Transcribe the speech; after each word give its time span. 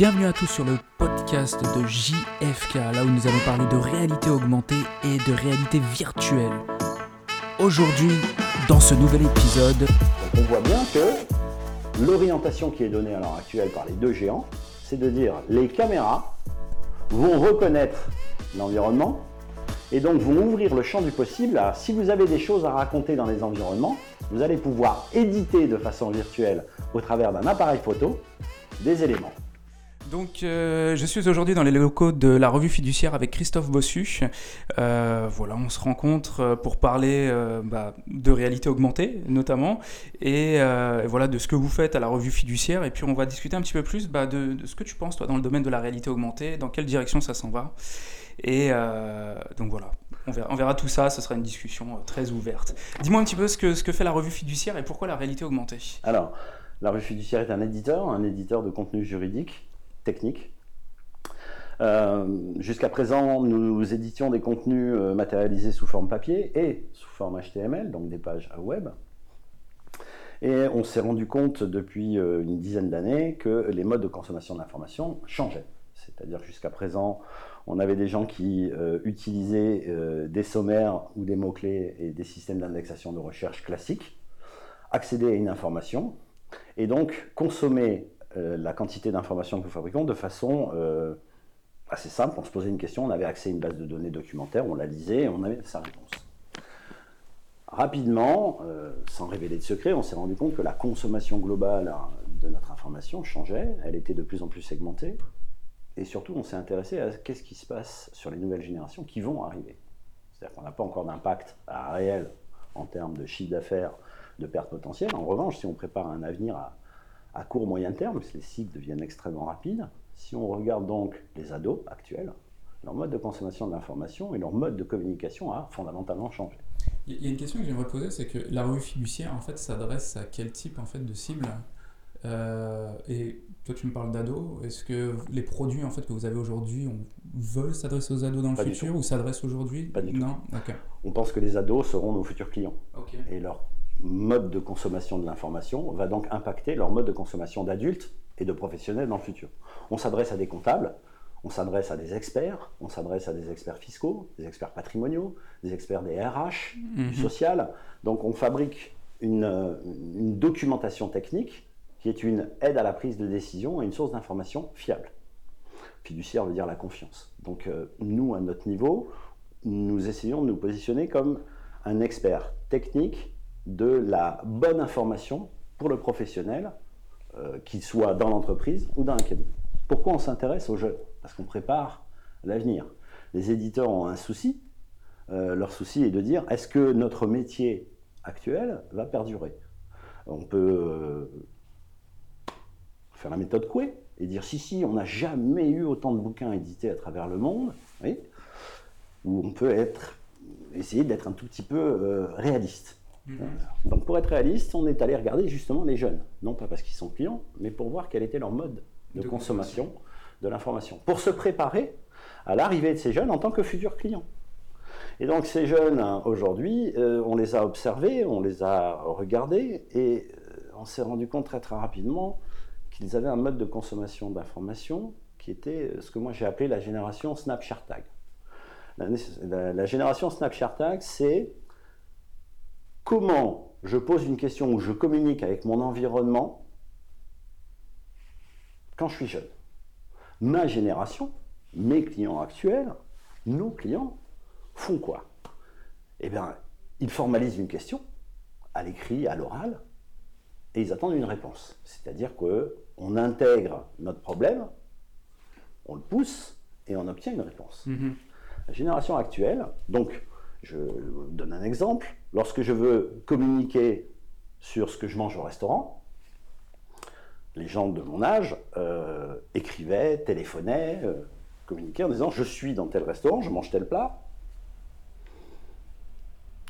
Bienvenue 0.00 0.24
à 0.24 0.32
tous 0.32 0.46
sur 0.46 0.64
le 0.64 0.78
podcast 0.96 1.60
de 1.76 1.86
JFK, 1.86 2.74
là 2.76 3.04
où 3.04 3.10
nous 3.10 3.26
allons 3.26 3.38
parler 3.44 3.66
de 3.70 3.76
réalité 3.76 4.30
augmentée 4.30 4.82
et 5.04 5.18
de 5.30 5.36
réalité 5.36 5.78
virtuelle. 5.78 6.54
Aujourd'hui, 7.58 8.12
dans 8.66 8.80
ce 8.80 8.94
nouvel 8.94 9.26
épisode, 9.26 9.86
on 10.38 10.40
voit 10.44 10.62
bien 10.62 10.78
que 10.94 12.02
l'orientation 12.02 12.70
qui 12.70 12.84
est 12.84 12.88
donnée 12.88 13.14
à 13.14 13.20
l'heure 13.20 13.36
actuelle 13.38 13.68
par 13.68 13.84
les 13.84 13.92
deux 13.92 14.14
géants, 14.14 14.46
c'est 14.82 14.98
de 14.98 15.10
dire 15.10 15.34
les 15.50 15.68
caméras 15.68 16.34
vont 17.10 17.38
reconnaître 17.38 18.08
l'environnement 18.56 19.20
et 19.92 20.00
donc 20.00 20.18
vont 20.22 20.46
ouvrir 20.46 20.74
le 20.74 20.80
champ 20.82 21.02
du 21.02 21.10
possible 21.10 21.60
si 21.74 21.92
vous 21.92 22.08
avez 22.08 22.24
des 22.24 22.38
choses 22.38 22.64
à 22.64 22.70
raconter 22.70 23.16
dans 23.16 23.26
les 23.26 23.42
environnements, 23.42 23.98
vous 24.30 24.40
allez 24.40 24.56
pouvoir 24.56 25.10
éditer 25.12 25.66
de 25.66 25.76
façon 25.76 26.08
virtuelle 26.08 26.64
au 26.94 27.02
travers 27.02 27.34
d'un 27.34 27.46
appareil 27.46 27.80
photo 27.84 28.18
des 28.80 29.04
éléments. 29.04 29.32
Donc, 30.10 30.42
euh, 30.42 30.96
je 30.96 31.06
suis 31.06 31.28
aujourd'hui 31.28 31.54
dans 31.54 31.62
les 31.62 31.70
locaux 31.70 32.10
de 32.10 32.28
la 32.28 32.48
revue 32.48 32.68
fiduciaire 32.68 33.14
avec 33.14 33.30
Christophe 33.30 33.70
Bossu. 33.70 34.20
Euh, 34.78 35.28
voilà, 35.30 35.54
on 35.54 35.68
se 35.68 35.78
rencontre 35.78 36.40
euh, 36.40 36.56
pour 36.56 36.78
parler 36.78 37.32
bah, 37.64 37.94
de 38.08 38.30
réalité 38.32 38.68
augmentée, 38.68 39.22
notamment, 39.28 39.78
et 40.20 40.58
voilà 41.06 41.28
de 41.28 41.38
ce 41.38 41.46
que 41.46 41.54
vous 41.54 41.68
faites 41.68 41.94
à 41.94 42.00
la 42.00 42.08
revue 42.08 42.30
fiduciaire. 42.30 42.82
Et 42.82 42.90
puis, 42.90 43.04
on 43.04 43.14
va 43.14 43.26
discuter 43.26 43.56
un 43.56 43.62
petit 43.62 43.72
peu 43.72 43.84
plus 43.84 44.08
bah, 44.08 44.26
de, 44.26 44.56
ce 44.64 44.74
que 44.74 44.82
tu 44.82 44.96
penses, 44.96 45.16
toi, 45.16 45.26
dans 45.26 45.36
le 45.36 45.42
domaine 45.42 45.62
de 45.62 45.70
la 45.70 45.78
réalité 45.78 46.10
augmentée, 46.10 46.56
dans 46.56 46.68
quelle 46.68 46.86
direction 46.86 47.20
ça 47.20 47.34
s'en 47.34 47.50
va. 47.50 47.72
Et 48.42 48.70
donc, 49.56 49.70
voilà, 49.70 49.92
on 50.26 50.56
verra, 50.56 50.74
tout 50.74 50.88
ça. 50.88 51.10
Ce 51.10 51.22
sera 51.22 51.36
une 51.36 51.42
discussion 51.42 52.00
très 52.06 52.30
ouverte. 52.30 52.74
Dis-moi 53.00 53.20
un 53.20 53.24
petit 53.24 53.36
peu 53.36 53.46
ce 53.46 53.56
que, 53.56 53.74
ce 53.74 53.84
que 53.84 53.92
fait 53.92 54.04
la 54.04 54.12
revue 54.12 54.30
fiduciaire 54.30 54.76
et 54.76 54.84
pourquoi 54.84 55.06
la 55.06 55.16
réalité 55.16 55.44
augmentée? 55.44 56.00
Alors, 56.02 56.32
la 56.80 56.90
revue 56.90 57.02
fiduciaire 57.02 57.42
est 57.42 57.52
un 57.52 57.60
éditeur, 57.60 58.08
un 58.08 58.24
éditeur 58.24 58.62
de 58.62 58.70
contenu 58.70 59.04
juridique 59.04 59.69
technique. 60.04 60.52
Euh, 61.80 62.26
jusqu'à 62.58 62.90
présent, 62.90 63.42
nous 63.42 63.94
éditions 63.94 64.30
des 64.30 64.40
contenus 64.40 64.94
euh, 64.94 65.14
matérialisés 65.14 65.72
sous 65.72 65.86
forme 65.86 66.08
papier 66.08 66.52
et 66.58 66.88
sous 66.92 67.08
forme 67.08 67.40
HTML, 67.40 67.90
donc 67.90 68.10
des 68.10 68.18
pages 68.18 68.50
web. 68.58 68.90
Et 70.42 70.68
on 70.74 70.84
s'est 70.84 71.00
rendu 71.00 71.26
compte 71.26 71.62
depuis 71.62 72.18
euh, 72.18 72.42
une 72.42 72.60
dizaine 72.60 72.90
d'années 72.90 73.34
que 73.36 73.70
les 73.70 73.84
modes 73.84 74.02
de 74.02 74.08
consommation 74.08 74.54
de 74.54 74.60
l'information 74.60 75.20
changeaient. 75.26 75.64
C'est-à-dire 75.94 76.42
jusqu'à 76.44 76.70
présent, 76.70 77.20
on 77.66 77.78
avait 77.78 77.96
des 77.96 78.08
gens 78.08 78.24
qui 78.24 78.70
utilisaient 79.04 79.86
des 80.28 80.42
sommaires 80.42 81.02
ou 81.14 81.24
des 81.24 81.36
mots-clés 81.36 81.94
et 81.98 82.10
des 82.10 82.24
systèmes 82.24 82.58
d'indexation 82.58 83.12
de 83.12 83.18
recherche 83.18 83.62
classiques, 83.62 84.18
accédaient 84.90 85.32
à 85.32 85.34
une 85.34 85.48
information, 85.48 86.16
et 86.78 86.86
donc 86.86 87.30
consommer 87.34 88.08
euh, 88.19 88.19
la 88.36 88.72
quantité 88.72 89.10
d'informations 89.10 89.58
que 89.60 89.64
nous 89.64 89.70
fabriquons 89.70 90.04
de 90.04 90.14
façon 90.14 90.70
euh, 90.74 91.14
assez 91.88 92.08
simple. 92.08 92.38
On 92.38 92.44
se 92.44 92.50
posait 92.50 92.68
une 92.68 92.78
question, 92.78 93.04
on 93.04 93.10
avait 93.10 93.24
accès 93.24 93.50
à 93.50 93.52
une 93.52 93.60
base 93.60 93.76
de 93.76 93.84
données 93.84 94.10
documentaire, 94.10 94.66
on 94.66 94.74
la 94.74 94.86
lisait 94.86 95.22
et 95.22 95.28
on 95.28 95.42
avait 95.42 95.60
sa 95.64 95.80
réponse. 95.80 96.10
Rapidement, 97.66 98.60
euh, 98.62 98.92
sans 99.08 99.26
révéler 99.26 99.56
de 99.56 99.62
secret, 99.62 99.92
on 99.92 100.02
s'est 100.02 100.16
rendu 100.16 100.34
compte 100.34 100.54
que 100.54 100.62
la 100.62 100.72
consommation 100.72 101.38
globale 101.38 101.94
de 102.40 102.48
notre 102.48 102.72
information 102.72 103.22
changeait, 103.22 103.76
elle 103.84 103.94
était 103.94 104.14
de 104.14 104.22
plus 104.22 104.42
en 104.42 104.48
plus 104.48 104.62
segmentée, 104.62 105.16
et 105.96 106.04
surtout 106.04 106.34
on 106.34 106.42
s'est 106.42 106.56
intéressé 106.56 106.98
à 106.98 107.10
qu'est-ce 107.10 107.42
qui 107.42 107.54
se 107.54 107.66
passe 107.66 108.10
sur 108.12 108.30
les 108.30 108.38
nouvelles 108.38 108.62
générations 108.62 109.04
qui 109.04 109.20
vont 109.20 109.44
arriver. 109.44 109.78
C'est-à-dire 110.32 110.54
qu'on 110.54 110.62
n'a 110.62 110.72
pas 110.72 110.82
encore 110.82 111.04
d'impact 111.04 111.56
réel 111.68 112.30
en 112.74 112.86
termes 112.86 113.16
de 113.16 113.26
chiffre 113.26 113.50
d'affaires, 113.50 113.92
de 114.38 114.46
pertes 114.46 114.70
potentielles. 114.70 115.14
En 115.14 115.24
revanche, 115.24 115.58
si 115.58 115.66
on 115.66 115.74
prépare 115.74 116.08
un 116.08 116.22
avenir 116.22 116.56
à 116.56 116.76
à 117.34 117.44
court 117.44 117.66
moyen 117.66 117.92
terme, 117.92 118.20
les 118.34 118.40
cycles 118.40 118.72
deviennent 118.74 119.02
extrêmement 119.02 119.44
rapides. 119.44 119.86
Si 120.14 120.36
on 120.36 120.48
regarde 120.48 120.86
donc 120.86 121.14
les 121.36 121.52
ados 121.52 121.80
actuels, 121.86 122.32
leur 122.84 122.94
mode 122.94 123.10
de 123.10 123.18
consommation 123.18 123.66
de 123.66 123.72
l'information 123.72 124.34
et 124.34 124.38
leur 124.38 124.52
mode 124.52 124.76
de 124.76 124.84
communication 124.84 125.52
a 125.52 125.68
fondamentalement 125.70 126.30
changé. 126.30 126.56
Il 127.06 127.22
y 127.22 127.26
a 127.26 127.30
une 127.30 127.36
question 127.36 127.58
que 127.60 127.66
j'aimerais 127.66 127.86
poser, 127.86 128.10
c'est 128.10 128.26
que 128.26 128.38
la 128.50 128.64
revue 128.64 128.80
fiduciaire 128.80 129.34
en 129.34 129.40
fait 129.40 129.58
s'adresse 129.58 130.16
à 130.16 130.24
quel 130.24 130.50
type 130.52 130.78
en 130.78 130.86
fait 130.86 131.04
de 131.04 131.14
cible? 131.14 131.46
Euh, 132.24 132.92
Et 133.08 133.40
toi 133.64 133.74
tu 133.74 133.86
me 133.86 133.92
parles 133.92 134.12
d'ados, 134.12 134.62
est-ce 134.64 134.84
que 134.84 135.14
les 135.30 135.42
produits 135.42 135.84
en 135.84 135.90
fait 135.90 136.06
que 136.06 136.12
vous 136.12 136.26
avez 136.26 136.36
aujourd'hui 136.36 136.88
veulent 137.34 137.74
s'adresser 137.74 138.12
aux 138.12 138.24
ados 138.24 138.42
dans 138.42 138.52
le 138.52 138.56
futur 138.56 138.94
ou 138.96 139.02
s'adressent 139.02 139.44
aujourd'hui? 139.44 139.84
Pas 139.84 140.02
du 140.02 140.18
non? 140.18 140.36
Tout. 140.50 140.72
On 141.04 141.12
pense 141.12 141.32
que 141.32 141.40
les 141.40 141.56
ados 141.56 141.86
seront 141.86 142.12
nos 142.12 142.24
futurs 142.24 142.50
clients. 142.50 142.74
Et 143.30 143.40
leur 143.40 143.64
mode 144.02 144.50
de 144.50 144.58
consommation 144.58 145.18
de 145.18 145.26
l'information 145.26 145.90
va 145.92 146.06
donc 146.06 146.26
impacter 146.30 146.74
leur 146.74 146.90
mode 146.90 147.06
de 147.06 147.12
consommation 147.12 147.64
d'adultes 147.64 148.12
et 148.38 148.44
de 148.44 148.52
professionnels 148.52 149.08
dans 149.08 149.16
le 149.16 149.22
futur. 149.22 149.48
On 149.90 149.98
s'adresse 149.98 150.32
à 150.32 150.36
des 150.36 150.46
comptables, 150.46 150.94
on 151.44 151.50
s'adresse 151.50 151.90
à 151.90 151.96
des 151.96 152.14
experts, 152.14 152.70
on 152.80 152.88
s'adresse 152.88 153.28
à 153.28 153.32
des 153.32 153.50
experts 153.50 153.78
fiscaux, 153.78 154.28
des 154.38 154.46
experts 154.46 154.70
patrimoniaux, 154.70 155.36
des 155.62 155.72
experts 155.72 156.02
des 156.02 156.20
RH, 156.20 156.76
du 156.76 157.04
mhm. 157.04 157.14
social. 157.14 157.70
Donc 158.04 158.24
on 158.24 158.32
fabrique 158.32 158.94
une, 159.20 159.76
documentation 160.38 161.08
technique 161.08 161.68
qui 162.00 162.08
est 162.08 162.22
une 162.22 162.48
aide 162.62 162.78
à 162.78 162.82
la 162.82 162.92
prise 162.92 163.18
de 163.18 163.26
décision 163.26 163.82
et 163.82 163.84
une 163.84 163.92
source 163.92 164.12
d'information 164.12 164.70
fiable. 164.74 165.10
Fiduciaire 166.02 166.46
veut 166.46 166.54
dire 166.54 166.66
la 166.66 166.76
confiance. 166.76 167.30
Donc 167.42 167.66
euh, 167.66 167.86
nous, 167.98 168.34
à 168.34 168.40
notre 168.40 168.68
niveau, 168.68 169.10
nous 169.64 170.08
essayons 170.08 170.40
de 170.40 170.46
nous 170.46 170.56
positionner 170.56 171.08
comme 171.08 171.40
un 171.84 172.00
expert 172.00 172.52
technique 172.70 173.34
de 173.76 173.86
la 173.86 174.40
bonne 174.44 174.80
information 174.80 175.48
pour 175.78 175.88
le 175.88 175.98
professionnel, 175.98 176.72
euh, 177.38 177.58
qu'il 177.60 177.82
soit 177.82 178.14
dans 178.14 178.28
l'entreprise 178.28 178.88
ou 178.96 179.04
dans 179.04 179.14
un 179.14 179.16
cabinet. 179.18 179.48
Pourquoi 179.88 180.14
on 180.14 180.18
s'intéresse 180.18 180.68
aux 180.68 180.76
jeunes 180.76 180.96
Parce 181.22 181.34
qu'on 181.34 181.44
prépare 181.44 182.04
l'avenir. 182.44 182.86
Les 183.34 183.50
éditeurs 183.50 183.88
ont 183.88 184.06
un 184.06 184.16
souci. 184.16 184.60
Euh, 185.30 185.54
leur 185.54 185.70
souci 185.70 186.02
est 186.02 186.10
de 186.10 186.20
dire 186.20 186.44
est-ce 186.50 186.66
que 186.66 186.92
notre 186.92 187.26
métier 187.26 187.88
actuel 188.24 188.82
va 188.92 189.06
perdurer? 189.06 189.56
On 190.26 190.40
peut 190.40 190.58
euh, 190.58 191.26
faire 193.12 193.30
la 193.30 193.36
méthode 193.36 193.68
Coué 193.68 193.94
et 194.18 194.26
dire 194.26 194.42
si, 194.42 194.58
si, 194.58 194.84
on 194.84 194.94
n'a 194.94 195.04
jamais 195.04 195.68
eu 195.68 195.84
autant 195.84 196.12
de 196.12 196.18
bouquins 196.18 196.52
édités 196.52 196.90
à 196.90 196.96
travers 196.96 197.28
le 197.28 197.38
monde, 197.38 197.72
ou 199.24 199.42
on 199.44 199.52
peut 199.52 199.70
être, 199.70 200.18
essayer 200.74 201.04
d'être 201.04 201.28
un 201.28 201.32
tout 201.32 201.46
petit 201.46 201.62
peu 201.62 202.28
réaliste. 202.34 202.99
Mhm. 203.26 203.48
Donc 203.84 204.04
pour 204.04 204.18
être 204.18 204.28
réaliste, 204.28 204.74
on 204.74 204.86
est 204.86 205.02
allé 205.02 205.14
regarder 205.14 205.48
justement 205.48 205.84
les 205.84 205.96
jeunes, 205.96 206.20
non 206.42 206.54
pas 206.54 206.66
parce 206.66 206.82
qu'ils 206.82 206.96
sont 206.96 207.08
clients, 207.08 207.42
mais 207.58 207.70
pour 207.70 207.90
voir 207.90 208.08
quel 208.08 208.22
était 208.22 208.38
leur 208.38 208.50
mode 208.50 208.82
de, 209.14 209.26
consommation 209.26 209.92
de 210.42 210.48
l'information, 210.48 211.00
pour 211.04 211.20
se 211.20 211.30
préparer 211.30 211.94
à 212.46 212.54
l'arrivée 212.54 212.92
de 212.92 212.98
ces 212.98 213.12
jeunes 213.12 213.30
en 213.30 213.38
tant 213.38 213.50
que 213.50 213.62
futurs 213.62 213.96
clients. 213.96 214.24
Et 215.18 215.26
donc 215.26 215.44
ces 215.46 215.66
jeunes, 215.66 216.00
aujourd'hui, 216.24 216.94
euh, 216.96 217.22
on 217.26 217.36
les 217.36 217.54
a 217.54 217.64
observés, 217.64 218.24
on 218.24 218.40
les 218.40 218.62
a 218.62 218.94
regardés, 219.02 219.84
et 219.92 220.28
euh, 220.32 220.70
on 220.78 220.84
s'est 220.86 221.02
rendu 221.02 221.28
compte 221.28 221.44
très 221.44 221.60
très 221.60 221.76
rapidement 221.76 222.40
qu'ils 222.90 223.16
avaient 223.16 223.28
un 223.28 223.36
mode 223.36 223.58
de 223.58 223.64
consommation 223.64 224.30
d'information 224.30 225.12
qui 225.38 225.50
était 225.50 225.92
ce 226.00 226.10
que 226.10 226.18
moi 226.18 226.32
j'ai 226.32 226.46
appelé 226.46 226.68
la 226.68 226.80
génération 226.80 227.34
Snapchat 227.34 227.82
Tag. 227.86 228.04
La, 228.98 229.72
la 229.72 229.86
génération 229.86 230.28
Snapchat 230.30 230.74
Tag, 230.76 231.00
c'est 231.00 231.52
comment 233.10 233.74
je 233.82 233.98
pose 233.98 234.24
une 234.24 234.36
question 234.36 234.72
ou 234.72 234.78
je 234.78 234.92
communique 234.92 235.42
avec 235.42 235.64
mon 235.64 235.80
environnement 235.80 236.64
quand 238.96 239.08
je 239.08 239.16
suis 239.16 239.26
jeune. 239.26 239.48
Ma 240.40 240.68
génération, 240.68 241.32
mes 241.74 242.04
clients 242.04 242.38
actuels, 242.38 242.94
nos 243.46 243.70
clients 243.72 244.16
font 244.76 244.98
quoi? 244.98 245.24
Eh 246.20 246.30
bien, 246.30 246.56
ils 247.00 247.10
formalisent 247.10 247.58
une 247.58 247.66
question 247.66 248.00
à 248.74 248.84
l'écrit, 248.84 249.26
à 249.26 249.34
l'oral, 249.34 249.80
et 250.76 250.82
ils 250.82 250.92
attendent 250.92 251.16
une 251.16 251.24
réponse. 251.24 251.80
C'est-à-dire 251.82 252.36
qu'on 252.36 253.16
intègre 253.16 253.88
notre 253.98 254.20
problème, 254.20 254.68
on 255.86 255.96
le 255.96 256.00
pousse 256.00 256.56
et 256.86 256.94
on 256.94 257.08
obtient 257.08 257.32
une 257.32 257.40
réponse. 257.40 257.88
Mm-hmm. 257.88 258.12
La 258.68 258.72
génération 258.72 259.16
actuelle, 259.16 259.66
donc 259.88 260.24
je 260.62 260.76
donne 261.30 261.52
un 261.52 261.64
exemple. 261.64 262.14
Lorsque 262.32 262.62
je 262.62 262.72
veux 262.72 263.22
communiquer 263.26 264.08
sur 264.60 264.90
ce 264.90 264.98
que 264.98 265.08
je 265.08 265.16
mange 265.16 265.36
au 265.36 265.42
restaurant, 265.42 266.02
les 267.56 267.66
gens 267.66 267.88
de 267.88 268.02
mon 268.02 268.22
âge 268.22 268.56
euh, 268.76 269.36
écrivaient, 269.54 270.18
téléphonaient, 270.18 271.00
euh, 271.04 271.14
communiquaient 271.66 272.04
en 272.04 272.08
disant 272.08 272.30
je 272.30 272.44
suis 272.44 272.74
dans 272.74 272.86
tel 272.86 273.02
restaurant, 273.02 273.40
je 273.40 273.50
mange 273.50 273.70
tel 273.70 273.86
plat. 273.86 274.20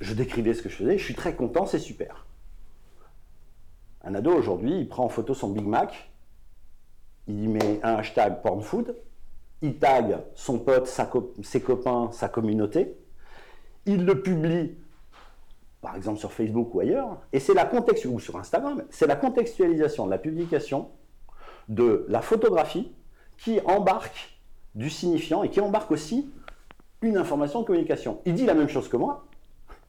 Je 0.01 0.15
décrivais 0.15 0.55
ce 0.55 0.63
que 0.63 0.71
je 0.71 0.77
faisais, 0.77 0.97
je 0.97 1.05
suis 1.05 1.15
très 1.15 1.35
content, 1.35 1.67
c'est 1.67 1.79
super. 1.79 2.27
Un 4.03 4.15
ado 4.15 4.33
aujourd'hui, 4.33 4.81
il 4.81 4.89
prend 4.89 5.05
en 5.05 5.09
photo 5.11 5.35
son 5.35 5.51
Big 5.51 5.67
Mac, 5.67 6.11
il 7.27 7.45
y 7.45 7.49
met 7.49 7.81
un 7.83 7.97
hashtag 7.97 8.41
pornfood, 8.41 8.97
il 9.61 9.77
tag 9.77 10.23
son 10.35 10.59
pote, 10.59 10.91
ses 11.43 11.61
copains, 11.61 12.11
sa 12.13 12.31
communauté, 12.31 12.97
il 13.85 14.07
le 14.07 14.23
publie, 14.23 14.75
par 15.81 15.97
exemple 15.97 16.19
sur 16.19 16.33
Facebook 16.33 16.75
ou 16.75 16.81
ailleurs, 16.81 17.19
et 17.33 17.41
c'est 17.41 17.55
la 17.55 17.71
ou 18.07 18.21
sur 18.21 18.37
Instagram, 18.37 18.85
c'est 18.91 19.07
la 19.07 19.17
contextualisation 19.17 20.07
de 20.07 20.11
la 20.11 20.19
publication 20.19 20.89
de 21.69 22.05
la 22.09 22.21
photographie 22.21 22.93
qui 23.39 23.61
embarque 23.65 24.39
du 24.75 24.91
signifiant 24.91 25.43
et 25.43 25.51
qui 25.51 25.61
embarque 25.61 25.91
aussi 25.91 26.31
une 27.03 27.17
information 27.17 27.61
de 27.63 27.67
communication. 27.67 28.21
Il 28.27 28.35
dit 28.35 28.45
la 28.45 28.55
même 28.55 28.69
chose 28.69 28.89
que 28.89 28.97
moi. 28.97 29.27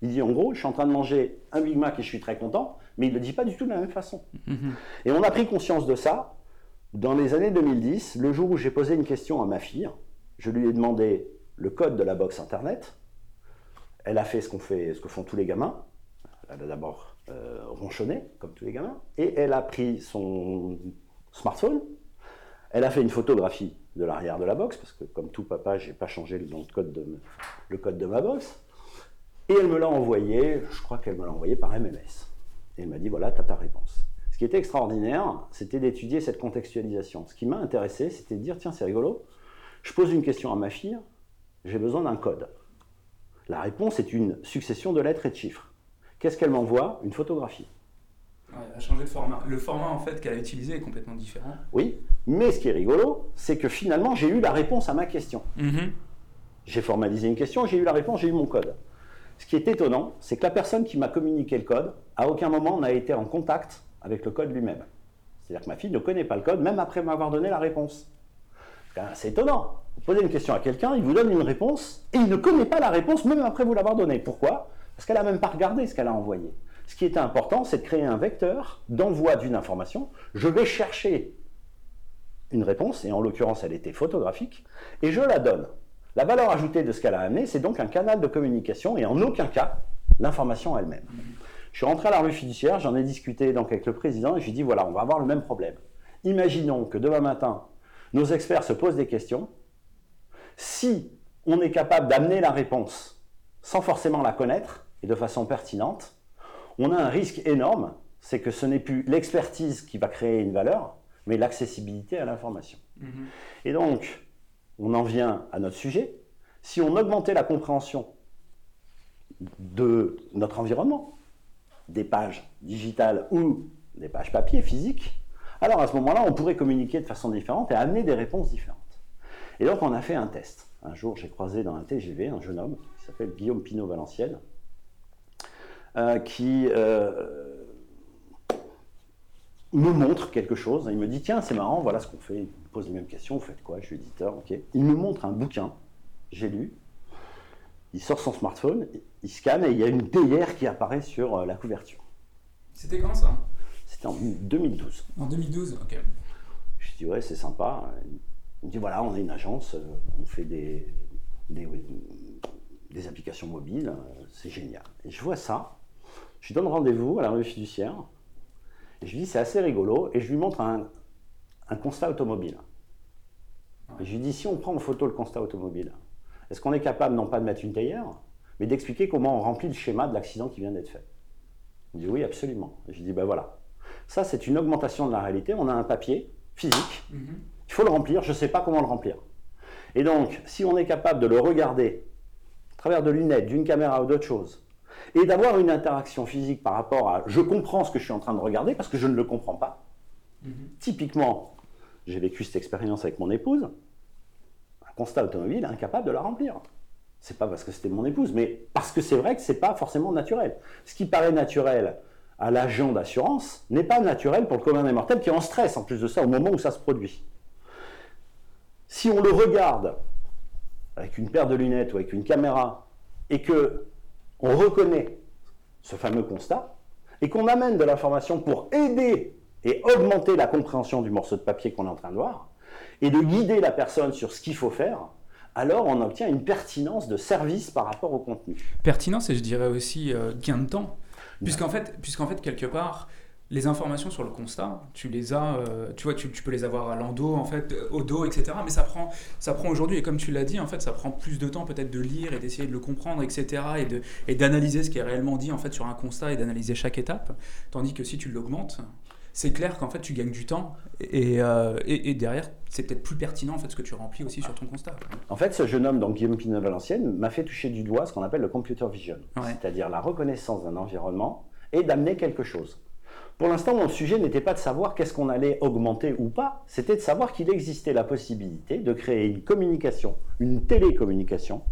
Il 0.01 0.09
dit 0.09 0.21
en 0.21 0.31
gros, 0.31 0.53
je 0.53 0.59
suis 0.59 0.67
en 0.67 0.71
train 0.71 0.87
de 0.87 0.91
manger 0.91 1.39
un 1.51 1.61
Big 1.61 1.77
Mac 1.77 1.99
et 1.99 2.01
je 2.01 2.07
suis 2.07 2.19
très 2.19 2.37
content, 2.37 2.77
mais 2.97 3.07
il 3.07 3.09
ne 3.09 3.15
le 3.15 3.19
dit 3.19 3.33
pas 3.33 3.43
du 3.43 3.55
tout 3.55 3.65
de 3.65 3.69
la 3.69 3.77
même 3.77 3.91
façon. 3.91 4.23
Mhm. 4.47 4.73
Et 5.05 5.11
on 5.11 5.21
a 5.21 5.29
pris 5.29 5.45
conscience 5.45 5.85
de 5.85 5.95
ça 5.95 6.35
dans 6.93 7.13
les 7.13 7.33
années 7.33 7.51
2010, 7.51 8.15
le 8.15 8.33
jour 8.33 8.49
où 8.49 8.57
j'ai 8.57 8.71
posé 8.71 8.95
une 8.95 9.03
question 9.03 9.41
à 9.41 9.45
ma 9.45 9.59
fille. 9.59 9.89
Je 10.37 10.49
lui 10.49 10.67
ai 10.67 10.73
demandé 10.73 11.27
le 11.55 11.69
code 11.69 11.95
de 11.95 12.03
la 12.03 12.15
box 12.15 12.39
Internet. 12.39 12.95
Elle 14.03 14.17
a 14.17 14.23
fait 14.23 14.41
ce, 14.41 14.49
qu'on 14.49 14.59
fait, 14.59 14.93
ce 14.93 15.01
que 15.01 15.07
font 15.07 15.23
tous 15.23 15.35
les 15.35 15.45
gamins. 15.45 15.83
Elle 16.49 16.63
a 16.63 16.67
d'abord 16.67 17.15
euh, 17.29 17.63
ronchonné, 17.67 18.23
comme 18.39 18.53
tous 18.53 18.65
les 18.65 18.71
gamins, 18.71 18.99
et 19.17 19.33
elle 19.37 19.53
a 19.53 19.61
pris 19.61 20.01
son 20.01 20.77
smartphone. 21.31 21.81
Elle 22.71 22.83
a 22.83 22.89
fait 22.89 23.01
une 23.01 23.09
photographie 23.09 23.75
de 23.95 24.05
l'arrière 24.05 24.39
de 24.39 24.45
la 24.45 24.55
box, 24.55 24.77
parce 24.77 24.91
que 24.93 25.03
comme 25.03 25.29
tout 25.29 25.43
papa, 25.43 25.77
je 25.77 25.87
n'ai 25.87 25.93
pas 25.93 26.07
changé 26.07 26.39
le, 26.39 26.47
code 26.73 26.91
de, 26.91 27.19
le 27.69 27.77
code 27.77 27.97
de 27.97 28.05
ma 28.05 28.21
box. 28.21 28.59
Et 29.49 29.53
elle 29.53 29.67
me 29.67 29.77
l'a 29.77 29.89
envoyé, 29.89 30.61
je 30.71 30.81
crois 30.81 30.97
qu'elle 30.97 31.17
me 31.17 31.25
l'a 31.25 31.31
envoyé 31.31 31.55
par 31.55 31.71
MMS. 31.71 32.27
Et 32.77 32.83
elle 32.83 32.89
m'a 32.89 32.99
dit, 32.99 33.09
voilà, 33.09 33.31
tu 33.31 33.41
as 33.41 33.43
ta 33.43 33.55
réponse. 33.55 33.99
Ce 34.31 34.37
qui 34.37 34.45
était 34.45 34.57
extraordinaire, 34.57 35.47
c'était 35.51 35.79
d'étudier 35.79 36.21
cette 36.21 36.39
contextualisation. 36.39 37.27
Ce 37.27 37.35
qui 37.35 37.45
m'a 37.45 37.57
intéressé, 37.57 38.09
c'était 38.09 38.35
de 38.35 38.41
dire, 38.41 38.57
tiens, 38.57 38.71
c'est 38.71 38.85
rigolo, 38.85 39.25
je 39.83 39.93
pose 39.93 40.11
une 40.11 40.21
question 40.21 40.51
à 40.51 40.55
ma 40.55 40.69
fille, 40.69 40.97
j'ai 41.65 41.77
besoin 41.79 42.03
d'un 42.03 42.15
code. 42.15 42.47
La 43.51 43.59
réponse 43.59 43.99
est 43.99 44.13
une 44.13 44.37
succession 44.43 44.93
de 44.93 45.01
lettres 45.01 45.25
et 45.25 45.29
de 45.29 45.35
chiffres. 45.35 45.67
Qu'est-ce 46.19 46.37
qu'elle 46.37 46.51
m'envoie? 46.51 47.01
Une 47.03 47.11
photographie. 47.11 47.67
elle 48.53 48.77
a 48.77 48.79
changé 48.79 49.03
de 49.03 49.09
format. 49.09 49.43
Le 49.45 49.57
format 49.57 49.89
en 49.89 49.99
fait 49.99 50.21
qu'elle 50.21 50.35
a 50.35 50.37
utilisé 50.37 50.77
est 50.77 50.79
complètement 50.79 51.15
différent. 51.15 51.57
Oui, 51.73 51.97
mais 52.25 52.53
ce 52.53 52.61
qui 52.61 52.69
est 52.69 52.71
rigolo, 52.71 53.29
c'est 53.35 53.57
que 53.57 53.67
finalement 53.67 54.15
j'ai 54.15 54.29
eu 54.29 54.39
la 54.39 54.53
réponse 54.53 54.87
à 54.87 54.93
ma 54.93 55.05
question. 55.05 55.43
Mhm. 55.57 55.91
J'ai 56.63 56.81
formalisé 56.81 57.27
une 57.27 57.35
question, 57.35 57.65
j'ai 57.65 57.75
eu 57.75 57.83
la 57.83 57.91
réponse, 57.91 58.21
j'ai 58.21 58.29
eu 58.29 58.31
mon 58.31 58.45
code. 58.45 58.73
Ce 59.37 59.45
qui 59.45 59.57
est 59.57 59.67
étonnant, 59.67 60.13
c'est 60.21 60.37
que 60.37 60.43
la 60.43 60.51
personne 60.51 60.85
qui 60.85 60.97
m'a 60.97 61.09
communiqué 61.09 61.57
le 61.57 61.65
code, 61.65 61.93
à 62.15 62.29
aucun 62.29 62.47
moment 62.47 62.79
n'a 62.79 62.93
été 62.93 63.13
en 63.13 63.25
contact 63.25 63.83
avec 63.99 64.23
le 64.23 64.31
code 64.31 64.53
lui-même. 64.53 64.85
C'est-à-dire 65.41 65.65
que 65.65 65.69
ma 65.69 65.75
fille 65.75 65.91
ne 65.91 65.99
connaît 65.99 66.23
pas 66.23 66.37
le 66.37 66.41
code, 66.41 66.61
même 66.61 66.79
après 66.79 67.03
m'avoir 67.03 67.29
donné 67.29 67.49
la 67.49 67.59
réponse. 67.59 68.09
C'est 69.13 69.29
étonnant. 69.29 69.80
Vous 69.95 70.01
posez 70.01 70.21
une 70.21 70.29
question 70.29 70.53
à 70.53 70.59
quelqu'un, 70.59 70.95
il 70.95 71.03
vous 71.03 71.13
donne 71.13 71.31
une 71.31 71.41
réponse, 71.41 72.07
et 72.13 72.17
il 72.17 72.27
ne 72.27 72.35
connaît 72.35 72.65
pas 72.65 72.79
la 72.79 72.89
réponse, 72.89 73.25
même 73.25 73.41
après 73.41 73.63
vous 73.63 73.73
l'avoir 73.73 73.95
donnée. 73.95 74.19
Pourquoi? 74.19 74.69
Parce 74.95 75.05
qu'elle 75.05 75.17
n'a 75.17 75.23
même 75.23 75.39
pas 75.39 75.47
regardé 75.47 75.85
ce 75.85 75.95
qu'elle 75.95 76.07
a 76.07 76.13
envoyé. 76.13 76.53
Ce 76.87 76.95
qui 76.95 77.05
est 77.05 77.17
important, 77.17 77.63
c'est 77.63 77.77
de 77.77 77.83
créer 77.83 78.03
un 78.03 78.17
vecteur 78.17 78.81
d'envoi 78.89 79.35
d'une 79.35 79.55
information. 79.55 80.09
Je 80.33 80.47
vais 80.47 80.65
chercher 80.65 81.35
une 82.51 82.63
réponse, 82.63 83.05
et 83.05 83.11
en 83.11 83.21
l'occurrence, 83.21 83.63
elle 83.63 83.73
était 83.73 83.93
photographique, 83.93 84.65
et 85.01 85.11
je 85.11 85.21
la 85.21 85.39
donne. 85.39 85.67
La 86.15 86.25
valeur 86.25 86.49
ajoutée 86.49 86.83
de 86.83 86.91
ce 86.91 86.99
qu'elle 86.99 87.13
a 87.13 87.21
amené, 87.21 87.45
c'est 87.45 87.59
donc 87.59 87.79
un 87.79 87.87
canal 87.87 88.19
de 88.19 88.27
communication 88.27 88.97
et 88.97 89.05
en 89.05 89.19
aucun 89.21 89.45
cas 89.45 89.77
l'information 90.19 90.77
elle-même. 90.77 91.05
Je 91.71 91.77
suis 91.77 91.85
rentré 91.85 92.09
à 92.09 92.11
la 92.11 92.19
rue 92.19 92.33
fiduciaire, 92.33 92.79
j'en 92.79 92.97
ai 92.97 93.03
discuté 93.03 93.53
donc 93.53 93.71
avec 93.71 93.85
le 93.85 93.93
président 93.93 94.35
et 94.35 94.41
je 94.41 94.45
lui 94.45 94.51
ai 94.51 94.55
dit 94.55 94.61
voilà, 94.61 94.85
on 94.85 94.91
va 94.91 95.01
avoir 95.01 95.19
le 95.19 95.25
même 95.25 95.41
problème. 95.41 95.75
Imaginons 96.25 96.83
que 96.83 96.97
demain 96.97 97.21
matin, 97.21 97.63
nos 98.11 98.25
experts 98.25 98.65
se 98.65 98.73
posent 98.73 98.97
des 98.97 99.07
questions. 99.07 99.47
Si 100.61 101.11
on 101.47 101.59
est 101.59 101.71
capable 101.71 102.07
d'amener 102.07 102.39
la 102.39 102.51
réponse 102.51 103.19
sans 103.63 103.81
forcément 103.81 104.21
la 104.21 104.31
connaître 104.31 104.85
et 105.01 105.07
de 105.07 105.15
façon 105.15 105.47
pertinente, 105.47 106.15
on 106.77 106.91
a 106.91 107.01
un 107.01 107.09
risque 107.09 107.41
énorme, 107.47 107.95
c'est 108.19 108.41
que 108.41 108.51
ce 108.51 108.67
n'est 108.67 108.79
plus 108.79 109.01
l'expertise 109.07 109.81
qui 109.81 109.97
va 109.97 110.07
créer 110.07 110.39
une 110.39 110.53
valeur, 110.53 110.97
mais 111.25 111.35
l'accessibilité 111.35 112.19
à 112.19 112.25
l'information. 112.25 112.77
Mhm. 112.97 113.25
Et 113.65 113.73
donc, 113.73 114.23
on 114.77 114.93
en 114.93 115.01
vient 115.01 115.47
à 115.51 115.57
notre 115.57 115.75
sujet. 115.75 116.13
Si 116.61 116.79
on 116.79 116.95
augmentait 116.95 117.33
la 117.33 117.43
compréhension 117.43 118.05
de 119.57 120.17
notre 120.35 120.59
environnement, 120.59 121.17
des 121.89 122.03
pages 122.03 122.47
digitales 122.61 123.27
ou 123.31 123.67
des 123.95 124.09
pages 124.09 124.31
papier, 124.31 124.61
physiques, 124.61 125.23
alors 125.59 125.81
à 125.81 125.87
ce 125.87 125.95
moment-là, 125.95 126.23
on 126.27 126.33
pourrait 126.33 126.55
communiquer 126.55 127.01
de 127.01 127.07
façon 127.07 127.29
différente 127.29 127.71
et 127.71 127.75
amener 127.75 128.03
des 128.03 128.13
réponses 128.13 128.51
différentes. 128.51 128.77
Et 129.61 129.65
donc, 129.65 129.83
on 129.83 129.93
a 129.93 130.01
fait 130.01 130.15
un 130.15 130.25
test. 130.25 130.67
Un 130.81 130.95
jour, 130.95 131.15
j'ai 131.15 131.29
croisé 131.29 131.61
dans 131.61 131.75
un 131.75 131.83
TGV 131.83 132.29
un 132.29 132.41
jeune 132.41 132.57
homme 132.57 132.77
qui 132.97 133.05
s'appelle 133.05 133.29
Guillaume 133.37 133.61
Pinot-Valenciennes, 133.61 134.39
euh, 135.97 136.17
qui 136.17 136.67
euh, 136.69 137.63
me 139.71 139.91
montre 139.91 140.31
quelque 140.31 140.55
chose. 140.55 140.87
Il 140.89 140.97
me 140.97 141.07
dit 141.07 141.21
Tiens, 141.21 141.41
c'est 141.41 141.53
marrant, 141.53 141.81
voilà 141.81 141.99
ce 141.99 142.07
qu'on 142.07 142.17
fait. 142.17 142.39
Il 142.39 142.47
me 142.47 142.69
pose 142.71 142.87
les 142.87 142.93
mêmes 142.93 143.05
questions 143.05 143.35
Vous 143.37 143.45
faites 143.45 143.61
quoi? 143.61 143.79
Je 143.79 143.85
suis 143.85 143.95
éditeur, 143.97 144.35
ok. 144.35 144.51
Il 144.73 144.83
me 144.83 144.95
montre 144.95 145.25
un 145.25 145.31
bouquin, 145.31 145.73
j'ai 146.31 146.49
lu. 146.49 146.73
Il 147.93 148.01
sort 148.01 148.19
son 148.19 148.33
smartphone, 148.33 148.87
il 149.21 149.29
scanne 149.29 149.63
et 149.63 149.69
il 149.69 149.77
y 149.77 149.83
a 149.83 149.87
une 149.87 150.09
théière 150.09 150.57
qui 150.57 150.65
apparaît 150.65 151.03
sur 151.03 151.35
euh, 151.35 151.45
la 151.45 151.53
couverture. 151.53 152.03
C'était 152.73 152.99
quand 152.99 153.13
ça? 153.13 153.37
C'était 153.85 154.07
en 154.07 154.15
2012. 154.15 155.05
En 155.19 155.27
2012, 155.27 155.77
ok. 155.83 155.99
Je 156.79 156.97
dis 156.97 157.05
Ouais, 157.05 157.21
c'est 157.21 157.35
sympa. 157.35 157.93
Me 158.63 158.69
dit 158.69 158.77
Voilà, 158.77 159.03
on 159.03 159.15
est 159.15 159.21
une 159.21 159.31
agence, 159.31 159.75
euh, 159.75 159.83
on 160.21 160.25
fait 160.25 160.45
des, 160.45 160.87
applications 163.07 163.47
mobiles, 163.47 163.89
euh, 163.89 164.23
c'est 164.31 164.49
génial. 164.49 164.83
Et 165.05 165.11
je 165.11 165.21
vois 165.21 165.35
ça. 165.35 165.77
Je 166.39 166.49
lui 166.49 166.55
donne 166.55 166.67
rendez-vous 166.67 167.19
à 167.19 167.21
la 167.21 167.29
rue 167.29 167.43
fiduciaire 167.43 167.95
je 169.01 169.11
lui 169.11 169.19
dis, 169.19 169.25
c'est 169.25 169.39
assez 169.39 169.59
rigolo, 169.59 170.11
et 170.13 170.21
je 170.21 170.29
lui 170.29 170.37
montre 170.37 170.61
un, 170.61 170.87
constat 171.81 172.09
automobile. 172.09 172.57
Et 173.99 174.05
je 174.05 174.11
lui 174.11 174.19
dis, 174.19 174.33
si 174.33 174.45
on 174.45 174.57
prend 174.57 174.75
en 174.75 174.79
photo 174.79 175.05
le 175.05 175.13
constat 175.13 175.41
automobile, 175.41 175.93
est-ce 176.49 176.59
qu'on 176.59 176.73
est 176.73 176.81
capable 176.81 177.15
non 177.15 177.27
pas 177.27 177.39
de 177.39 177.45
mettre 177.45 177.63
une 177.63 177.73
théière, 177.73 178.05
mais 178.59 178.67
d'expliquer 178.67 179.07
comment 179.07 179.37
on 179.37 179.41
remplit 179.41 179.69
le 179.69 179.73
schéma 179.73 180.07
de 180.07 180.13
l'accident 180.13 180.49
qui 180.49 180.59
vient 180.59 180.71
d'être 180.71 180.89
fait? 180.89 181.05
Il 181.93 182.01
dit, 182.01 182.07
oui, 182.07 182.23
absolument. 182.23 182.77
Et 182.87 182.93
je 182.93 182.99
lui 182.99 183.05
dis, 183.05 183.13
ben 183.13 183.25
voilà. 183.25 183.57
Ça, 184.07 184.23
c'est 184.23 184.47
une 184.47 184.57
augmentation 184.57 185.07
de 185.07 185.11
la 185.11 185.21
réalité. 185.21 185.53
On 185.53 185.67
a 185.67 185.73
un 185.73 185.83
papier 185.83 186.33
physique, 186.55 187.03
mhm. 187.11 187.39
Il 187.71 187.73
faut 187.73 187.83
le 187.83 187.89
remplir, 187.89 188.21
je 188.21 188.29
ne 188.29 188.35
sais 188.35 188.49
pas 188.49 188.59
comment 188.59 188.81
le 188.81 188.85
remplir. 188.85 189.15
Et 189.95 190.03
donc, 190.03 190.41
si 190.45 190.65
on 190.65 190.77
est 190.77 190.85
capable 190.85 191.21
de 191.21 191.27
le 191.27 191.39
regarder 191.39 192.03
à 192.73 192.75
travers 192.75 193.01
de 193.01 193.09
lunettes, 193.09 193.45
d'une 193.45 193.63
caméra 193.63 194.03
ou 194.03 194.05
d'autre 194.05 194.25
chose, 194.25 194.61
et 195.15 195.25
d'avoir 195.25 195.57
une 195.57 195.69
interaction 195.69 196.25
physique 196.25 196.63
par 196.63 196.73
rapport 196.73 197.07
à 197.07 197.23
je 197.27 197.39
comprends 197.39 197.85
ce 197.85 197.91
que 197.91 197.97
je 197.97 198.03
suis 198.03 198.13
en 198.13 198.19
train 198.19 198.33
de 198.33 198.39
regarder 198.39 198.75
parce 198.75 198.89
que 198.89 198.97
je 198.97 199.07
ne 199.07 199.13
le 199.13 199.23
comprends 199.23 199.55
pas. 199.55 199.85
Mhm. 200.43 200.53
Typiquement, 200.81 201.55
j'ai 202.07 202.19
vécu 202.19 202.43
cette 202.43 202.57
expérience 202.57 203.05
avec 203.05 203.19
mon 203.19 203.31
épouse, 203.31 203.63
un 203.63 204.93
constat 204.97 205.23
automobile 205.23 205.63
incapable 205.63 206.05
de 206.05 206.11
la 206.11 206.19
remplir. 206.19 206.55
C'est 207.21 207.37
pas 207.37 207.47
parce 207.47 207.63
que 207.63 207.71
c'était 207.71 207.87
mon 207.87 208.03
épouse, 208.03 208.33
mais 208.33 208.65
parce 208.73 208.91
que 208.91 208.99
c'est 208.99 209.15
vrai 209.15 209.33
que 209.37 209.41
c'est 209.41 209.61
pas 209.61 209.75
forcément 209.75 210.11
naturel. 210.11 210.57
Ce 210.83 210.93
qui 210.93 211.05
paraît 211.05 211.31
naturel 211.31 211.95
à 212.37 212.51
l'agent 212.51 212.91
d'assurance 212.91 213.65
n'est 213.69 213.85
pas 213.85 214.01
naturel 214.01 214.45
pour 214.47 214.57
le 214.57 214.63
commun 214.63 214.83
des 214.83 214.91
mortels 214.91 215.21
qui 215.21 215.29
est 215.29 215.33
en 215.33 215.39
stress 215.39 215.77
en 215.77 215.83
plus 215.83 216.01
de 216.01 216.07
ça 216.07 216.21
au 216.21 216.27
moment 216.27 216.49
où 216.49 216.57
ça 216.57 216.71
se 216.71 216.79
produit. 216.79 217.23
Si 218.91 219.09
on 219.09 219.21
le 219.21 219.31
regarde 219.31 219.95
avec 220.97 221.17
une 221.17 221.29
paire 221.29 221.47
de 221.47 221.55
lunettes 221.55 221.93
ou 221.93 221.95
avec 221.95 222.11
une 222.11 222.25
caméra 222.25 222.89
et 223.29 223.41
que 223.41 223.85
on 224.41 224.57
reconnaît 224.57 225.17
ce 225.81 225.95
fameux 225.95 226.23
constat 226.23 226.75
et 227.21 227.29
qu'on 227.29 227.47
amène 227.47 227.77
de 227.77 227.85
l'information 227.85 228.41
pour 228.41 228.67
aider 228.73 229.33
et 229.63 229.81
augmenter 229.85 230.35
la 230.35 230.45
compréhension 230.45 231.01
du 231.01 231.09
morceau 231.09 231.37
de 231.37 231.41
papier 231.41 231.71
qu'on 231.71 231.85
est 231.85 231.89
en 231.89 231.95
train 231.95 232.09
de 232.09 232.15
voir, 232.15 232.49
et 232.99 233.09
de 233.09 233.21
guider 233.21 233.61
la 233.61 233.71
personne 233.71 234.11
sur 234.11 234.33
ce 234.33 234.41
qu'il 234.41 234.57
faut 234.57 234.69
faire, 234.69 234.99
alors 235.55 235.85
on 235.87 236.01
obtient 236.01 236.27
une 236.27 236.43
pertinence 236.43 237.07
de 237.07 237.15
service 237.15 237.71
par 237.71 237.85
rapport 237.85 238.11
au 238.11 238.19
contenu. 238.19 238.57
Pertinence 238.83 239.29
et 239.29 239.35
je 239.35 239.41
dirais 239.41 239.67
aussi 239.67 240.11
euh, 240.11 240.33
gain 240.35 240.57
de 240.57 240.69
temps. 240.69 240.97
Puisqu'en 241.41 241.69
fait, 241.69 241.95
puisqu'en 242.01 242.27
fait, 242.27 242.41
quelque 242.41 242.65
part, 242.65 243.07
les 243.51 243.67
informations 243.67 244.09
sur 244.09 244.23
le 244.23 244.29
constat, 244.29 244.81
tu 244.93 245.09
les 245.09 245.33
as, 245.33 245.57
euh, 245.57 245.91
tu 245.97 246.03
vois, 246.03 246.13
tu, 246.13 246.29
peux 246.29 246.51
les 246.51 246.63
avoir 246.63 246.89
à 246.89 246.95
l'endo, 246.95 247.35
en 247.35 247.43
fait, 247.43 247.75
au 247.91 248.01
dos, 248.01 248.23
etc. 248.23 248.53
Mais 248.63 248.71
ça 248.71 248.83
prend, 248.83 249.11
ça 249.39 249.53
prend 249.53 249.69
aujourd'hui, 249.69 249.97
et 249.97 250.01
comme 250.01 250.15
tu 250.15 250.31
l'as 250.31 250.45
dit, 250.45 250.59
en 250.59 250.67
fait, 250.67 250.81
ça 250.81 250.93
prend 250.93 251.11
plus 251.11 251.37
de 251.37 251.49
temps 251.49 251.65
peut-être 251.65 251.91
de 251.91 251.99
lire 251.99 252.33
et 252.33 252.39
d'essayer 252.39 252.65
de 252.65 252.71
le 252.71 252.79
comprendre, 252.79 253.21
etc. 253.21 253.63
Et, 253.79 253.85
de, 253.85 254.01
et 254.29 254.35
d'analyser 254.35 254.83
ce 254.83 254.89
qui 254.89 254.99
est 254.99 255.03
réellement 255.03 255.35
dit, 255.35 255.51
en 255.51 255.57
fait, 255.57 255.73
sur 255.73 255.85
un 255.85 255.93
constat 255.93 256.31
et 256.31 256.37
d'analyser 256.37 256.75
chaque 256.75 256.97
étape. 256.97 257.37
Tandis 257.71 257.93
que 257.93 258.05
si 258.05 258.17
tu 258.17 258.29
l'augmentes, 258.29 258.79
c'est 259.33 259.51
clair 259.51 259.77
qu'en 259.77 259.89
fait, 259.89 259.99
tu 259.99 260.13
gagnes 260.13 260.31
du 260.31 260.45
temps. 260.45 260.77
Et, 261.01 261.41
euh, 261.41 261.77
et, 261.85 262.13
derrière, 262.13 262.49
c'est 262.69 262.83
peut-être 262.83 263.03
plus 263.03 263.17
pertinent, 263.17 263.55
en 263.55 263.59
fait, 263.59 263.69
ce 263.69 263.75
que 263.75 263.81
tu 263.81 263.95
remplis 263.95 264.23
aussi 264.23 264.41
sur 264.41 264.55
ton 264.55 264.65
constat. 264.65 264.95
En 265.27 265.35
fait, 265.35 265.53
ce 265.53 265.67
jeune 265.67 265.85
homme, 265.85 265.99
donc 265.99 266.15
Guillaume 266.15 266.37
Pinot-Valenciennes, 266.37 267.17
m'a 267.17 267.29
fait 267.29 267.43
toucher 267.43 267.69
du 267.69 267.83
doigt 267.83 268.05
ce 268.05 268.13
qu'on 268.13 268.23
appelle 268.23 268.41
le 268.41 268.47
computer 268.47 268.87
vision. 268.89 269.17
C'est-à-dire 269.43 269.89
la 269.89 269.99
reconnaissance 269.99 270.63
d'un 270.63 270.77
environnement 270.77 271.49
et 271.73 271.83
d'amener 271.83 272.15
quelque 272.15 272.43
chose. 272.43 272.79
Pour 273.37 273.47
l'instant, 273.47 273.73
mon 273.73 273.89
sujet 273.89 274.19
n'était 274.19 274.41
pas 274.41 274.53
de 274.53 274.59
savoir 274.59 274.93
qu'est-ce 274.93 275.13
qu'on 275.13 275.29
allait 275.29 275.57
augmenter 275.61 276.13
ou 276.19 276.29
pas, 276.29 276.63
c'était 276.67 276.95
de 276.95 277.01
savoir 277.01 277.33
qu'il 277.33 277.49
existait 277.49 277.93
la 277.93 278.03
possibilité 278.03 278.77
de 278.77 278.93
créer 278.93 279.25
une 279.25 279.41
communication, 279.41 280.15
une 280.39 280.65
télécommunication, 280.65 281.63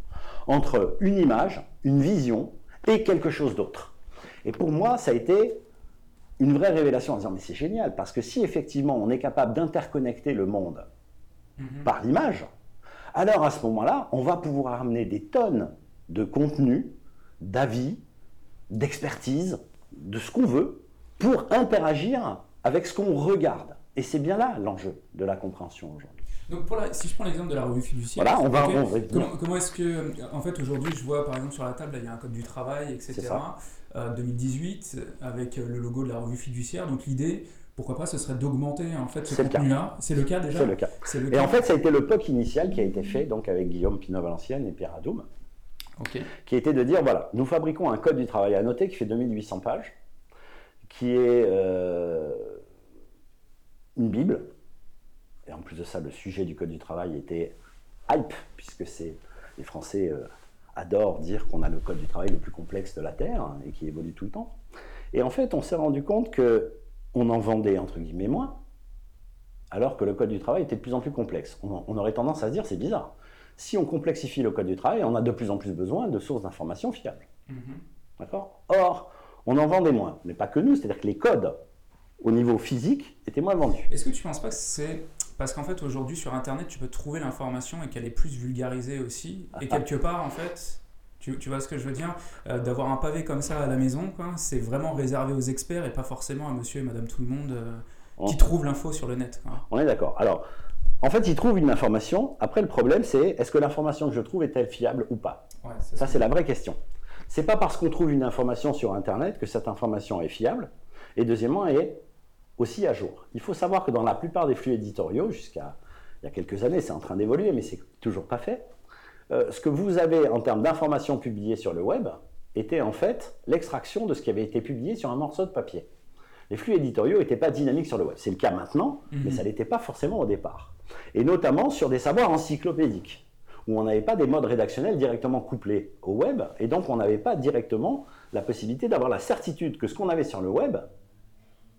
entre 0.47 0.97
une 0.99 1.17
image, 1.17 1.63
une 1.83 2.01
vision 2.01 2.51
et 2.87 3.03
quelque 3.03 3.29
chose 3.29 3.55
d'autre. 3.55 3.93
Et 4.45 4.51
pour 4.51 4.71
moi, 4.71 4.97
ça 4.97 5.11
a 5.11 5.13
été 5.13 5.59
une 6.39 6.57
vraie 6.57 6.71
révélation 6.71 7.13
en 7.13 7.17
disant 7.17 7.31
mais 7.31 7.39
c'est 7.39 7.53
génial, 7.53 7.95
parce 7.95 8.11
que 8.11 8.21
si 8.21 8.43
effectivement 8.43 8.97
on 8.97 9.09
est 9.09 9.19
capable 9.19 9.53
d'interconnecter 9.53 10.33
le 10.33 10.47
monde 10.47 10.83
mhm. 11.59 11.83
par 11.83 12.03
l'image, 12.03 12.47
alors 13.13 13.43
à 13.43 13.51
ce 13.51 13.63
moment-là, 13.67 14.09
on 14.11 14.23
va 14.23 14.37
pouvoir 14.37 14.81
amener 14.81 15.05
des 15.05 15.21
tonnes 15.21 15.69
de 16.09 16.23
contenus, 16.23 16.85
d'avis, 17.41 17.99
d'expertise, 18.69 19.59
de 19.91 20.17
ce 20.17 20.31
qu'on 20.31 20.45
veut, 20.45 20.81
pour 21.19 21.45
interagir 21.51 22.41
avec 22.63 22.87
ce 22.87 22.95
qu'on 22.95 23.15
regarde. 23.15 23.75
Et 23.95 24.01
c'est 24.01 24.19
bien 24.19 24.37
là 24.37 24.57
l'enjeu 24.59 24.95
de 25.13 25.25
la 25.25 25.35
compréhension 25.35 25.93
aujourd'hui. 25.95 26.25
Donc 26.49 26.65
pour 26.65 26.77
si 26.91 27.07
je 27.07 27.13
prends 27.13 27.25
l'exemple 27.25 27.49
de 27.49 27.55
la 27.55 27.65
revue 27.65 27.81
fiduciaire, 27.81 28.23
voilà, 28.23 28.39
on 28.41 28.49
va, 28.49 28.67
comment, 29.39 29.55
est-ce 29.55 29.71
que, 29.71 30.13
en 30.33 30.41
fait 30.41 30.59
aujourd'hui 30.59 30.91
je 30.95 31.03
vois 31.03 31.25
par 31.25 31.35
exemple 31.35 31.53
sur 31.53 31.63
la 31.63 31.73
table, 31.73 31.97
il 31.99 32.05
y 32.05 32.07
a 32.07 32.13
un 32.13 32.17
code 32.17 32.31
du 32.31 32.41
travail, 32.41 32.93
etc. 32.93 33.29
2018 33.93 34.97
euh, 34.97 35.01
avec 35.21 35.57
le 35.57 35.77
logo 35.77 36.03
de 36.03 36.09
la 36.09 36.19
revue 36.19 36.37
fiduciaire. 36.37 36.87
Donc 36.87 37.05
l'idée, 37.05 37.47
pourquoi 37.75 37.95
pas, 37.95 38.05
ce 38.05 38.17
serait 38.17 38.35
d'augmenter 38.35 38.95
en 38.95 39.07
fait 39.07 39.25
ce 39.25 39.41
contenu-là. 39.41 39.97
C'est 39.99 40.15
le 40.15 40.23
cas 40.23 40.39
déjà 40.39 40.59
C'est 41.05 41.19
le 41.19 41.29
cas. 41.29 41.37
et 41.37 41.39
en 41.39 41.47
fait, 41.47 41.63
ça 41.63 41.73
a 41.73 41.75
été 41.75 41.91
le 41.91 42.05
POC 42.05 42.29
initial 42.29 42.71
qui 42.71 42.81
a 42.81 42.83
été 42.83 43.03
fait 43.03 43.25
donc 43.25 43.47
avec 43.49 43.69
Guillaume 43.69 43.99
Pinot-Valenciennes 43.99 44.67
et 44.67 44.71
Pierre 44.71 44.95
Adoum, 44.95 45.23
qui 46.45 46.55
était 46.55 46.73
de 46.73 46.83
dire 46.83 47.01
voilà, 47.03 47.29
nous 47.33 47.45
fabriquons 47.45 47.89
un 47.89 47.97
code 47.97 48.17
du 48.17 48.25
travail 48.25 48.55
à 48.55 48.61
noter 48.61 48.89
qui 48.89 48.95
fait 48.95 49.05
2800 49.05 49.59
pages, 49.59 49.93
qui 50.89 51.11
est 51.11 51.45
euh, 51.47 52.31
une 53.97 54.09
Bible. 54.09 54.41
Et 55.47 55.53
en 55.53 55.61
plus 55.61 55.77
de 55.77 55.83
ça, 55.83 55.99
le 55.99 56.11
sujet 56.11 56.45
du 56.45 56.55
code 56.55 56.69
du 56.69 56.79
travail 56.79 57.15
était 57.15 57.55
hype, 58.11 58.33
puisque 58.57 58.85
c'est 58.85 59.15
les 59.57 59.63
Français 59.63 60.09
euh, 60.09 60.27
adorent 60.75 61.19
dire 61.19 61.47
qu'on 61.47 61.63
a 61.63 61.69
le 61.69 61.79
code 61.79 61.97
du 61.97 62.07
travail 62.07 62.29
le 62.29 62.37
plus 62.37 62.51
complexe 62.51 62.95
de 62.95 63.01
la 63.01 63.11
Terre 63.11 63.41
hein, 63.41 63.59
et 63.65 63.71
qui 63.71 63.87
évolue 63.87 64.13
tout 64.13 64.25
le 64.25 64.31
temps. 64.31 64.55
Et 65.13 65.21
en 65.21 65.29
fait, 65.29 65.53
on 65.53 65.61
s'est 65.61 65.75
rendu 65.75 66.03
compte 66.03 66.31
que 66.31 66.73
on 67.15 67.29
en 67.29 67.39
vendait 67.39 67.79
entre 67.79 67.99
guillemets 67.99 68.27
moins, 68.27 68.59
alors 69.71 69.97
que 69.97 70.05
le 70.05 70.13
code 70.13 70.29
du 70.29 70.39
travail 70.39 70.63
était 70.63 70.75
de 70.75 70.81
plus 70.81 70.93
en 70.93 70.99
plus 70.99 71.11
complexe. 71.11 71.59
On, 71.63 71.97
aurait 71.97 72.13
tendance 72.13 72.43
à 72.43 72.47
se 72.47 72.51
dire 72.51 72.65
c'est 72.65 72.77
bizarre. 72.77 73.15
Si 73.57 73.77
on 73.77 73.85
complexifie 73.85 74.41
le 74.41 74.51
code 74.51 74.67
du 74.67 74.75
travail, 74.75 75.03
on 75.03 75.15
a 75.15 75.21
de 75.21 75.31
plus 75.31 75.49
en 75.49 75.57
plus 75.57 75.73
besoin 75.73 76.07
de 76.07 76.19
sources 76.19 76.43
d'informations 76.43 76.91
fiables. 76.91 77.27
Mm-hmm. 77.51 78.19
D'accord? 78.19 78.61
Or, 78.69 79.11
on 79.49 79.57
en 79.57 79.65
vendait 79.65 79.91
moins, 79.91 80.19
mais 80.25 80.35
pas 80.35 80.45
que 80.45 80.59
nous, 80.59 80.75
c'est-à-dire 80.75 81.01
que 81.01 81.07
les 81.07 81.17
codes 81.17 81.55
au 82.23 82.29
niveau 82.29 82.59
physique 82.59 83.17
étaient 83.25 83.41
moins 83.41 83.55
vendus. 83.55 83.89
Est-ce 83.91 84.05
que 84.05 84.11
tu 84.11 84.19
ne 84.19 84.23
penses 84.29 84.39
pas 84.39 84.49
que 84.49 84.55
c'est 84.55 85.07
parce 85.39 85.53
qu'en 85.53 85.63
fait 85.63 85.81
aujourd'hui 85.81 86.15
sur 86.15 86.35
Internet 86.35 86.67
tu 86.67 86.77
peux 86.77 86.89
trouver 86.89 87.19
l'information 87.19 87.81
et 87.81 87.87
qu'elle 87.87 88.05
est 88.05 88.11
plus 88.11 88.29
vulgarisée 88.29 88.99
aussi 88.99 89.49
et 89.61 89.67
ah. 89.71 89.77
quelque 89.77 89.95
part 89.95 90.23
en 90.23 90.29
fait 90.29 90.81
tu, 91.19 91.49
vois 91.49 91.59
ce 91.61 91.67
que 91.67 91.77
je 91.77 91.83
veux 91.83 91.93
dire 91.93 92.15
euh, 92.47 92.59
D'avoir 92.59 92.91
un 92.91 92.97
pavé 92.97 93.25
comme 93.25 93.41
ça 93.41 93.59
à 93.59 93.67
la 93.67 93.75
maison, 93.75 94.13
c'est 94.37 94.59
vraiment 94.59 94.93
réservé 94.93 95.33
aux 95.33 95.41
experts 95.41 95.85
et 95.85 95.91
pas 95.91 96.03
forcément 96.03 96.47
à 96.47 96.53
monsieur 96.53 96.81
et 96.81 96.83
madame 96.83 97.07
tout 97.07 97.21
le 97.21 97.27
monde 97.27 97.51
euh, 97.51 98.27
qui 98.27 98.37
trouvent 98.37 98.63
l'info 98.65 98.93
sur 98.93 99.07
le 99.07 99.15
net. 99.15 99.41
On 99.71 99.79
est 99.79 99.85
d'accord. 99.85 100.15
Alors, 100.17 100.45
en 101.01 101.09
fait, 101.09 101.27
ils 101.27 101.35
trouvent 101.35 101.57
une 101.57 101.69
information. 101.69 102.37
Après, 102.39 102.61
le 102.61 102.67
problème, 102.67 103.03
c'est 103.03 103.31
est-ce 103.31 103.51
que 103.51 103.57
l'information 103.57 104.07
que 104.09 104.15
je 104.15 104.21
trouve 104.21 104.43
est-elle 104.43 104.67
fiable 104.67 105.07
ou 105.09 105.17
pas? 105.17 105.47
Ça, 105.93 106.07
c'est 106.07 106.19
la 106.19 106.29
vraie 106.29 106.45
question. 106.45 106.75
C'est 107.29 107.45
pas 107.45 107.55
parce 107.55 107.77
qu'on 107.77 107.89
trouve 107.89 108.11
une 108.11 108.23
information 108.23 108.73
sur 108.73 108.93
Internet 108.93 109.37
que 109.37 109.45
cette 109.45 109.67
information 109.67 110.19
est 110.19 110.29
fiable. 110.29 110.71
Et 111.15 111.25
deuxièmement, 111.25 111.65
elle 111.67 111.77
est 111.77 112.01
aussi 112.57 112.87
à 112.87 112.93
jour. 112.93 113.27
Il 113.33 113.39
faut 113.39 113.53
savoir 113.53 113.85
que 113.85 113.91
dans 113.91 114.03
la 114.03 114.15
plupart 114.15 114.47
des 114.47 114.55
flux 114.55 114.73
éditoriaux, 114.73 115.29
jusqu'à 115.29 115.77
il 116.21 116.25
y 116.25 116.27
a 116.27 116.31
quelques 116.31 116.63
années, 116.63 116.81
c'est 116.81 116.91
en 116.91 116.99
train 116.99 117.15
d'évoluer, 117.15 117.51
mais 117.51 117.61
c'est 117.61 117.79
toujours 118.01 118.25
pas 118.25 118.39
fait. 118.39 118.65
Euh, 119.31 119.51
ce 119.51 119.61
que 119.61 119.69
vous 119.69 119.99
avez 119.99 120.27
en 120.27 120.41
termes 120.41 120.63
d'informations 120.63 121.17
publiées 121.17 121.55
sur 121.55 121.71
le 121.73 121.83
web 121.83 122.09
était 122.55 122.81
en 122.81 122.91
fait 122.91 123.39
l'extraction 123.45 124.07
de 124.07 124.15
ce 124.15 124.23
qui 124.23 124.31
avait 124.31 124.43
été 124.43 124.59
publié 124.59 124.95
sur 124.95 125.11
un 125.11 125.15
morceau 125.15 125.45
de 125.45 125.51
papier. 125.51 125.87
Les 126.49 126.57
flux 126.57 126.73
éditoriaux 126.73 127.19
n'étaient 127.19 127.37
pas 127.37 127.51
dynamiques 127.51 127.85
sur 127.85 127.99
le 127.99 128.05
web. 128.05 128.17
C'est 128.17 128.31
le 128.31 128.37
cas 128.37 128.51
maintenant, 128.51 129.03
mhm. 129.11 129.21
mais 129.25 129.31
ça 129.31 129.43
n'était 129.43 129.65
pas 129.65 129.77
forcément 129.77 130.19
au 130.19 130.25
départ. 130.25 130.73
Et 131.13 131.23
notamment 131.23 131.69
sur 131.69 131.89
des 131.89 131.99
savoirs 131.99 132.31
encyclopédiques, 132.31 133.28
où 133.69 133.79
on 133.79 133.83
n'avait 133.83 134.01
pas 134.01 134.15
des 134.15 134.25
modes 134.25 134.45
rédactionnels 134.45 134.97
directement 134.97 135.41
couplés 135.41 135.93
au 136.01 136.13
web, 136.13 136.41
et 136.57 136.67
donc 136.67 136.89
on 136.89 136.95
n'avait 136.95 137.19
pas 137.19 137.35
directement 137.35 138.07
la 138.33 138.41
possibilité 138.41 138.89
d'avoir 138.89 139.09
la 139.09 139.19
certitude 139.19 139.77
que 139.77 139.85
ce 139.85 139.93
qu'on 139.93 140.09
avait 140.09 140.23
sur 140.23 140.41
le 140.41 140.49
web 140.49 140.77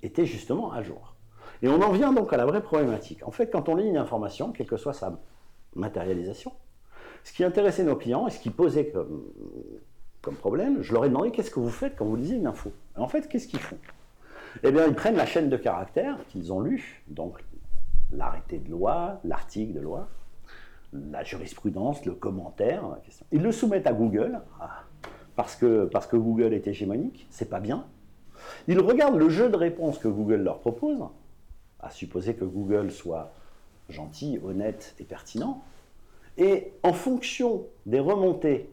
était 0.00 0.24
justement 0.24 0.72
à 0.72 0.82
jour. 0.82 1.16
Et 1.62 1.68
on 1.68 1.82
en 1.82 1.90
vient 1.90 2.12
donc 2.12 2.32
à 2.32 2.36
la 2.36 2.46
vraie 2.46 2.62
problématique. 2.62 3.26
En 3.26 3.32
fait, 3.32 3.50
quand 3.50 3.68
on 3.68 3.74
lit 3.74 3.88
une 3.88 3.96
information, 3.96 4.52
quelle 4.52 4.68
que 4.68 4.76
soit 4.76 4.92
sa 4.92 5.18
matérialisation, 5.74 6.52
ce 7.24 7.32
qui 7.32 7.42
intéressait 7.42 7.82
nos 7.82 7.96
clients 7.96 8.28
et 8.28 8.30
ce 8.30 8.38
qui 8.38 8.50
posait 8.50 8.92
comme, 8.92 10.36
problème, 10.36 10.82
je 10.82 10.92
leur 10.92 11.04
ai 11.04 11.08
demandé 11.08 11.32
qu'est-ce 11.32 11.50
que 11.50 11.58
vous 11.58 11.70
faites 11.70 11.96
quand 11.96 12.04
vous 12.04 12.16
lisez 12.16 12.36
une 12.36 12.46
info? 12.46 12.70
en 12.96 13.08
fait, 13.08 13.28
qu'est-ce 13.28 13.48
qu'ils 13.48 13.58
font? 13.58 13.78
Eh 14.62 14.70
bien, 14.70 14.86
ils 14.86 14.94
prennent 14.94 15.16
la 15.16 15.26
chaîne 15.26 15.48
de 15.48 15.56
caractères 15.56 16.18
qu'ils 16.28 16.52
ont 16.52 16.60
lue, 16.60 17.02
donc 17.08 17.42
l'arrêté 18.12 18.58
de 18.58 18.70
loi, 18.70 19.18
l'article 19.24 19.72
de 19.72 19.80
loi, 19.80 20.08
la 20.92 21.22
jurisprudence, 21.22 22.04
le 22.04 22.12
commentaire. 22.12 22.82
Ils 23.32 23.42
le 23.42 23.52
soumettent 23.52 23.86
à 23.86 23.92
Google, 23.92 24.40
ah, 24.60 24.84
parce 25.36 25.56
que, 25.56 25.84
parce 25.86 26.06
que 26.06 26.16
Google 26.16 26.52
est 26.52 26.66
hégémonique, 26.66 27.26
c'est 27.30 27.48
pas 27.48 27.60
bien. 27.60 27.86
Ils 28.68 28.80
regardent 28.80 29.18
le 29.18 29.28
jeu 29.28 29.50
de 29.50 29.56
réponses 29.56 29.98
que 29.98 30.08
Google 30.08 30.42
leur 30.42 30.60
propose, 30.60 31.04
à 31.80 31.90
supposer 31.90 32.34
que 32.34 32.44
Google 32.44 32.90
soit 32.90 33.32
gentil, 33.88 34.38
honnête 34.44 34.94
et 34.98 35.04
pertinent, 35.04 35.62
et 36.38 36.72
en 36.82 36.92
fonction 36.92 37.66
des 37.86 38.00
remontées 38.00 38.70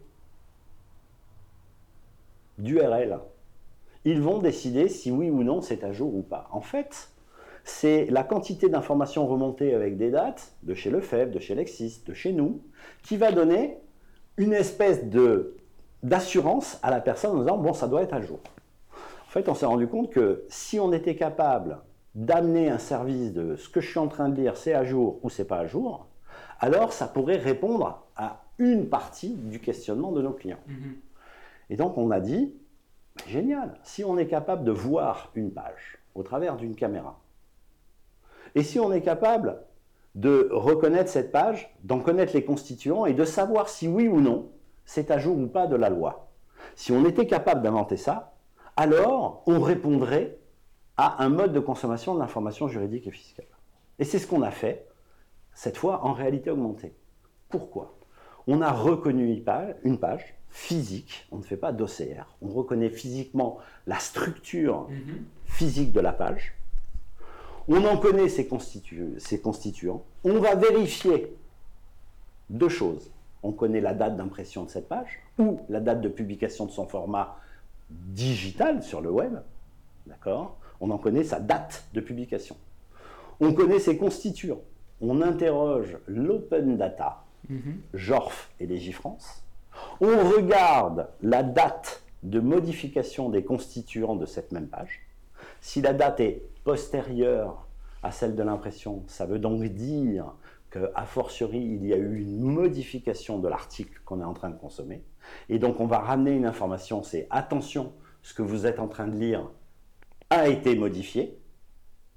d'URL, 2.57 3.19
ils 4.05 4.21
vont 4.21 4.39
décider 4.39 4.87
si 4.87 5.11
oui 5.11 5.29
ou 5.29 5.43
non 5.43 5.61
c'est 5.61 5.83
à 5.83 5.91
jour 5.91 6.15
ou 6.15 6.21
pas. 6.21 6.47
En 6.51 6.61
fait, 6.61 7.09
c'est 7.67 8.05
la 8.05 8.23
quantité 8.23 8.69
d'informations 8.69 9.27
remontées 9.27 9.73
avec 9.73 9.97
des 9.97 10.09
dates 10.09 10.53
de 10.63 10.73
chez 10.73 10.89
Lefebvre, 10.89 11.33
de 11.33 11.39
chez 11.39 11.53
Lexis, 11.53 12.01
de 12.05 12.13
chez 12.13 12.31
nous, 12.31 12.61
qui 13.03 13.17
va 13.17 13.33
donner 13.33 13.77
une 14.37 14.53
espèce 14.53 15.05
de 15.05 15.57
d'assurance 16.01 16.79
à 16.81 16.91
la 16.91 17.01
personne 17.01 17.31
en 17.35 17.39
disant 17.41 17.57
bon 17.57 17.73
ça 17.73 17.89
doit 17.89 18.03
être 18.03 18.13
à 18.13 18.21
jour. 18.21 18.39
En 18.93 19.29
fait, 19.29 19.49
on 19.49 19.53
s'est 19.53 19.65
rendu 19.65 19.87
compte 19.87 20.11
que 20.11 20.45
si 20.47 20.79
on 20.79 20.93
était 20.93 21.15
capable 21.15 21.79
d'amener 22.15 22.69
un 22.69 22.77
service 22.77 23.33
de 23.33 23.57
ce 23.57 23.67
que 23.67 23.81
je 23.81 23.89
suis 23.89 23.99
en 23.99 24.07
train 24.07 24.29
de 24.29 24.35
lire, 24.35 24.55
c'est 24.55 24.73
à 24.73 24.85
jour 24.85 25.19
ou 25.21 25.29
c'est 25.29 25.45
pas 25.45 25.57
à 25.57 25.65
jour, 25.65 26.07
alors 26.61 26.93
ça 26.93 27.05
pourrait 27.05 27.35
répondre 27.35 28.07
à 28.15 28.45
une 28.59 28.87
partie 28.87 29.33
du 29.33 29.59
questionnement 29.59 30.13
de 30.13 30.21
nos 30.21 30.31
clients. 30.31 30.63
Mhm. 30.67 30.95
Et 31.69 31.75
donc 31.75 31.97
on 31.97 32.11
a 32.11 32.21
dit, 32.21 32.53
génial, 33.27 33.77
si 33.83 34.05
on 34.05 34.17
est 34.17 34.27
capable 34.27 34.63
de 34.63 34.71
voir 34.71 35.31
une 35.35 35.51
page 35.51 35.97
au 36.15 36.23
travers 36.23 36.55
d'une 36.55 36.73
caméra, 36.73 37.19
et 38.55 38.63
si 38.63 38.79
on 38.79 38.91
est 38.91 39.01
capable 39.01 39.59
de 40.15 40.49
reconnaître 40.51 41.09
cette 41.09 41.31
page, 41.31 41.73
d'en 41.83 41.99
connaître 41.99 42.33
les 42.33 42.43
constituants 42.43 43.05
et 43.05 43.13
de 43.13 43.23
savoir 43.23 43.69
si 43.69 43.87
oui 43.87 44.07
ou 44.07 44.19
non 44.19 44.49
c'est 44.85 45.11
à 45.11 45.19
jour 45.19 45.37
ou 45.37 45.47
pas 45.47 45.67
de 45.67 45.75
la 45.75 45.89
loi. 45.89 46.29
Si 46.75 46.91
on 46.91 47.05
était 47.05 47.27
capable 47.27 47.61
d'inventer 47.61 47.97
ça, 47.97 48.33
alors 48.75 49.43
on 49.45 49.59
répondrait 49.59 50.37
à 50.95 51.23
un 51.23 51.29
mode 51.29 51.53
de 51.53 51.59
consommation 51.59 52.15
de 52.15 52.19
l'information 52.19 52.67
juridique 52.67 53.05
et 53.05 53.11
fiscale. 53.11 53.45
Et 53.99 54.05
c'est 54.05 54.17
ce 54.17 54.27
qu'on 54.27 54.41
a 54.41 54.51
fait 54.51 54.87
cette 55.53 55.77
fois 55.77 56.05
en 56.05 56.13
réalité 56.13 56.49
augmentée. 56.49 56.95
Pourquoi? 57.49 57.95
On 58.47 58.61
a 58.61 58.71
reconnu 58.71 59.43
une 59.83 59.99
page, 59.99 60.35
physique, 60.49 61.27
on 61.31 61.37
ne 61.37 61.43
fait 61.43 61.57
pas 61.57 61.71
d'OCR, 61.71 62.25
on 62.41 62.47
reconnaît 62.47 62.89
physiquement 62.89 63.57
la 63.85 63.99
structure 63.99 64.87
mhm. 64.89 65.25
physique 65.45 65.91
de 65.91 65.99
la 65.99 66.13
page, 66.13 66.53
on 67.67 67.83
en 67.85 67.97
connaît 67.97 68.29
ses, 68.29 68.49
ses 69.17 69.41
constituants, 69.41 70.03
on 70.23 70.39
va 70.39 70.55
vérifier 70.55 71.35
deux 72.49 72.69
choses. 72.69 73.11
On 73.43 73.51
connaît 73.51 73.81
la 73.81 73.93
date 73.93 74.17
d'impression 74.17 74.63
de 74.63 74.69
cette 74.69 74.87
page 74.87 75.19
ou 75.37 75.61
la 75.69 75.79
date 75.79 76.01
de 76.01 76.09
publication 76.09 76.65
de 76.65 76.71
son 76.71 76.87
format 76.87 77.37
digital 77.89 78.83
sur 78.83 79.01
le 79.01 79.11
web. 79.11 79.37
D'accord? 80.05 80.57
On 80.79 80.89
en 80.91 80.97
connaît 80.97 81.23
sa 81.23 81.39
date 81.39 81.85
de 81.93 82.01
publication. 82.01 82.55
On 83.39 83.53
connaît 83.53 83.79
ses 83.79 83.97
constituants 83.97 84.61
on 85.01 85.21
interroge 85.21 85.97
l'open 86.07 86.77
data, 86.77 87.23
mhm. 87.49 87.81
JORF 87.93 88.51
et 88.59 88.65
Légifrance, 88.65 89.43
on 90.01 90.29
regarde 90.29 91.07
la 91.21 91.43
date 91.43 92.03
de 92.23 92.39
modification 92.39 93.29
des 93.29 93.43
constituants 93.43 94.15
de 94.15 94.25
cette 94.25 94.51
même 94.51 94.67
page. 94.67 95.01
Si 95.61 95.81
la 95.81 95.93
date 95.93 96.19
est 96.19 96.43
postérieure 96.63 97.67
à 98.03 98.11
celle 98.11 98.35
de 98.35 98.43
l'impression, 98.43 99.03
ça 99.07 99.25
veut 99.25 99.39
donc 99.39 99.63
dire 99.63 100.33
qu'à 100.71 101.05
fortiori, 101.05 101.59
il 101.59 101.85
y 101.85 101.93
a 101.93 101.97
eu 101.97 102.19
une 102.19 102.39
modification 102.39 103.39
de 103.39 103.47
l'article 103.47 104.01
qu'on 104.05 104.21
est 104.21 104.25
en 104.25 104.33
train 104.33 104.49
de 104.49 104.57
consommer. 104.57 105.03
Et 105.49 105.59
donc, 105.59 105.79
on 105.79 105.87
va 105.87 105.99
ramener 105.99 106.31
une 106.31 106.45
information, 106.45 107.03
c'est 107.03 107.27
attention, 107.29 107.93
ce 108.21 108.33
que 108.33 108.41
vous 108.41 108.65
êtes 108.65 108.79
en 108.79 108.87
train 108.87 109.07
de 109.07 109.17
lire 109.17 109.49
a 110.29 110.47
été 110.47 110.75
modifié. 110.75 111.39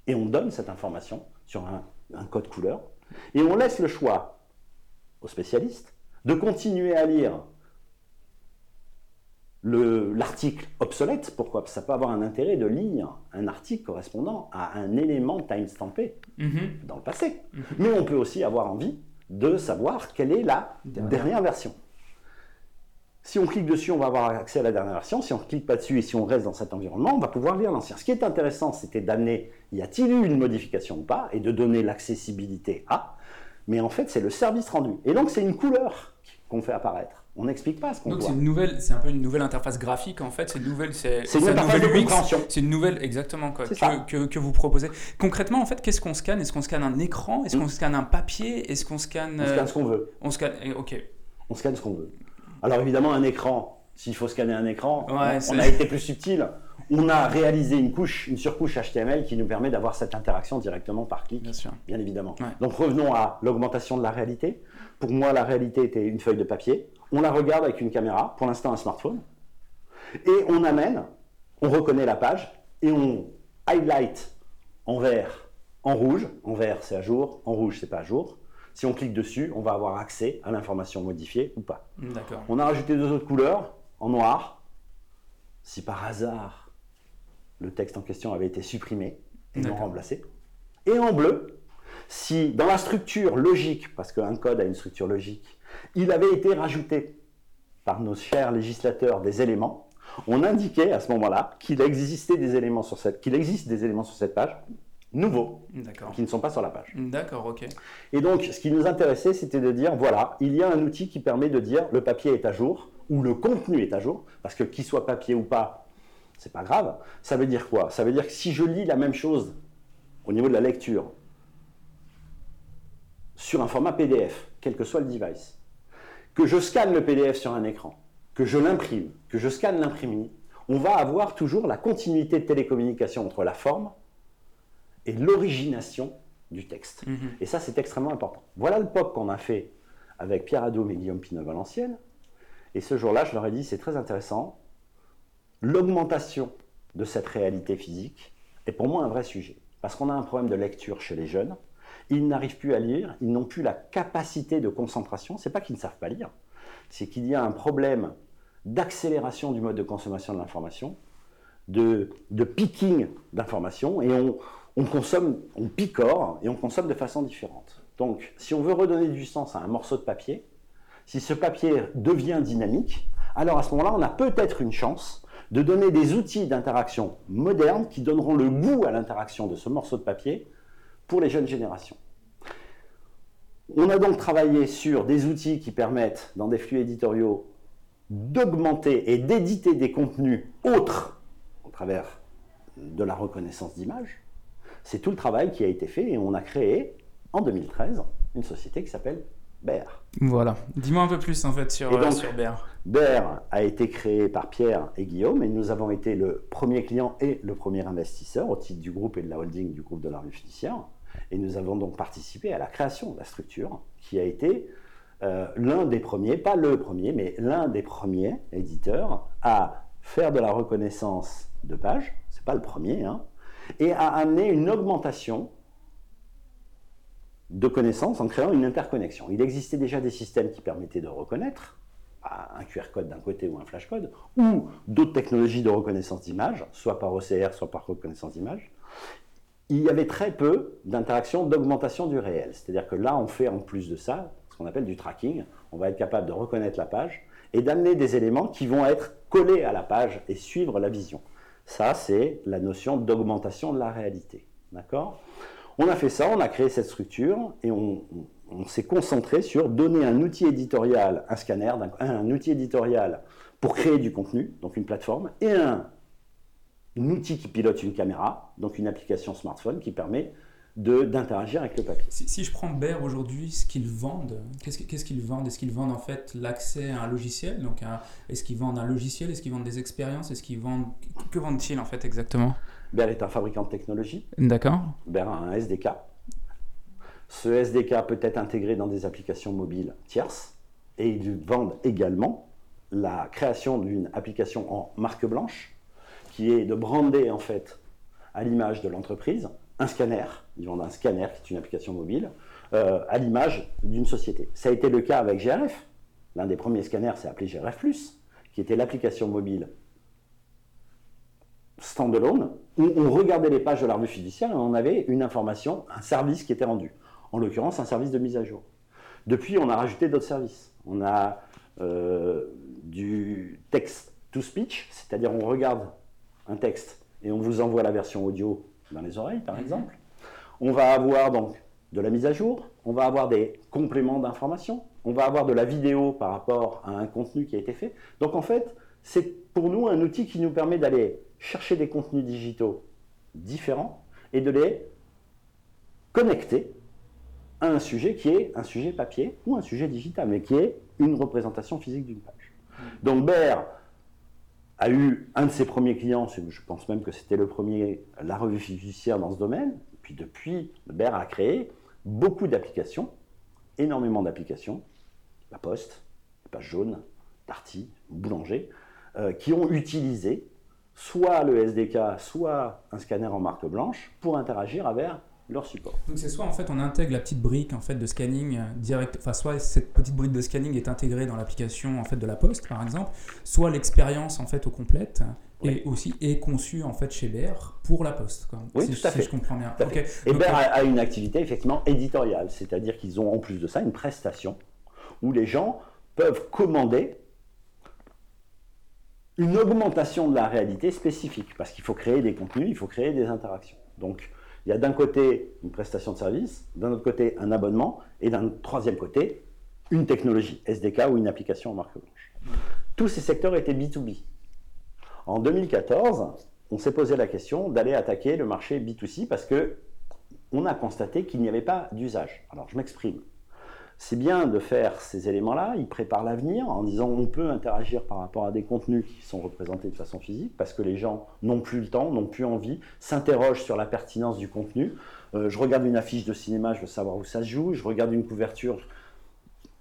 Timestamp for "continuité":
131.76-132.38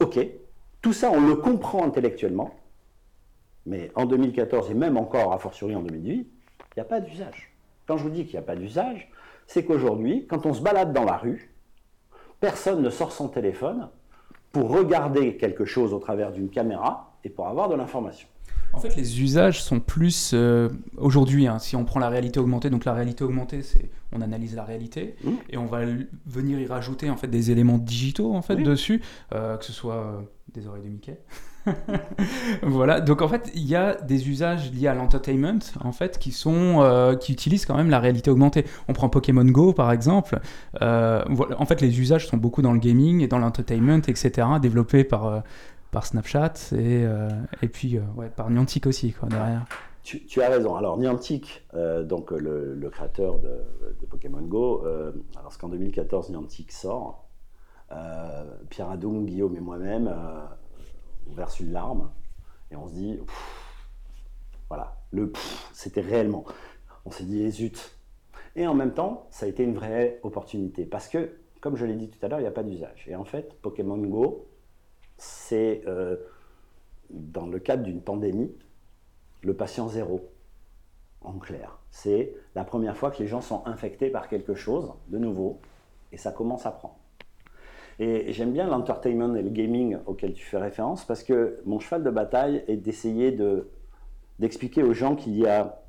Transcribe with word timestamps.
Ok, 0.02 0.20
tout 0.82 0.94
ça 0.94 1.10
on 1.12 1.26
le 1.26 1.38
comprend 1.38 1.86
intellectuellement, 1.86 2.54
mais 3.66 3.90
en 3.96 4.06
2014 4.06 4.70
et 4.70 4.74
même 4.74 4.98
encore 4.98 5.32
a 5.32 5.38
fortiori 5.38 5.76
en 5.76 5.82
2018, 5.82 6.14
il 6.18 6.26
n'y 6.76 6.82
a 6.82 6.86
pas 6.86 7.00
d'usage. 7.00 7.54
Quand 7.88 7.96
je 7.96 8.04
vous 8.04 8.10
dis 8.10 8.26
qu'il 8.26 8.34
n'y 8.34 8.40
a 8.40 8.46
pas 8.46 8.58
d'usage, 8.58 9.10
c'est 9.48 9.64
qu'aujourd'hui, 9.64 10.28
quand 10.28 10.46
on 10.46 10.54
se 10.54 10.62
balade 10.62 10.92
dans 10.92 11.06
la 11.06 11.16
rue, 11.16 11.56
personne 12.42 12.82
ne 12.82 12.90
sort 12.90 13.14
son 13.14 13.30
téléphone 13.30 13.88
pour 14.52 14.70
regarder 14.70 15.38
quelque 15.38 15.66
chose 15.66 15.94
au 15.94 16.00
travers 16.00 16.32
d'une 16.32 16.50
caméra 16.50 17.14
et 17.24 17.30
pour 17.30 17.48
avoir 17.48 17.70
de 17.70 17.76
l'information. 17.76 18.28
En 18.74 18.80
fait, 18.80 18.96
les 18.96 19.22
usages 19.22 19.64
sont 19.64 19.80
plus 19.80 20.32
euh, 20.34 20.70
aujourd'hui. 20.98 21.48
Hein, 21.48 21.60
si 21.60 21.76
on 21.76 21.86
prend 21.86 22.00
la 22.00 22.10
réalité 22.10 22.40
augmentée, 22.40 22.70
donc 22.70 22.86
la 22.86 22.94
réalité 22.94 23.24
augmentée, 23.24 23.62
c'est 23.64 23.90
on 24.12 24.22
analyse 24.22 24.56
la 24.56 24.64
réalité 24.64 25.16
mmh. 25.24 25.30
et 25.50 25.58
on 25.58 25.66
va 25.66 25.82
venir 26.26 26.60
y 26.60 26.66
rajouter 26.66 27.10
en 27.10 27.18
fait 27.18 27.28
des 27.28 27.52
éléments 27.52 27.78
digitaux 27.78 28.34
en 28.34 28.42
fait 28.42 28.58
dessus, 28.58 29.02
euh, 29.34 29.58
que 29.58 29.66
ce 29.66 29.74
soit 29.74 29.96
euh, 29.96 30.22
des 30.54 30.68
oreilles 30.68 30.84
de 30.84 30.90
Mickey. 30.90 31.20
voilà, 32.64 33.02
donc 33.02 33.22
en 33.22 33.28
fait, 33.28 33.52
il 33.54 33.68
y 33.68 33.76
a 33.76 33.96
des 33.96 34.30
usages 34.30 34.72
liés 34.72 34.88
à 34.88 34.94
l'entertainment 34.94 35.60
en 35.84 35.92
fait 35.92 36.18
qui 36.18 36.32
sont 36.32 37.18
qui 37.20 37.34
utilisent 37.34 37.66
quand 37.66 37.76
même 37.76 37.90
la 37.90 38.00
réalité 38.00 38.32
augmentée. 38.32 38.66
On 38.88 38.94
prend 38.94 39.10
Pokémon 39.10 39.46
Go 39.46 39.74
par 39.74 39.92
exemple. 39.92 40.40
en 40.82 41.66
fait, 41.68 41.82
les 41.82 42.00
usages 42.00 42.28
sont 42.28 42.38
beaucoup 42.38 42.62
dans 42.62 42.74
le 42.74 42.80
gaming 42.80 43.22
et 43.22 43.28
dans 43.28 43.40
l'entertainment, 43.40 44.02
etc., 44.08 44.48
développés 44.62 45.04
par 45.04 45.44
par 45.92 46.06
Snapchat 46.06 46.54
et, 46.72 47.04
euh, 47.06 47.30
et 47.62 47.68
puis 47.68 47.98
euh, 47.98 48.02
ouais, 48.16 48.30
par 48.30 48.50
Niantic 48.50 48.86
aussi 48.88 49.16
derrière. 49.30 49.66
Tu, 50.04 50.42
as 50.42 50.50
raison. 50.50 50.76
Alors 50.76 50.98
Niantic, 50.98 51.64
euh, 51.76 52.04
donc 52.04 52.32
le, 52.32 52.90
créateur 52.92 53.38
de, 53.40 54.06
Pokémon 54.10 54.42
Go, 54.42 54.84
alors 55.38 55.56
qu'en 55.58 55.70
2014 55.70 56.32
Niantic 56.32 56.72
sort, 56.72 57.28
Pierre 58.70 58.90
Adoum, 58.90 59.26
Guillaume 59.26 59.56
et 59.56 59.60
moi-même, 59.60 60.12
on 61.30 61.34
verse 61.34 61.60
une 61.60 61.72
larme 61.72 62.12
et 62.72 62.76
on 62.76 62.88
se 62.88 62.94
dit, 62.94 63.20
voilà, 64.68 64.98
le 65.12 65.32
c'était 65.74 66.02
réellement. 66.02 66.46
On 67.06 67.12
s'est 67.12 67.24
dit, 67.24 67.50
zut. 67.52 67.96
Et 68.56 68.68
en 68.68 68.74
même 68.74 68.94
temps, 68.94 69.28
ça 69.32 69.46
a 69.46 69.50
été 69.50 69.64
une 69.64 69.74
vraie 69.74 70.20
opportunité 70.24 70.86
parce 70.86 71.08
que, 71.08 71.38
comme 71.62 71.76
je 71.76 71.86
l'ai 71.86 71.96
dit 71.96 72.10
tout 72.10 72.24
à 72.26 72.30
l'heure, 72.30 72.40
il 72.40 72.44
n'y 72.44 72.48
a 72.48 72.52
pas 72.52 72.64
d'usage. 72.64 73.06
Et 73.08 73.16
en 73.16 73.26
fait, 73.26 73.60
Pokémon 73.62 73.98
Go, 73.98 74.48
c'est, 75.18 75.82
euh, 75.88 76.18
dans 77.10 77.48
le 77.48 77.60
cadre 77.60 77.84
d'une 77.84 78.02
pandémie, 78.02 78.54
le 79.42 79.56
patient 79.56 79.88
zéro, 79.88 80.30
en 81.22 81.34
clair. 81.34 81.80
C'est 81.92 82.36
la 82.56 82.64
première 82.64 82.98
fois 82.98 83.12
que 83.12 83.22
les 83.22 83.28
gens 83.28 83.42
sont 83.42 83.66
infectés 83.66 84.10
par 84.10 84.30
quelque 84.30 84.54
chose 84.54 84.94
de 85.08 85.18
nouveau, 85.18 85.60
et 86.12 86.18
ça 86.18 86.32
commence 86.32 86.66
à 86.66 86.72
prendre. 86.72 86.99
Et 88.00 88.32
j'aime 88.32 88.54
bien 88.54 88.68
l'entertainment 88.68 89.36
et 89.36 89.42
le 89.42 89.50
gaming 89.50 89.98
auquel 90.06 90.34
tu 90.34 90.46
fais 90.46 90.58
référence, 90.58 91.04
parce 91.06 91.22
que 91.22 91.58
mon 91.66 91.80
cheval 91.80 92.04
de 92.04 92.10
bataille 92.10 92.64
est 92.68 92.78
d'essayer 92.78 93.34
de, 93.34 93.70
d'expliquer 94.40 94.84
aux 94.84 94.94
gens 94.94 95.16
qu'il 95.16 95.38
y 95.38 95.46
a 95.46 95.82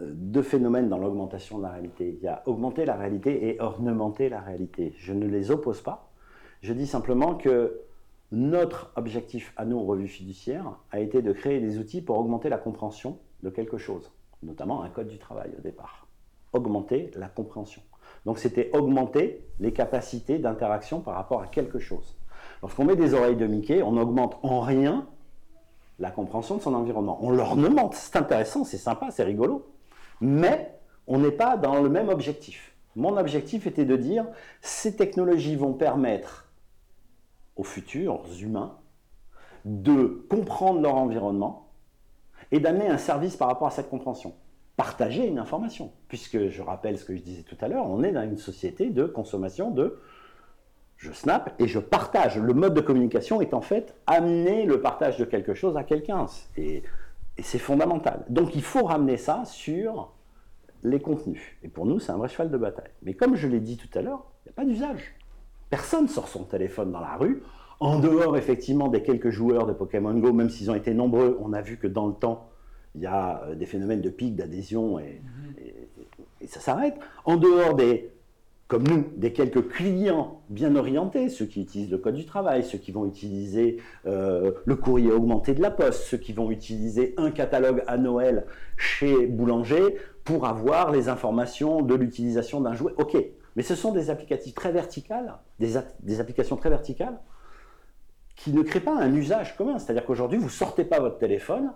euh, 0.00 0.10
deux 0.14 0.42
phénomènes 0.42 0.88
dans 0.88 0.98
l'augmentation 0.98 1.58
de 1.58 1.62
la 1.62 1.70
réalité. 1.70 2.16
Il 2.18 2.24
y 2.24 2.28
a 2.28 2.42
augmenter 2.46 2.84
la 2.84 2.96
réalité 2.96 3.48
et 3.48 3.60
ornementer 3.60 4.28
la 4.28 4.40
réalité. 4.40 4.94
Je 4.98 5.12
ne 5.12 5.26
les 5.26 5.52
oppose 5.52 5.80
pas. 5.80 6.10
Je 6.60 6.72
dis 6.72 6.88
simplement 6.88 7.36
que 7.36 7.82
notre 8.32 8.92
objectif 8.96 9.52
à 9.56 9.64
nous, 9.64 9.82
revue 9.84 10.08
fiduciaire, 10.08 10.76
a 10.90 10.98
été 10.98 11.22
de 11.22 11.32
créer 11.32 11.60
des 11.60 11.78
outils 11.78 12.02
pour 12.02 12.18
augmenter 12.18 12.48
la 12.48 12.58
compréhension 12.58 13.18
de 13.44 13.50
quelque 13.50 13.78
chose, 13.78 14.10
notamment 14.42 14.82
un 14.82 14.90
code 14.90 15.08
du 15.08 15.18
travail 15.18 15.52
au 15.56 15.60
départ. 15.60 16.08
Augmenter 16.52 17.12
la 17.14 17.28
compréhension. 17.28 17.82
Donc 18.26 18.38
c'était 18.38 18.70
augmenter 18.72 19.44
les 19.60 19.72
capacités 19.72 20.38
d'interaction 20.38 21.00
par 21.00 21.14
rapport 21.14 21.42
à 21.42 21.46
quelque 21.46 21.78
chose. 21.78 22.16
Lorsqu'on 22.62 22.84
met 22.84 22.96
des 22.96 23.14
oreilles 23.14 23.36
de 23.36 23.46
Mickey, 23.46 23.82
on 23.82 23.96
augmente 23.96 24.38
en 24.42 24.60
rien 24.60 25.06
la 25.98 26.10
compréhension 26.10 26.56
de 26.56 26.62
son 26.62 26.74
environnement. 26.74 27.18
On 27.22 27.30
l'ornemente, 27.30 27.94
c'est 27.94 28.16
intéressant, 28.16 28.64
c'est 28.64 28.78
sympa, 28.78 29.10
c'est 29.10 29.24
rigolo. 29.24 29.66
Mais 30.20 30.78
on 31.06 31.18
n'est 31.18 31.32
pas 31.32 31.56
dans 31.56 31.80
le 31.80 31.88
même 31.88 32.08
objectif. 32.08 32.74
Mon 32.96 33.16
objectif 33.16 33.66
était 33.66 33.84
de 33.84 33.96
dire, 33.96 34.26
ces 34.60 34.96
technologies 34.96 35.56
vont 35.56 35.72
permettre 35.72 36.48
aux 37.56 37.64
futurs 37.64 38.24
humains 38.40 38.76
de 39.64 40.26
comprendre 40.28 40.80
leur 40.80 40.96
environnement 40.96 41.68
et 42.50 42.60
d'amener 42.60 42.88
un 42.88 42.98
service 42.98 43.36
par 43.36 43.48
rapport 43.48 43.68
à 43.68 43.70
cette 43.70 43.90
compréhension. 43.90 44.34
Partager 44.78 45.26
une 45.26 45.40
information, 45.40 45.90
puisque 46.06 46.50
je 46.50 46.62
rappelle 46.62 46.98
ce 46.98 47.04
que 47.04 47.16
je 47.16 47.20
disais 47.20 47.42
tout 47.42 47.56
à 47.60 47.66
l'heure, 47.66 47.84
on 47.90 48.04
est 48.04 48.12
dans 48.12 48.22
une 48.22 48.38
société 48.38 48.90
de 48.90 49.06
consommation 49.06 49.72
de 49.72 49.98
je 50.98 51.10
snap 51.10 51.52
et 51.58 51.66
je 51.66 51.80
partage. 51.80 52.38
Le 52.38 52.54
mode 52.54 52.74
de 52.74 52.80
communication 52.80 53.40
est 53.40 53.54
en 53.54 53.60
fait 53.60 53.96
amener 54.06 54.66
le 54.66 54.80
partage 54.80 55.18
de 55.18 55.24
quelque 55.24 55.52
chose 55.52 55.76
à 55.76 55.82
quelqu'un. 55.82 56.26
Et, 56.56 56.84
c'est 57.40 57.58
fondamental. 57.58 58.24
Donc 58.28 58.54
il 58.54 58.62
faut 58.62 58.84
ramener 58.84 59.16
ça 59.16 59.44
sur 59.46 60.12
les 60.84 61.00
contenus. 61.00 61.42
Et 61.64 61.68
pour 61.68 61.84
nous, 61.84 61.98
c'est 61.98 62.12
un 62.12 62.16
vrai 62.16 62.28
cheval 62.28 62.48
de 62.48 62.56
bataille. 62.56 62.92
Mais 63.02 63.14
comme 63.14 63.34
je 63.34 63.48
l'ai 63.48 63.58
dit 63.58 63.78
tout 63.78 63.98
à 63.98 64.02
l'heure, 64.02 64.30
il 64.44 64.48
n'y 64.48 64.50
a 64.50 64.54
pas 64.54 64.64
d'usage. 64.64 65.12
Personne 65.70 66.06
sort 66.06 66.28
son 66.28 66.44
téléphone 66.44 66.92
dans 66.92 67.00
la 67.00 67.16
rue 67.16 67.42
En 67.80 67.98
dehors, 67.98 68.36
effectivement, 68.36 68.86
des 68.86 69.02
quelques 69.02 69.30
joueurs 69.30 69.66
de 69.66 69.72
Pokémon 69.72 70.14
Go, 70.14 70.32
même 70.32 70.50
s'ils 70.50 70.70
ont 70.70 70.76
été 70.76 70.94
nombreux, 70.94 71.36
on 71.40 71.52
a 71.52 71.62
vu 71.62 71.78
que 71.78 71.88
dans 71.88 72.06
le 72.06 72.14
temps, 72.14 72.48
il 72.98 73.02
y 73.02 73.06
a 73.06 73.42
euh, 73.44 73.54
des 73.54 73.66
phénomènes 73.66 74.00
de 74.00 74.10
pic, 74.10 74.34
d'adhésion, 74.34 74.98
et, 74.98 75.22
et, 76.40 76.46
ça 76.46 76.60
s'arrête. 76.60 76.96
En 77.24 77.36
dehors 77.36 77.74
des, 77.74 78.10
comme 78.66 78.86
nous, 78.86 79.04
des 79.16 79.32
quelques 79.32 79.68
clients 79.68 80.42
bien 80.48 80.74
orientés, 80.74 81.28
ceux 81.28 81.46
qui 81.46 81.62
utilisent 81.62 81.90
le 81.90 81.98
code 81.98 82.16
du 82.16 82.26
travail, 82.26 82.64
ceux 82.64 82.78
qui 82.78 82.90
vont 82.90 83.06
utiliser 83.06 83.78
euh, 84.06 84.52
le 84.64 84.76
courrier 84.76 85.12
augmenté 85.12 85.54
de 85.54 85.62
la 85.62 85.70
poste, 85.70 86.02
ceux 86.04 86.16
qui 86.16 86.32
vont 86.32 86.50
utiliser 86.50 87.14
un 87.16 87.30
catalogue 87.30 87.84
à 87.86 87.96
Noël 87.98 88.46
chez 88.76 89.26
Boulanger 89.26 89.96
pour 90.24 90.46
avoir 90.46 90.90
les 90.90 91.08
informations 91.08 91.82
de 91.82 91.94
l'utilisation 91.94 92.60
d'un 92.60 92.74
jouet. 92.74 92.92
Ok, 92.98 93.16
mais 93.54 93.62
ce 93.62 93.76
sont 93.76 93.92
des 93.92 94.10
applicatifs 94.10 94.54
très 94.54 94.72
verticales, 94.72 95.38
des, 95.60 95.74
des 96.00 96.20
applications 96.20 96.56
très 96.56 96.70
verticales 96.70 97.18
qui 98.34 98.52
ne 98.52 98.62
créent 98.62 98.80
pas 98.80 98.96
un 98.96 99.14
usage 99.14 99.56
commun. 99.56 99.78
C'est-à-dire 99.78 100.04
qu'aujourd'hui, 100.04 100.38
vous 100.38 100.46
ne 100.46 100.50
sortez 100.50 100.84
pas 100.84 101.00
votre 101.00 101.18
téléphone, 101.18 101.72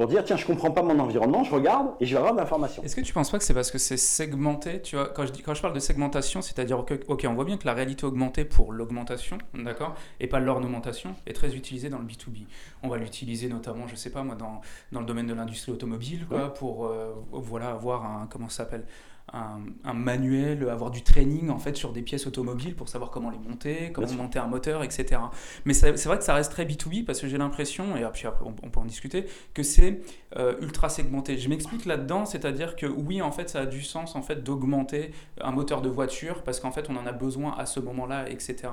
pour 0.00 0.08
dire 0.08 0.24
tiens 0.24 0.38
je 0.38 0.46
comprends 0.46 0.70
pas 0.70 0.80
mon 0.82 0.98
environnement, 0.98 1.44
je 1.44 1.54
regarde 1.54 1.88
et 2.00 2.06
je 2.06 2.12
vais 2.12 2.16
avoir 2.16 2.32
de 2.32 2.38
l'information. 2.38 2.82
Est-ce 2.82 2.96
que 2.96 3.02
tu 3.02 3.12
penses 3.12 3.30
pas 3.30 3.36
que 3.36 3.44
c'est 3.44 3.52
parce 3.52 3.70
que 3.70 3.76
c'est 3.76 3.98
segmenté 3.98 4.80
Tu 4.80 4.96
vois, 4.96 5.10
quand 5.10 5.26
je 5.26 5.30
dis 5.30 5.42
quand 5.42 5.52
je 5.52 5.60
parle 5.60 5.74
de 5.74 5.78
segmentation, 5.78 6.40
c'est-à-dire 6.40 6.86
que 6.86 6.94
ok 7.06 7.26
on 7.28 7.34
voit 7.34 7.44
bien 7.44 7.58
que 7.58 7.66
la 7.66 7.74
réalité 7.74 8.06
augmentée 8.06 8.46
pour 8.46 8.72
l'augmentation, 8.72 9.36
d'accord, 9.52 9.94
et 10.18 10.26
pas 10.26 10.40
l'ornementation, 10.40 11.14
est 11.26 11.34
très 11.34 11.54
utilisée 11.54 11.90
dans 11.90 11.98
le 11.98 12.06
B2B. 12.06 12.46
On 12.82 12.88
va 12.88 12.96
l'utiliser 12.96 13.50
notamment, 13.50 13.86
je 13.88 13.94
sais 13.94 14.08
pas 14.08 14.22
moi, 14.22 14.36
dans, 14.36 14.62
dans 14.90 15.00
le 15.00 15.06
domaine 15.06 15.26
de 15.26 15.34
l'industrie 15.34 15.70
automobile, 15.70 16.24
quoi, 16.26 16.54
pour 16.54 16.86
euh, 16.86 17.12
voilà 17.32 17.68
avoir 17.68 18.06
un 18.06 18.26
comment 18.26 18.48
ça 18.48 18.64
s'appelle 18.64 18.86
un, 19.32 19.94
manuel, 19.94 20.68
avoir 20.68 20.90
du 20.90 21.02
training 21.02 21.50
en 21.50 21.58
fait 21.58 21.76
sur 21.76 21.92
des 21.92 22.02
pièces 22.02 22.26
automobiles 22.26 22.74
pour 22.74 22.88
savoir 22.88 23.10
comment 23.10 23.30
les 23.30 23.38
monter, 23.38 23.92
comment 23.92 24.12
monter 24.12 24.38
un 24.38 24.46
moteur, 24.46 24.82
etc. 24.82 25.20
Mais 25.64 25.74
c'est 25.74 26.04
vrai 26.04 26.18
que 26.18 26.24
ça 26.24 26.34
reste 26.34 26.52
très 26.52 26.64
B2B 26.64 27.04
parce 27.04 27.20
que 27.20 27.28
j'ai 27.28 27.38
l'impression, 27.38 27.96
et 27.96 28.04
puis 28.12 28.26
après 28.26 28.44
on, 28.44 28.52
peut 28.52 28.80
en 28.80 28.84
discuter, 28.84 29.26
que 29.54 29.62
c'est 29.62 30.00
euh, 30.36 30.54
ultra 30.60 30.88
segmenté. 30.88 31.38
Je 31.38 31.48
m'explique 31.48 31.86
là-dedans, 31.86 32.24
c'est-à-dire 32.24 32.76
que 32.76 32.86
oui, 32.86 33.22
en 33.22 33.32
fait, 33.32 33.48
ça 33.50 33.60
a 33.60 33.66
du 33.66 33.82
sens 33.82 34.16
en 34.16 34.22
fait 34.22 34.42
d'augmenter 34.42 35.12
un 35.40 35.52
moteur 35.52 35.82
de 35.82 35.88
voiture 35.88 36.42
parce 36.42 36.60
qu'en 36.60 36.72
fait 36.72 36.88
on 36.90 36.96
en 36.96 37.06
a 37.06 37.12
besoin 37.12 37.54
à 37.56 37.66
ce 37.66 37.80
moment-là, 37.80 38.28
etc. 38.28 38.68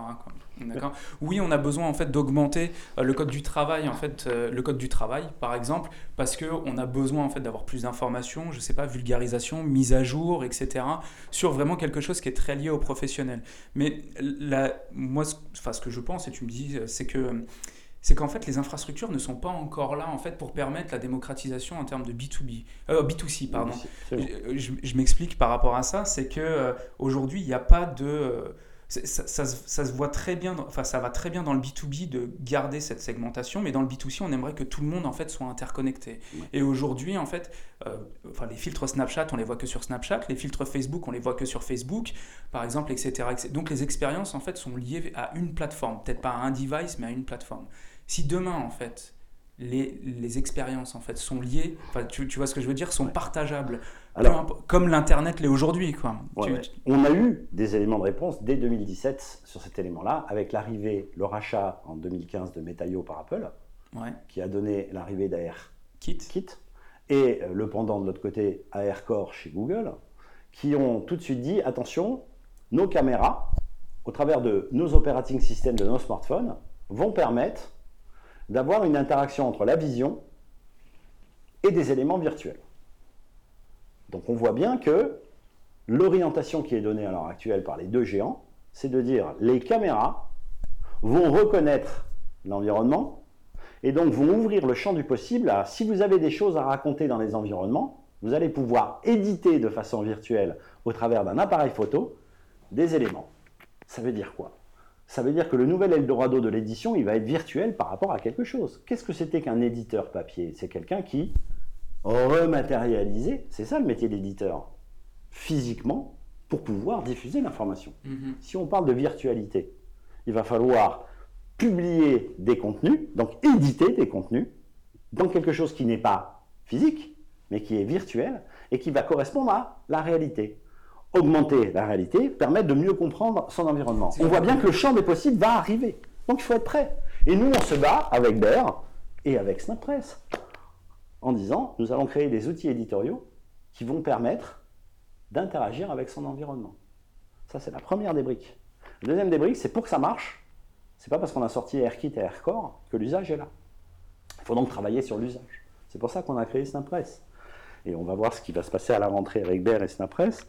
D'accord? 0.59 0.93
Oui, 1.21 1.39
on 1.39 1.51
a 1.51 1.57
besoin 1.57 1.87
en 1.87 1.93
fait 1.93 2.09
d'augmenter 2.11 2.71
euh, 2.97 3.03
le 3.03 3.13
code 3.13 3.29
du 3.29 3.43
travail, 3.43 3.87
en 3.87 3.93
fait, 3.93 4.25
euh, 4.27 4.49
le 4.49 4.61
code 4.61 4.77
du 4.77 4.89
travail 4.89 5.23
par 5.39 5.53
exemple, 5.53 5.89
parce 6.15 6.35
qu'on 6.35 6.77
a 6.77 6.85
besoin 6.85 7.25
en 7.25 7.29
fait 7.29 7.39
d'avoir 7.39 7.65
plus 7.65 7.83
d'informations, 7.83 8.51
je 8.51 8.59
sais 8.59 8.73
pas, 8.73 8.85
vulgarisation, 8.85 9.63
mise 9.63 9.93
à 9.93 10.03
jour, 10.03 10.43
etc., 10.47 10.85
sur 11.29 11.51
vraiment 11.51 11.75
quelque 11.75 12.01
chose 12.01 12.21
qui 12.21 12.29
est 12.29 12.35
très 12.35 12.55
lié 12.55 12.69
au 12.69 12.79
professionnel. 12.79 13.43
Mais 13.75 14.01
là, 14.19 14.73
moi, 14.91 15.23
enfin, 15.57 15.73
ce 15.73 15.81
que 15.81 15.91
je 15.91 15.99
pense, 15.99 16.27
et 16.27 16.31
tu 16.31 16.45
me 16.45 16.49
dis, 16.49 16.79
c'est 16.87 17.05
que 17.05 17.45
c'est 18.07 18.15
qu'en 18.15 18.29
fait 18.29 18.45
les 18.45 18.57
infrastructures 18.57 19.11
ne 19.11 19.17
sont 19.17 19.35
pas 19.35 19.49
encore 19.49 19.97
là 19.97 20.07
en 20.07 20.17
fait 20.17 20.37
pour 20.37 20.53
permettre 20.53 20.93
la 20.93 20.97
démocratisation 20.97 21.77
en 21.77 21.83
termes 21.83 22.05
de 22.05 22.13
B2B, 22.13 22.63
euh, 22.89 23.03
B2C 23.03 23.49
pardon. 23.49 23.73
je, 24.11 24.95
m'explique 24.95 25.37
par 25.37 25.49
rapport 25.49 25.75
à 25.75 25.83
ça, 25.83 26.05
c'est 26.05 26.29
que 26.29 26.39
euh, 26.39 26.73
aujourd'hui 26.99 27.41
il 27.41 27.47
n'y 27.47 27.53
a 27.53 27.59
pas 27.59 27.85
de 27.85 28.55
ça, 28.89 29.45
se 29.45 29.91
voit 29.91 30.07
très 30.07 30.37
bien, 30.37 30.55
enfin 30.59 30.85
ça 30.85 30.99
va 30.99 31.09
très 31.09 31.29
bien 31.29 31.43
dans 31.43 31.53
le 31.53 31.59
B2B 31.59 32.07
de 32.07 32.31
garder 32.39 32.79
cette 32.79 33.01
segmentation, 33.01 33.61
mais 33.61 33.73
dans 33.73 33.81
le 33.81 33.87
B2C, 33.87 34.19
on 34.21 34.31
aimerait 34.31 34.53
que 34.53 34.63
tout 34.63 34.81
le 34.81 34.87
monde 34.87 35.05
en 35.05 35.11
fait 35.11 35.29
soit 35.29 35.47
interconnecté. 35.47 36.21
Et 36.53 36.61
aujourd'hui, 36.61 37.17
en 37.17 37.25
fait, 37.25 37.51
euh, 37.85 37.97
enfin 38.29 38.45
les 38.45 38.55
filtres 38.55 38.87
Snapchat, 38.87 39.27
on 39.33 39.35
les 39.35 39.43
voit 39.43 39.57
que 39.57 39.67
sur 39.67 39.83
Snapchat, 39.83 40.21
les 40.29 40.35
filtres 40.35 40.65
Facebook, 40.65 41.05
on 41.07 41.11
les 41.11 41.19
voit 41.19 41.33
que 41.33 41.45
sur 41.45 41.63
Facebook, 41.63 42.13
par 42.51 42.63
exemple, 42.63 42.93
etc. 42.93 43.27
Donc 43.51 43.69
les 43.69 43.83
expériences 43.83 44.35
en 44.35 44.39
fait 44.39 44.57
sont 44.57 44.75
liées 44.77 45.11
à 45.15 45.35
une 45.35 45.53
plateforme, 45.53 46.01
peut-être 46.03 46.21
pas 46.21 46.31
à 46.31 46.37
un 46.37 46.51
device, 46.51 46.97
mais 46.97 47.07
à 47.07 47.11
une 47.11 47.25
plateforme. 47.25 47.67
Si 48.07 48.23
demain 48.23 48.55
en 48.55 48.69
fait 48.69 49.16
les, 49.59 49.99
les 50.03 50.37
expériences 50.37 50.93
en 50.95 50.99
fait 50.99 51.17
sont 51.17 51.41
liées, 51.41 51.77
enfin 51.89 52.05
tu, 52.05 52.27
tu, 52.27 52.37
vois 52.37 52.47
ce 52.47 52.53
que 52.53 52.61
je 52.61 52.67
veux 52.67 52.73
dire, 52.73 52.93
sont 52.93 53.07
partageables 53.07 53.79
comme 54.67 54.87
l'Internet 54.87 55.39
l'est 55.39 55.47
aujourd'hui. 55.47 55.95
On 56.85 57.03
a 57.03 57.11
eu 57.11 57.47
des 57.51 57.75
éléments 57.75 57.99
de 57.99 58.03
réponse 58.03 58.41
dès 58.43 58.55
2017 58.55 59.41
sur 59.45 59.61
cet 59.61 59.79
élément-là, 59.79 60.25
avec 60.27 60.51
l'arrivée, 60.51 61.11
le 61.15 61.25
rachat 61.25 61.81
en 61.85 61.95
2015 61.95 62.53
de 62.53 62.61
Metaio 62.61 63.03
par 63.03 63.19
Apple, 63.19 63.49
qui 64.27 64.41
a 64.41 64.47
donné 64.47 64.89
l'arrivée 64.91 65.27
d'AR 65.27 65.71
Kit. 65.99 66.19
et 67.09 67.41
euh, 67.41 67.53
le 67.53 67.69
pendant 67.69 67.99
de 67.99 68.05
l'autre 68.05 68.21
côté, 68.21 68.65
AirCore 68.73 69.33
chez 69.33 69.49
Google, 69.49 69.93
qui 70.51 70.75
ont 70.75 71.01
tout 71.01 71.15
de 71.15 71.21
suite 71.21 71.41
dit 71.41 71.61
attention, 71.61 72.23
nos 72.71 72.87
caméras, 72.87 73.51
au 74.05 74.11
travers 74.11 74.41
de 74.41 74.69
nos 74.71 74.93
operating 74.93 75.39
systems 75.39 75.75
de 75.75 75.85
nos 75.85 75.99
smartphones, 75.99 76.55
vont 76.89 77.11
permettre 77.11 77.73
d'avoir 78.49 78.83
une 78.83 78.95
interaction 78.95 79.47
entre 79.47 79.65
la 79.65 79.75
vision 79.75 80.21
et 81.63 81.71
des 81.71 81.91
éléments 81.91 82.17
virtuels. 82.17 82.59
Donc 84.09 84.29
on 84.29 84.33
voit 84.33 84.53
bien 84.53 84.77
que 84.77 85.19
l'orientation 85.87 86.61
qui 86.61 86.75
est 86.75 86.81
donnée 86.81 87.05
à 87.05 87.11
l'heure 87.11 87.27
actuelle 87.27 87.63
par 87.63 87.77
les 87.77 87.87
deux 87.87 88.03
géants, 88.03 88.43
c'est 88.71 88.89
de 88.89 89.01
dire 89.01 89.33
les 89.39 89.59
caméras 89.59 90.29
vont 91.01 91.31
reconnaître 91.31 92.05
l'environnement 92.45 93.23
et 93.83 93.91
donc 93.91 94.13
vont 94.13 94.29
ouvrir 94.29 94.65
le 94.65 94.73
champ 94.73 94.93
du 94.93 95.03
possible 95.03 95.49
à 95.49 95.65
si 95.65 95.85
vous 95.85 96.01
avez 96.01 96.19
des 96.19 96.31
choses 96.31 96.57
à 96.57 96.63
raconter 96.63 97.07
dans 97.07 97.17
les 97.17 97.35
environnements, 97.35 98.05
vous 98.21 98.33
allez 98.33 98.49
pouvoir 98.49 99.01
éditer 99.03 99.59
de 99.59 99.69
façon 99.69 100.01
virtuelle 100.01 100.57
au 100.85 100.93
travers 100.93 101.23
d'un 101.23 101.37
appareil 101.37 101.69
photo 101.69 102.17
des 102.71 102.95
éléments. 102.95 103.29
Ça 103.85 104.01
veut 104.01 104.11
dire 104.11 104.33
quoi? 104.35 104.56
Ça 105.07 105.23
veut 105.23 105.31
dire 105.31 105.49
que 105.49 105.55
le 105.55 105.65
nouvel 105.65 105.93
Eldorado 105.93 106.41
de 106.41 106.49
l'édition, 106.49 106.95
il 106.95 107.05
va 107.05 107.15
être 107.15 107.23
virtuel 107.23 107.75
par 107.75 107.89
rapport 107.89 108.11
à 108.11 108.19
quelque 108.19 108.43
chose. 108.43 108.83
Qu'est-ce 108.85 109.05
que 109.05 109.13
c'était 109.13 109.41
qu'un 109.41 109.61
éditeur 109.61 110.11
papier? 110.11 110.53
C'est 110.55 110.67
quelqu'un 110.67 111.01
qui 111.01 111.33
rematérialiser, 112.03 113.47
c'est 113.49 113.65
ça 113.65 113.79
le 113.79 113.85
métier 113.85 114.07
d'éditeur, 114.07 114.69
physiquement, 115.29 116.17
pour 116.47 116.63
pouvoir 116.63 117.03
diffuser 117.03 117.41
l'information. 117.41 117.93
Mhm. 118.05 118.35
Si 118.39 118.55
on 118.55 118.65
parle 118.65 118.85
de 118.85 118.93
virtualité, 118.93 119.73
il 120.25 120.33
va 120.33 120.43
falloir 120.43 121.05
publier 121.57 122.33
des 122.37 122.57
contenus, 122.57 122.99
donc 123.15 123.43
éditer 123.43 123.93
des 123.93 124.07
contenus, 124.07 124.47
dans 125.13 125.27
quelque 125.27 125.51
chose 125.51 125.73
qui 125.73 125.85
n'est 125.85 125.97
pas 125.97 126.47
physique, 126.65 127.17
mais 127.49 127.61
qui 127.61 127.75
est 127.75 127.83
virtuel, 127.83 128.43
et 128.71 128.79
qui 128.79 128.91
va 128.91 129.03
correspondre 129.03 129.51
à 129.51 129.83
la 129.89 130.01
réalité. 130.01 130.59
Augmenter 131.13 131.71
la 131.71 131.85
réalité, 131.85 132.29
permettre 132.29 132.67
de 132.67 132.73
mieux 132.73 132.93
comprendre 132.93 133.47
son 133.49 133.67
environnement. 133.67 134.11
On 134.19 134.27
voit 134.27 134.41
bien 134.41 134.57
que 134.57 134.67
le 134.67 134.71
champ 134.71 134.93
des 134.93 135.01
possibles 135.01 135.37
va 135.37 135.53
arriver. 135.53 135.99
Donc 136.27 136.39
il 136.41 136.43
faut 136.43 136.53
être 136.53 136.63
prêt. 136.63 136.95
Et 137.25 137.35
nous, 137.35 137.49
on 137.49 137.61
se 137.61 137.75
bat 137.75 138.07
avec 138.11 138.39
Bayer 138.39 138.63
et 139.25 139.37
avec 139.37 139.61
SnapPress 139.61 140.21
en 141.21 141.33
disant 141.33 141.75
nous 141.79 141.91
allons 141.91 142.05
créer 142.05 142.29
des 142.29 142.47
outils 142.47 142.69
éditoriaux 142.69 143.27
qui 143.73 143.83
vont 143.83 144.01
permettre 144.01 144.61
d'interagir 145.31 145.91
avec 145.91 146.09
son 146.09 146.25
environnement. 146.25 146.75
Ça, 147.47 147.59
c'est 147.59 147.71
la 147.71 147.79
première 147.79 148.13
des 148.13 148.23
briques. 148.23 148.57
La 149.01 149.09
deuxième 149.09 149.29
des 149.29 149.37
briques, 149.37 149.57
c'est 149.57 149.69
pour 149.69 149.83
que 149.83 149.89
ça 149.89 149.99
marche, 149.99 150.43
c'est 150.97 151.09
pas 151.09 151.19
parce 151.19 151.31
qu'on 151.31 151.43
a 151.43 151.49
sorti 151.49 151.77
AirKit 151.77 152.13
et 152.15 152.19
AirCore 152.19 152.81
que 152.89 152.97
l'usage 152.97 153.31
est 153.31 153.37
là. 153.37 153.47
Il 154.39 154.45
faut 154.45 154.55
donc 154.55 154.69
travailler 154.69 155.01
sur 155.01 155.17
l'usage. 155.17 155.65
C'est 155.89 155.99
pour 155.99 156.09
ça 156.09 156.21
qu'on 156.21 156.37
a 156.37 156.45
créé 156.45 156.65
SnapPress. 156.65 157.21
Et 157.85 157.95
on 157.95 158.03
va 158.03 158.15
voir 158.15 158.33
ce 158.33 158.41
qui 158.41 158.51
va 158.51 158.63
se 158.63 158.71
passer 158.71 158.93
à 158.93 158.99
la 158.99 159.07
rentrée 159.07 159.41
avec 159.41 159.63
Bear 159.63 159.81
et 159.83 159.87
SnapPress. 159.87 160.47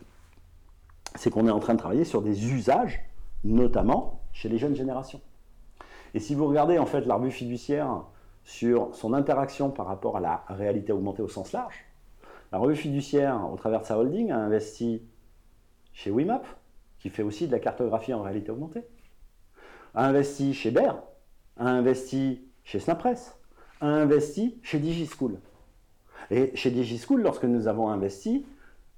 C'est 1.15 1.31
qu'on 1.31 1.47
est 1.47 1.51
en 1.51 1.61
train 1.61 1.75
de 1.75 1.79
travailler 1.79 2.05
sur 2.05 2.23
des 2.23 2.53
usages, 2.53 3.01
notamment 3.45 4.23
chez 4.33 4.49
les 4.49 4.59
jeunes 4.59 4.75
générations. 4.75 5.21
Et 6.15 6.21
si 6.21 6.35
vous 6.35 6.47
regardez 6.47 6.79
en 6.79 6.87
fait 6.87 7.03
la 7.07 7.17
revue 7.17 7.31
fiduciaire 7.31 8.05
sur 8.49 8.95
son 8.95 9.13
interaction 9.13 9.71
par 9.71 9.87
rapport 9.87 10.17
à 10.17 10.21
la 10.21 10.45
réalité 10.49 10.91
augmentée 10.91 11.21
au 11.21 11.29
sens 11.29 11.53
large. 11.53 11.85
La 12.51 12.57
revue 12.57 12.77
fiduciaire, 12.77 13.47
au 13.53 13.57
travers 13.57 13.83
de 13.83 13.87
sa 13.87 13.99
holding, 13.99 14.31
a 14.31 14.39
investi 14.39 15.03
chez 15.93 16.11
Wimap, 16.11 16.47
qui 16.99 17.11
fait 17.11 17.23
aussi 17.23 17.47
de 17.47 17.53
la 17.53 17.59
cartographie 17.59 18.15
en 18.15 18.23
réalité 18.23 18.51
augmentée, 18.51 18.85
a 19.95 20.07
investi 20.07 20.55
chez 20.55 20.71
Bayer, 20.71 20.93
a 21.59 21.69
investi 21.69 22.49
chez 22.65 22.81
SnapPress, 22.81 23.39
a 23.83 23.87
investi 23.87 24.59
chez 24.63 24.79
DigiSchool. 24.79 25.39
Et 26.31 26.57
chez 26.57 26.71
DigiSchool, 26.71 27.21
lorsque 27.21 27.45
nous 27.45 27.69
avons 27.69 27.91
investi, 27.91 28.47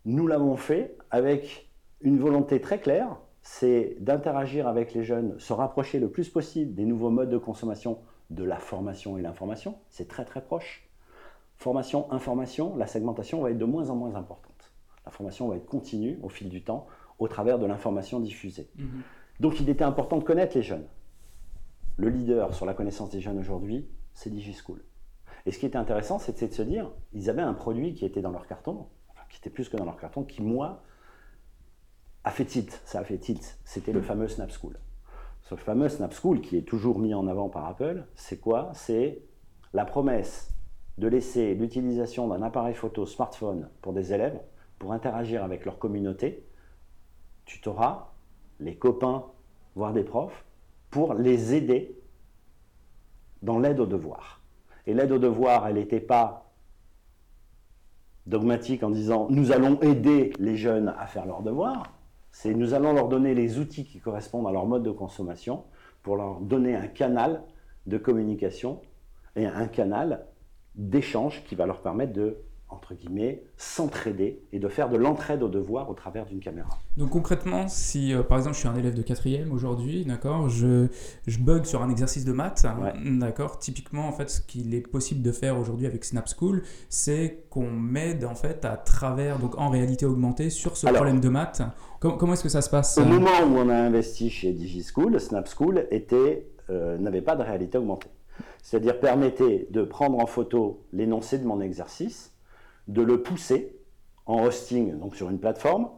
nous 0.05 0.29
l'avons 0.29 0.57
fait 0.57 0.97
avec 1.11 1.70
une 2.01 2.19
volonté 2.19 2.61
très 2.61 2.81
claire, 2.81 3.17
c'est 3.43 3.97
d'interagir 4.01 4.67
avec 4.69 4.95
les 4.95 5.05
jeunes, 5.05 5.39
se 5.39 5.53
rapprocher 5.53 5.99
le 5.99 6.11
plus 6.11 6.29
possible 6.29 6.75
des 6.75 6.85
nouveaux 6.85 7.11
modes 7.11 7.31
de 7.31 7.39
consommation 7.39 7.99
de 8.31 8.45
la 8.45 8.59
formation 8.59 9.19
et 9.19 9.23
l'information, 9.23 9.79
c'est 9.89 10.09
très 10.09 10.25
très 10.25 10.43
proche. 10.43 10.89
Formation, 11.57 12.11
information, 12.13 12.77
la 12.77 12.87
segmentation 12.87 13.43
va 13.43 13.51
être 13.51 13.59
de 13.59 13.65
moins 13.65 13.91
en 13.91 13.97
moins 13.97 14.15
importante. 14.15 14.73
La 15.05 15.11
formation 15.11 15.49
va 15.49 15.57
être 15.57 15.67
continue 15.67 16.19
au 16.23 16.29
fil 16.29 16.49
du 16.49 16.63
temps 16.63 16.87
au 17.19 17.29
travers 17.29 17.59
de 17.59 17.67
l'information 17.67 18.21
diffusée. 18.21 18.71
Mhm. 18.77 19.03
Donc 19.41 19.61
il 19.61 19.69
était 19.69 19.85
important 19.85 20.19
de 20.19 20.25
connaître 20.25 20.57
les 20.57 20.63
jeunes. 20.63 20.87
Le 21.97 22.09
leader 22.09 22.55
sur 22.55 22.67
la 22.67 22.75
connaissance 22.75 23.11
des 23.11 23.21
jeunes 23.21 23.39
aujourd'hui, 23.39 23.89
c'est 24.15 24.31
DigiSchool. 24.31 24.83
Et 25.47 25.53
ce 25.53 25.59
qui 25.59 25.67
était 25.67 25.77
intéressant, 25.77 26.19
c'était 26.19 26.49
de 26.49 26.53
se 26.53 26.63
dire, 26.63 26.91
ils 27.13 27.29
avaient 27.31 27.43
un 27.43 27.55
produit 27.55 27.95
qui 27.95 28.05
était 28.05 28.21
dans 28.21 28.31
leur 28.31 28.47
carton, 28.47 28.87
qui 29.29 29.39
était 29.39 29.51
plus 29.51 29.69
que 29.69 29.77
dans 29.77 29.85
leur 29.85 29.97
carton, 29.97 30.25
qui 30.25 30.43
moi 30.43 30.83
a 32.25 32.31
fait 32.31 32.45
tilt. 32.45 32.81
Ça 32.85 33.01
a 33.01 33.05
fait 33.05 33.19
tilt. 33.19 33.59
C'était 33.65 33.93
le 33.93 34.03
fameux 34.03 34.29
Snap 34.29 34.51
School. 34.51 34.77
ce 35.43 35.55
fameux 35.57 35.89
Snap 35.89 36.15
School 36.15 36.41
qui 36.41 36.57
est 36.57 36.63
toujours 36.63 36.99
mis 36.99 37.15
en 37.15 37.27
avant 37.27 37.49
par 37.49 37.67
Apple, 37.67 38.05
c'est 38.15 38.39
quoi? 38.39 38.71
C'est 38.75 39.23
la 39.73 39.85
promesse 39.85 40.53
de 40.99 41.09
laisser 41.09 41.55
l'utilisation 41.55 42.29
d'un 42.29 42.43
appareil 42.43 42.75
photo 42.75 43.07
smartphone 43.07 43.69
pour 43.81 43.93
des 43.93 44.13
élèves 44.13 44.39
pour 44.79 44.93
interagir 44.93 45.45
avec 45.45 45.67
leur 45.67 45.79
communauté, 45.79 46.47
tutorat, 47.45 48.15
les 48.61 48.77
copains, 48.77 49.27
voire 49.77 49.93
des 49.93 50.05
profs, 50.05 50.45
pour 50.91 51.15
les 51.15 51.55
aider 51.55 52.01
dans 53.43 53.59
l'aide 53.59 53.79
aux 53.79 53.87
devoirs. 53.87 54.41
Et 54.87 54.95
l'aide 54.95 55.13
aux 55.13 55.19
devoirs, 55.19 55.69
elle 55.69 55.75
n'était 55.75 56.01
pas 56.01 56.51
dogmatique 58.27 58.83
en 58.83 58.91
disant 58.91 59.27
nous 59.31 59.53
allons 59.53 59.79
aider 59.81 60.33
les 60.39 60.57
jeunes 60.57 60.95
à 60.99 61.07
faire 61.07 61.27
leurs 61.27 61.43
devoirs, 61.43 61.85
c'est 62.33 62.55
nous 62.55 62.75
allons 62.75 62.93
leur 62.93 63.09
donner 63.09 63.35
les 63.35 63.59
outils 63.59 63.85
qui 63.85 64.01
correspondent 64.01 64.47
à 64.47 64.53
leur 64.53 64.67
mode 64.67 64.83
de 64.83 64.91
consommation 64.91 65.65
pour 66.03 66.17
leur 66.17 66.41
donner 66.41 66.75
un 66.75 66.87
canal 66.87 67.43
de 67.87 67.99
communication 67.99 68.81
et 69.37 69.47
un 69.47 69.67
canal 69.67 70.27
d'échange 70.75 71.45
qui 71.45 71.55
va 71.55 71.67
leur 71.67 71.83
permettre 71.83 72.13
de 72.13 72.39
entre 72.71 72.95
guillemets, 72.95 73.43
s'entraider 73.57 74.43
et 74.53 74.59
de 74.59 74.69
faire 74.69 74.89
de 74.89 74.97
l'entraide 74.97 75.43
au 75.43 75.49
devoir 75.49 75.91
au 75.91 75.95
travers 75.95 76.27
d'une 76.27 76.41
caméra. 76.41 76.79
Donc 76.97 77.11
concrètement, 77.11 77.69
si 77.69 78.15
euh, 78.15 78.23
par 78.23 78.39
exemple 78.39 78.55
je 78.55 78.61
suis 78.61 78.69
un 78.69 78.77
élève 78.77 78.95
de 78.95 79.03
quatrième 79.03 79.53
aujourd'hui, 79.53 80.05
d'accord, 80.05 80.49
je, 80.49 80.87
je 81.27 81.39
bug 81.39 81.65
sur 81.65 81.83
un 81.83 81.91
exercice 81.91 82.25
de 82.25 82.33
maths, 82.33 82.67
d'accord, 83.19 83.59
typiquement 83.59 84.07
en 84.07 84.13
fait 84.13 84.31
ce 84.31 84.41
qu'il 84.41 84.75
est 84.75 84.87
possible 84.87 85.23
de 85.23 85.33
faire 85.33 85.59
aujourd'hui 85.59 85.87
avec 85.87 86.05
Snap 86.05 86.29
School, 86.29 86.63
c'est 86.89 87.45
qu'on 87.51 87.71
m'aide 87.71 88.25
en 88.25 88.35
fait 88.35 88.65
à 88.65 88.77
travers, 88.77 89.39
donc 89.39 89.59
en 89.59 89.69
réalité 89.69 90.07
augmentée, 90.07 90.51
sur 90.51 90.77
ce 90.77 90.87
problème 90.87 91.21
de 91.21 91.29
maths. 91.29 91.63
Comment 92.01 92.33
est-ce 92.33 92.43
que 92.43 92.49
ça 92.49 92.63
se 92.63 92.71
passe 92.71 92.99
Au 92.99 93.05
moment 93.05 93.43
où 93.47 93.57
on 93.59 93.69
a 93.69 93.75
investi 93.75 94.31
chez 94.31 94.53
DigiSchool, 94.53 95.21
Snap 95.21 95.49
School 95.49 95.87
était, 95.91 96.47
euh, 96.71 96.99
n'avait 96.99 97.23
pas 97.23 97.37
de 97.37 97.43
réalité 97.43 97.79
augmentée. 97.79 98.09
C'est-à-dire 98.63 98.99
permettait 99.01 99.69
de 99.71 99.83
prendre 99.83 100.19
en 100.19 100.27
photo 100.27 100.85
l'énoncé 100.93 101.39
de 101.39 101.47
mon 101.47 101.61
exercice, 101.61 102.35
de 102.89 103.03
le 103.03 103.23
pousser 103.23 103.77
en 104.27 104.45
hosting, 104.45 104.99
donc 104.99 105.17
sur 105.17 105.29
une 105.29 105.39
plateforme, 105.39 105.91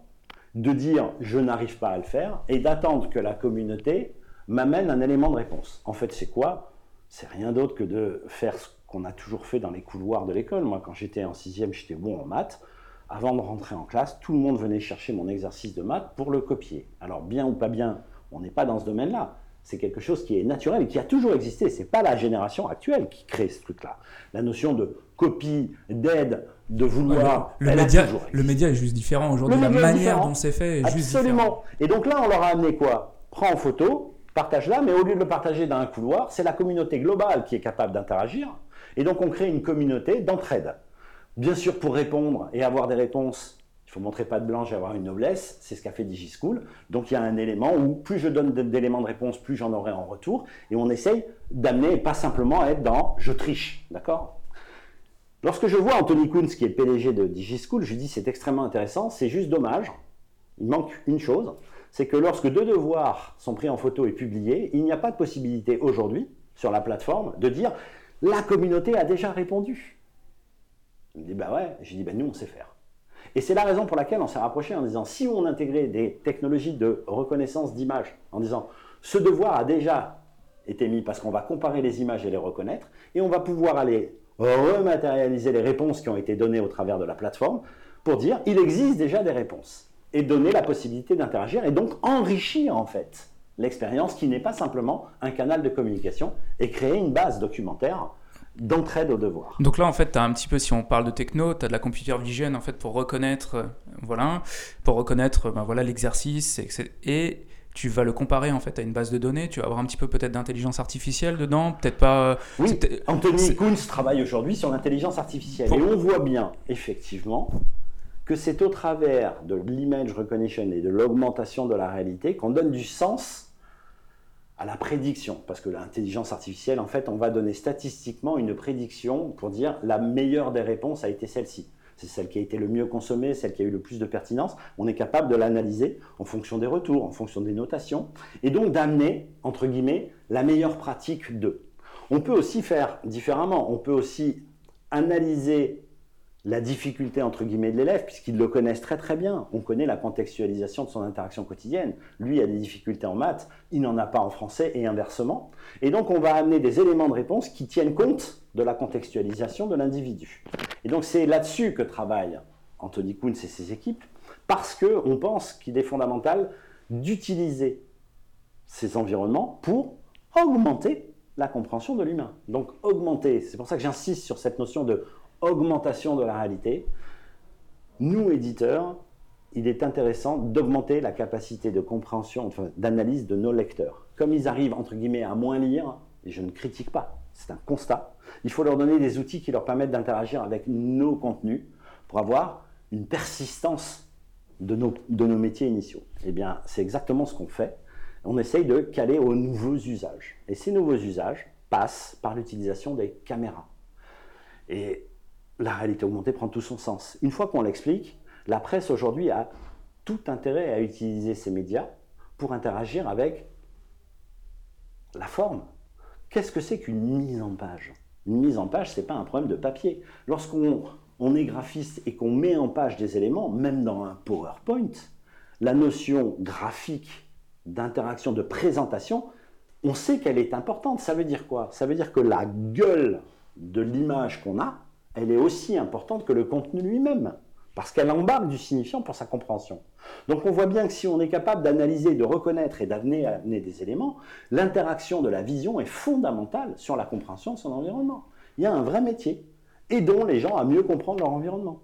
de 0.55 0.73
dire 0.73 1.13
je 1.21 1.39
n'arrive 1.39 1.79
pas 1.79 1.91
à 1.91 1.97
le 1.97 2.03
faire 2.03 2.43
et 2.49 2.59
d'attendre 2.59 3.09
que 3.09 3.19
la 3.19 3.35
communauté 3.35 4.15
m'amène 4.49 4.91
un 4.91 5.01
élément 5.01 5.31
de 5.31 5.37
réponse. 5.37 5.83
En 5.85 5.93
fait, 5.93 6.13
c'est 6.13 6.31
quoi? 6.31 6.73
C'est 7.09 7.29
rien 7.29 7.53
d'autre 7.53 7.75
que 7.75 7.85
de 7.85 8.25
faire 8.27 8.57
ce 8.59 8.69
qu'on 8.87 9.05
a 9.05 9.13
toujours 9.13 9.47
fait 9.47 9.61
dans 9.61 9.71
les 9.71 9.83
couloirs 9.83 10.27
de 10.27 10.33
l'école. 10.33 10.65
Moi, 10.65 10.83
quand 10.85 10.95
j'étais 10.95 11.25
en 11.25 11.35
sixième, 11.35 11.73
j'étais 11.73 11.95
bon 11.95 12.19
en 12.21 12.25
maths. 12.25 12.61
Avant 13.15 13.35
de 13.35 13.43
rentrer 13.43 13.75
en 13.75 13.85
classe, 13.85 14.19
tout 14.21 14.33
le 14.33 14.39
monde 14.39 14.59
venait 14.59 14.81
chercher 14.81 15.13
mon 15.13 15.29
exercice 15.29 15.75
de 15.75 15.83
maths 15.83 16.13
pour 16.17 16.31
le 16.31 16.41
copier. 16.41 16.89
Alors, 16.99 17.21
bien 17.21 17.45
ou 17.45 17.53
pas 17.53 17.69
bien, 17.69 17.99
on 18.31 18.41
n'est 18.41 18.51
pas 18.51 18.65
dans 18.65 18.79
ce 18.79 18.87
domaine-là. 18.87 19.37
C'est 19.63 19.77
quelque 19.77 20.01
chose 20.01 20.25
qui 20.25 20.41
est 20.41 20.45
naturel 20.45 20.83
et 20.83 20.87
qui 20.87 20.99
a 20.99 21.05
toujours 21.05 21.35
existé. 21.35 21.69
Ce 21.69 21.81
n'est 21.81 21.85
pas 21.85 22.03
la 22.03 22.17
génération 22.17 22.69
actuelle 22.69 23.11
qui 23.11 23.27
crée 23.27 23.51
ce 23.51 23.61
truc-là. 23.61 23.99
La 24.33 24.41
notion 24.41 24.73
de 24.73 24.97
copie, 25.17 25.73
d'aide, 25.91 26.47
de 26.71 26.87
vouloir. 26.87 27.55
le, 27.59 27.77
média, 27.77 28.07
le 28.33 28.43
média 28.43 28.71
est 28.71 28.75
juste 28.75 28.95
différent 28.95 29.31
aujourd'hui. 29.31 29.61
La 29.61 29.69
manière 29.69 30.23
dont 30.23 30.33
c'est 30.33 30.51
fait 30.51 30.81
est 30.81 30.91
juste 30.91 31.15
Absolument. 31.15 31.65
Et 31.81 31.89
donc 31.89 32.07
là, 32.07 32.23
on 32.25 32.29
leur 32.29 32.43
a 32.43 32.47
amené 32.47 32.77
quoi? 32.77 33.21
Prends 33.31 33.53
en 33.53 33.59
photo, 33.59 34.17
partage-la, 34.33 34.81
mais 34.81 34.95
au 34.95 35.05
lieu 35.05 35.15
de 35.15 35.21
le 35.21 35.29
partager 35.29 35.67
dans 35.67 35.77
un 35.77 35.87
couloir, 35.87 36.33
c'est 36.33 36.45
la 36.45 36.55
communauté 36.55 36.99
globale 36.99 37.45
qui 37.45 37.57
est 37.57 37.61
capable 37.61 37.93
d'interagir. 37.93 38.49
Et 38.97 39.05
donc, 39.05 39.21
on 39.21 39.29
crée 39.29 39.49
une 39.49 39.61
communauté 39.61 40.23
d'entraide. 40.23 40.77
Bien 41.37 41.55
sûr, 41.55 41.79
pour 41.79 41.95
répondre 41.95 42.51
et 42.53 42.63
avoir 42.63 42.89
des 42.89 42.95
réponses, 42.95 43.59
il 43.87 43.91
faut 43.91 44.01
montrer 44.01 44.27
pas 44.27 44.39
de 44.39 44.47
blanche 44.47 44.73
et 44.73 44.75
avoir 44.75 44.95
une 44.95 45.05
noblesse. 45.05 45.59
C'est 45.61 45.77
ce 45.77 45.83
qu'a 45.83 45.93
fait 45.93 46.05
DigiSchool. 46.05 46.63
Donc, 46.91 47.11
il 47.11 47.15
y 47.15 47.17
a 47.17 47.23
un 47.23 47.37
élément 47.37 47.75
où 47.75 47.95
plus 47.95 48.19
je 48.19 48.29
donne 48.29 48.53
d'éléments 48.53 49.01
de 49.01 49.07
réponse, 49.07 49.39
plus 49.39 49.57
j'en 49.57 49.73
aurai 49.73 49.93
en 49.93 50.05
retour. 50.05 50.45
Et 50.71 50.77
on 50.77 50.91
essaye 50.91 51.25
d'amener, 51.51 51.97
pas 51.97 52.15
simplement 52.15 52.61
à 52.61 52.69
être 52.69 52.83
dans 52.83 53.17
je 53.19 53.33
triche. 53.33 53.87
D'accord? 53.91 54.41
Lorsque 55.43 55.67
je 55.67 55.77
vois 55.77 55.95
Anthony 55.95 56.31
Kunz, 56.31 56.55
qui 56.55 56.65
est 56.65 56.69
le 56.69 56.75
PDG 56.75 57.13
de 57.13 57.27
DigiSchool, 57.27 57.83
je 57.83 57.95
dis 57.95 58.09
c'est 58.09 58.29
extrêmement 58.29 58.65
intéressant, 58.65 59.11
c'est 59.11 59.29
juste 59.29 59.49
dommage. 59.49 59.91
Il 60.59 60.69
manque 60.69 60.93
une 61.07 61.19
chose, 61.19 61.55
c'est 61.91 62.07
que 62.07 62.17
lorsque 62.17 62.47
deux 62.47 62.65
devoirs 62.65 63.35
sont 63.39 63.55
pris 63.55 63.69
en 63.69 63.77
photo 63.77 64.07
et 64.07 64.13
publiés, 64.13 64.71
il 64.75 64.85
n'y 64.85 64.93
a 64.93 64.97
pas 64.97 65.11
de 65.11 65.17
possibilité 65.17 65.79
aujourd'hui 65.79 66.29
sur 66.55 66.71
la 66.71 66.81
plateforme 66.81 67.33
de 67.39 67.49
dire 67.49 67.73
la 68.21 68.43
communauté 68.43 68.97
a 68.97 69.03
déjà 69.03 69.33
répondu. 69.33 69.99
Il 71.15 71.23
me 71.23 71.27
dit 71.27 71.35
bah 71.35 71.53
ouais, 71.53 71.77
j'ai 71.83 71.97
dit 71.97 72.05
bah 72.05 72.13
nous 72.15 72.27
on 72.27 72.33
sait 72.33 72.47
faire. 72.47 72.75
Et 73.35 73.41
c'est 73.43 73.55
la 73.55 73.65
raison 73.65 73.85
pour 73.85 73.97
laquelle 73.97 74.23
on 74.23 74.27
s'est 74.27 74.39
rapproché 74.39 74.75
en 74.75 74.83
disant 74.83 75.05
si 75.05 75.29
on 75.29 75.45
intégrait 75.45 75.87
des 75.87 76.21
technologies 76.25 76.73
de 76.73 77.05
reconnaissance 77.07 77.75
d'images, 77.75 78.17
en 78.33 78.41
disant 78.41 78.69
ce 79.03 79.19
devoir 79.19 79.57
a 79.57 79.65
déjà 79.65 80.23
été 80.67 80.89
mis 80.89 81.03
parce 81.03 81.21
qu'on 81.21 81.31
va 81.31 81.43
comparer 81.43 81.83
les 81.83 82.01
images 82.01 82.25
et 82.25 82.31
les 82.31 82.37
reconnaître, 82.39 82.89
et 83.15 83.21
on 83.21 83.29
va 83.29 83.41
pouvoir 83.41 83.77
aller 83.77 84.19
rematérialiser 84.39 85.53
les 85.53 85.61
réponses 85.61 86.01
qui 86.01 86.09
ont 86.09 86.17
été 86.17 86.35
données 86.35 86.61
au 86.61 86.69
travers 86.69 86.99
de 86.99 87.05
la 87.05 87.15
plateforme 87.15 87.61
pour 88.05 88.17
dire 88.17 88.41
il 88.47 88.59
existe 88.59 88.97
déjà 88.97 89.23
des 89.23 89.33
réponses 89.33 89.93
et 90.15 90.23
donner 90.23 90.51
la 90.51 90.63
possibilité 90.63 91.15
d'interagir 91.15 91.65
et 91.65 91.73
donc 91.73 91.93
enrichir 92.03 92.77
en 92.77 92.87
fait 92.87 93.29
l'expérience 93.59 94.15
qui 94.15 94.29
n'est 94.29 94.41
pas 94.41 94.55
simplement 94.55 95.09
un 95.21 95.31
canal 95.31 95.63
de 95.63 95.69
communication 95.69 96.33
et 96.59 96.71
créer 96.71 96.97
une 96.97 97.13
base 97.13 97.39
documentaire 97.39 98.11
d'entraide 98.57 99.11
au 99.11 99.17
devoir. 99.17 99.57
Donc 99.61 99.79
là, 99.79 99.87
en 99.87 99.93
fait, 99.93 100.13
tu 100.13 100.19
as 100.19 100.23
un 100.23 100.33
petit 100.33 100.49
peu, 100.49 100.59
si 100.59 100.73
on 100.73 100.83
parle 100.83 101.05
de 101.05 101.11
techno, 101.11 101.55
tu 101.55 101.65
as 101.65 101.69
de 101.69 101.73
la 101.73 101.79
computer 101.79 102.17
vision 102.19 102.55
en 102.55 102.61
fait 102.61 102.75
pour 102.75 102.93
reconnaître, 102.93 103.55
euh, 103.55 103.63
voilà, 104.03 104.43
pour 104.85 104.97
reconnaître 104.97 105.51
ben, 105.51 105.63
voilà 105.63 105.83
l'exercice 105.83 106.61
et, 107.05 107.47
tu 107.75 107.89
vas 107.89 108.05
le 108.05 108.13
comparer 108.13 108.53
en 108.53 108.61
fait 108.61 108.79
à 108.79 108.83
une 108.83 108.93
base 108.93 109.11
de 109.11 109.17
données, 109.17 109.49
tu 109.49 109.61
vas 109.61 109.65
avoir 109.65 109.81
un 109.81 109.87
petit 109.87 109.97
peu 109.97 110.07
peut-être 110.07 110.33
d'intelligence 110.33 110.79
artificielle 110.79 111.39
dedans, 111.39 111.73
peut-être 111.73 111.97
pas. 111.97 112.39
Oui, 112.59 112.79
Anthony 113.07 113.57
Kunz 113.57 113.87
travaille 113.89 114.21
aujourd'hui 114.21 114.55
sur 114.55 114.71
l'intelligence 114.71 115.17
artificielle 115.17 115.73
et 115.73 115.83
on 115.83 115.97
voit 115.97 116.19
bien 116.19 116.53
effectivement 116.69 117.51
que 118.27 118.37
c'est 118.37 118.61
au 118.61 118.69
travers 118.69 119.43
de 119.45 119.55
l'image 119.55 120.13
recognition 120.13 120.71
et 120.71 120.83
de 120.83 120.91
l'augmentation 120.91 121.65
de 121.65 121.75
la 121.75 121.89
réalité 121.89 122.37
qu'on 122.37 122.51
donne 122.51 122.73
du 122.73 122.85
sens 122.85 123.52
à 124.59 124.65
la 124.65 124.77
prédiction. 124.77 125.41
Parce 125.47 125.61
que 125.61 125.71
l'intelligence 125.71 126.33
artificielle, 126.33 126.81
en 126.81 126.87
fait, 126.87 127.09
on 127.09 127.17
va 127.17 127.31
donner 127.31 127.53
statistiquement 127.53 128.39
une 128.39 128.55
prédiction 128.55 129.31
pour 129.31 129.51
dire 129.51 129.79
la 129.83 129.99
meilleure 129.99 130.53
des 130.53 130.63
réponses 130.63 131.05
a 131.05 131.09
été 131.09 131.27
celle-ci 131.27 131.71
c'est 132.03 132.09
celle 132.09 132.29
qui 132.29 132.39
a 132.39 132.43
été 132.43 132.59
le 132.59 132.67
mieux 132.67 132.87
consommée, 132.87 133.33
celle 133.33 133.53
qui 133.53 133.63
a 133.63 133.65
eu 133.65 133.71
le 133.71 133.81
plus 133.81 133.99
de 133.99 134.05
pertinence, 134.05 134.57
on 134.77 134.89
est 134.89 134.95
capable 134.95 135.29
de 135.29 135.37
l'analyser 135.37 136.01
en 136.19 136.25
fonction 136.25 136.59
des 136.59 136.67
retours, 136.67 137.05
en 137.05 137.13
fonction 137.13 137.41
des 137.41 137.53
notations, 137.53 138.09
et 138.43 138.51
donc 138.51 138.73
d'amener, 138.73 139.29
entre 139.45 139.67
guillemets, 139.67 140.11
la 140.29 140.43
meilleure 140.43 140.79
pratique 140.79 141.39
d'eux. 141.39 141.65
On 142.11 142.21
peut 142.21 142.33
aussi 142.33 142.63
faire 142.63 142.99
différemment, 143.05 143.73
on 143.73 143.79
peut 143.79 143.93
aussi 143.93 144.43
analyser 144.91 145.85
la 146.45 146.61
difficulté 146.61 147.23
entre 147.23 147.45
guillemets 147.45 147.71
de 147.71 147.77
l'élève, 147.77 148.05
puisqu'ils 148.05 148.37
le 148.37 148.49
connaissent 148.49 148.81
très 148.81 148.97
très 148.97 149.17
bien. 149.17 149.47
On 149.53 149.61
connaît 149.61 149.87
la 149.87 149.97
contextualisation 149.97 150.85
de 150.85 150.89
son 150.89 151.03
interaction 151.03 151.45
quotidienne. 151.45 151.95
Lui 152.19 152.41
a 152.41 152.47
des 152.47 152.59
difficultés 152.59 153.07
en 153.07 153.15
maths, 153.15 153.49
il 153.71 153.81
n'en 153.81 153.97
a 153.97 154.07
pas 154.07 154.19
en 154.19 154.31
français 154.31 154.73
et 154.75 154.87
inversement. 154.87 155.53
Et 155.83 155.91
donc 155.91 156.11
on 156.11 156.19
va 156.19 156.35
amener 156.35 156.59
des 156.59 156.81
éléments 156.81 157.09
de 157.09 157.15
réponse 157.15 157.49
qui 157.49 157.69
tiennent 157.69 157.95
compte 157.95 158.43
de 158.55 158.63
la 158.63 158.75
contextualisation 158.75 159.69
de 159.69 159.77
l'individu. 159.77 160.45
Et 160.85 160.89
donc 160.89 161.05
c'est 161.05 161.27
là-dessus 161.27 161.75
que 161.75 161.83
travaille 161.83 162.41
Anthony 162.81 163.17
Kuntz 163.17 163.45
et 163.45 163.49
ses 163.49 163.73
équipes, 163.73 164.03
parce 164.49 164.75
qu'on 164.75 165.17
pense 165.17 165.53
qu'il 165.53 165.79
est 165.79 165.85
fondamental 165.85 166.51
d'utiliser 166.91 167.85
ces 168.67 168.97
environnements 168.97 169.61
pour 169.63 169.95
augmenter 170.37 171.15
la 171.37 171.47
compréhension 171.47 171.95
de 171.95 172.03
l'humain. 172.03 172.33
Donc 172.49 172.73
augmenter, 172.83 173.41
c'est 173.41 173.57
pour 173.57 173.69
ça 173.69 173.77
que 173.77 173.83
j'insiste 173.83 174.25
sur 174.25 174.39
cette 174.39 174.59
notion 174.59 174.85
de 174.85 175.07
augmentation 175.43 176.17
de 176.17 176.25
la 176.25 176.39
réalité. 176.39 176.87
Nous, 178.01 178.31
éditeurs, 178.31 178.97
il 179.53 179.69
est 179.69 179.83
intéressant 179.83 180.39
d'augmenter 180.39 181.01
la 181.01 181.13
capacité 181.13 181.71
de 181.71 181.81
compréhension, 181.81 182.51
d'analyse 182.77 183.27
de 183.27 183.37
nos 183.37 183.53
lecteurs. 183.53 184.07
Comme 184.17 184.33
ils 184.33 184.49
arrivent, 184.49 184.75
entre 184.75 184.95
guillemets, 184.95 185.23
à 185.25 185.35
moins 185.35 185.59
lire, 185.59 185.97
et 186.25 186.31
je 186.31 186.41
ne 186.41 186.51
critique 186.51 186.91
pas, 186.91 187.19
c'est 187.35 187.53
un 187.53 187.59
constat, 187.67 188.15
il 188.45 188.51
faut 188.51 188.63
leur 188.63 188.77
donner 188.77 188.99
des 188.99 189.19
outils 189.19 189.43
qui 189.43 189.53
leur 189.53 189.65
permettent 189.65 189.91
d'interagir 189.91 190.43
avec 190.43 190.67
nos 190.67 191.17
contenus 191.17 191.63
pour 192.09 192.19
avoir 192.19 192.67
une 192.93 193.07
persistance 193.07 194.09
de 194.61 194.77
nos, 194.77 194.95
de 195.09 195.27
nos 195.27 195.39
métiers 195.39 195.67
initiaux. 195.67 196.03
Eh 196.25 196.33
bien, 196.33 196.61
c'est 196.65 196.83
exactement 196.83 197.27
ce 197.27 197.35
qu'on 197.35 197.49
fait. 197.49 197.77
On 198.25 198.39
essaye 198.39 198.65
de 198.65 198.81
caler 198.81 199.19
aux 199.19 199.35
nouveaux 199.35 199.77
usages. 199.77 200.37
Et 200.49 200.55
ces 200.55 200.71
nouveaux 200.71 200.95
usages 200.95 201.49
passent 201.69 202.17
par 202.23 202.35
l'utilisation 202.35 202.95
des 202.95 203.11
caméras. 203.25 203.67
Et 204.69 205.09
la 205.63 205.75
réalité 205.75 206.05
augmentée 206.05 206.33
prend 206.33 206.49
tout 206.49 206.61
son 206.61 206.79
sens. 206.79 207.19
Une 207.23 207.31
fois 207.31 207.49
qu'on 207.49 207.63
l'explique, 207.63 208.19
la 208.47 208.61
presse 208.61 208.91
aujourd'hui 208.91 209.31
a 209.31 209.51
tout 210.05 210.21
intérêt 210.27 210.73
à 210.73 210.81
utiliser 210.81 211.35
ces 211.35 211.51
médias 211.51 211.87
pour 212.37 212.53
interagir 212.53 213.09
avec 213.09 213.49
la 215.15 215.27
forme. 215.27 215.63
Qu'est-ce 216.29 216.51
que 216.51 216.61
c'est 216.61 216.81
qu'une 216.81 217.01
mise 217.01 217.43
en 217.43 217.55
page? 217.55 217.93
Une 218.27 218.41
mise 218.41 218.59
en 218.59 218.67
page, 218.67 218.93
ce 218.93 219.01
n'est 219.01 219.07
pas 219.07 219.15
un 219.15 219.25
problème 219.25 219.49
de 219.49 219.57
papier. 219.57 220.03
Lorsqu'on 220.27 220.85
on 221.19 221.35
est 221.37 221.45
graphiste 221.45 222.03
et 222.07 222.17
qu'on 222.17 222.33
met 222.33 222.57
en 222.57 222.69
page 222.69 222.97
des 222.97 223.17
éléments, 223.17 223.49
même 223.49 223.85
dans 223.85 224.05
un 224.05 224.19
PowerPoint, 224.25 224.91
la 225.61 225.75
notion 225.75 226.37
graphique 226.41 227.29
d'interaction, 227.67 228.33
de 228.33 228.43
présentation, 228.43 229.27
on 229.85 229.95
sait 229.95 230.19
qu'elle 230.19 230.39
est 230.39 230.55
importante. 230.55 231.01
Ça 231.01 231.15
veut 231.15 231.25
dire 231.25 231.47
quoi? 231.47 231.69
Ça 231.73 231.87
veut 231.87 231.95
dire 231.95 232.13
que 232.13 232.21
la 232.21 232.45
gueule 232.47 233.21
de 233.57 233.83
l'image 233.83 234.43
qu'on 234.43 234.59
a, 234.59 234.79
elle 235.15 235.31
est 235.31 235.37
aussi 235.37 235.77
importante 235.79 236.25
que 236.25 236.33
le 236.33 236.45
contenu 236.45 236.81
lui-même, 236.81 237.35
parce 237.75 237.91
qu'elle 237.91 238.11
embarque 238.11 238.49
du 238.49 238.59
signifiant 238.59 239.03
pour 239.03 239.15
sa 239.15 239.25
compréhension. 239.25 239.81
Donc 240.29 240.45
on 240.45 240.51
voit 240.51 240.67
bien 240.67 240.87
que 240.87 240.93
si 240.93 241.07
on 241.07 241.21
est 241.21 241.29
capable 241.29 241.63
d'analyser, 241.63 242.15
de 242.15 242.25
reconnaître 242.25 242.83
et 242.83 242.87
d'amener 242.87 243.27
des 243.45 243.83
éléments, 243.83 244.17
l'interaction 244.51 245.23
de 245.23 245.29
la 245.29 245.43
vision 245.43 245.81
est 245.81 245.87
fondamentale 245.87 246.75
sur 246.77 246.97
la 246.97 247.05
compréhension 247.05 247.55
de 247.55 247.59
son 247.59 247.73
environnement. 247.73 248.27
Il 248.59 248.65
y 248.65 248.67
a 248.67 248.73
un 248.73 248.83
vrai 248.83 249.01
métier. 249.01 249.47
Aidons 249.91 250.25
les 250.25 250.41
gens 250.41 250.57
à 250.57 250.65
mieux 250.65 250.83
comprendre 250.83 251.21
leur 251.21 251.33
environnement. 251.33 251.81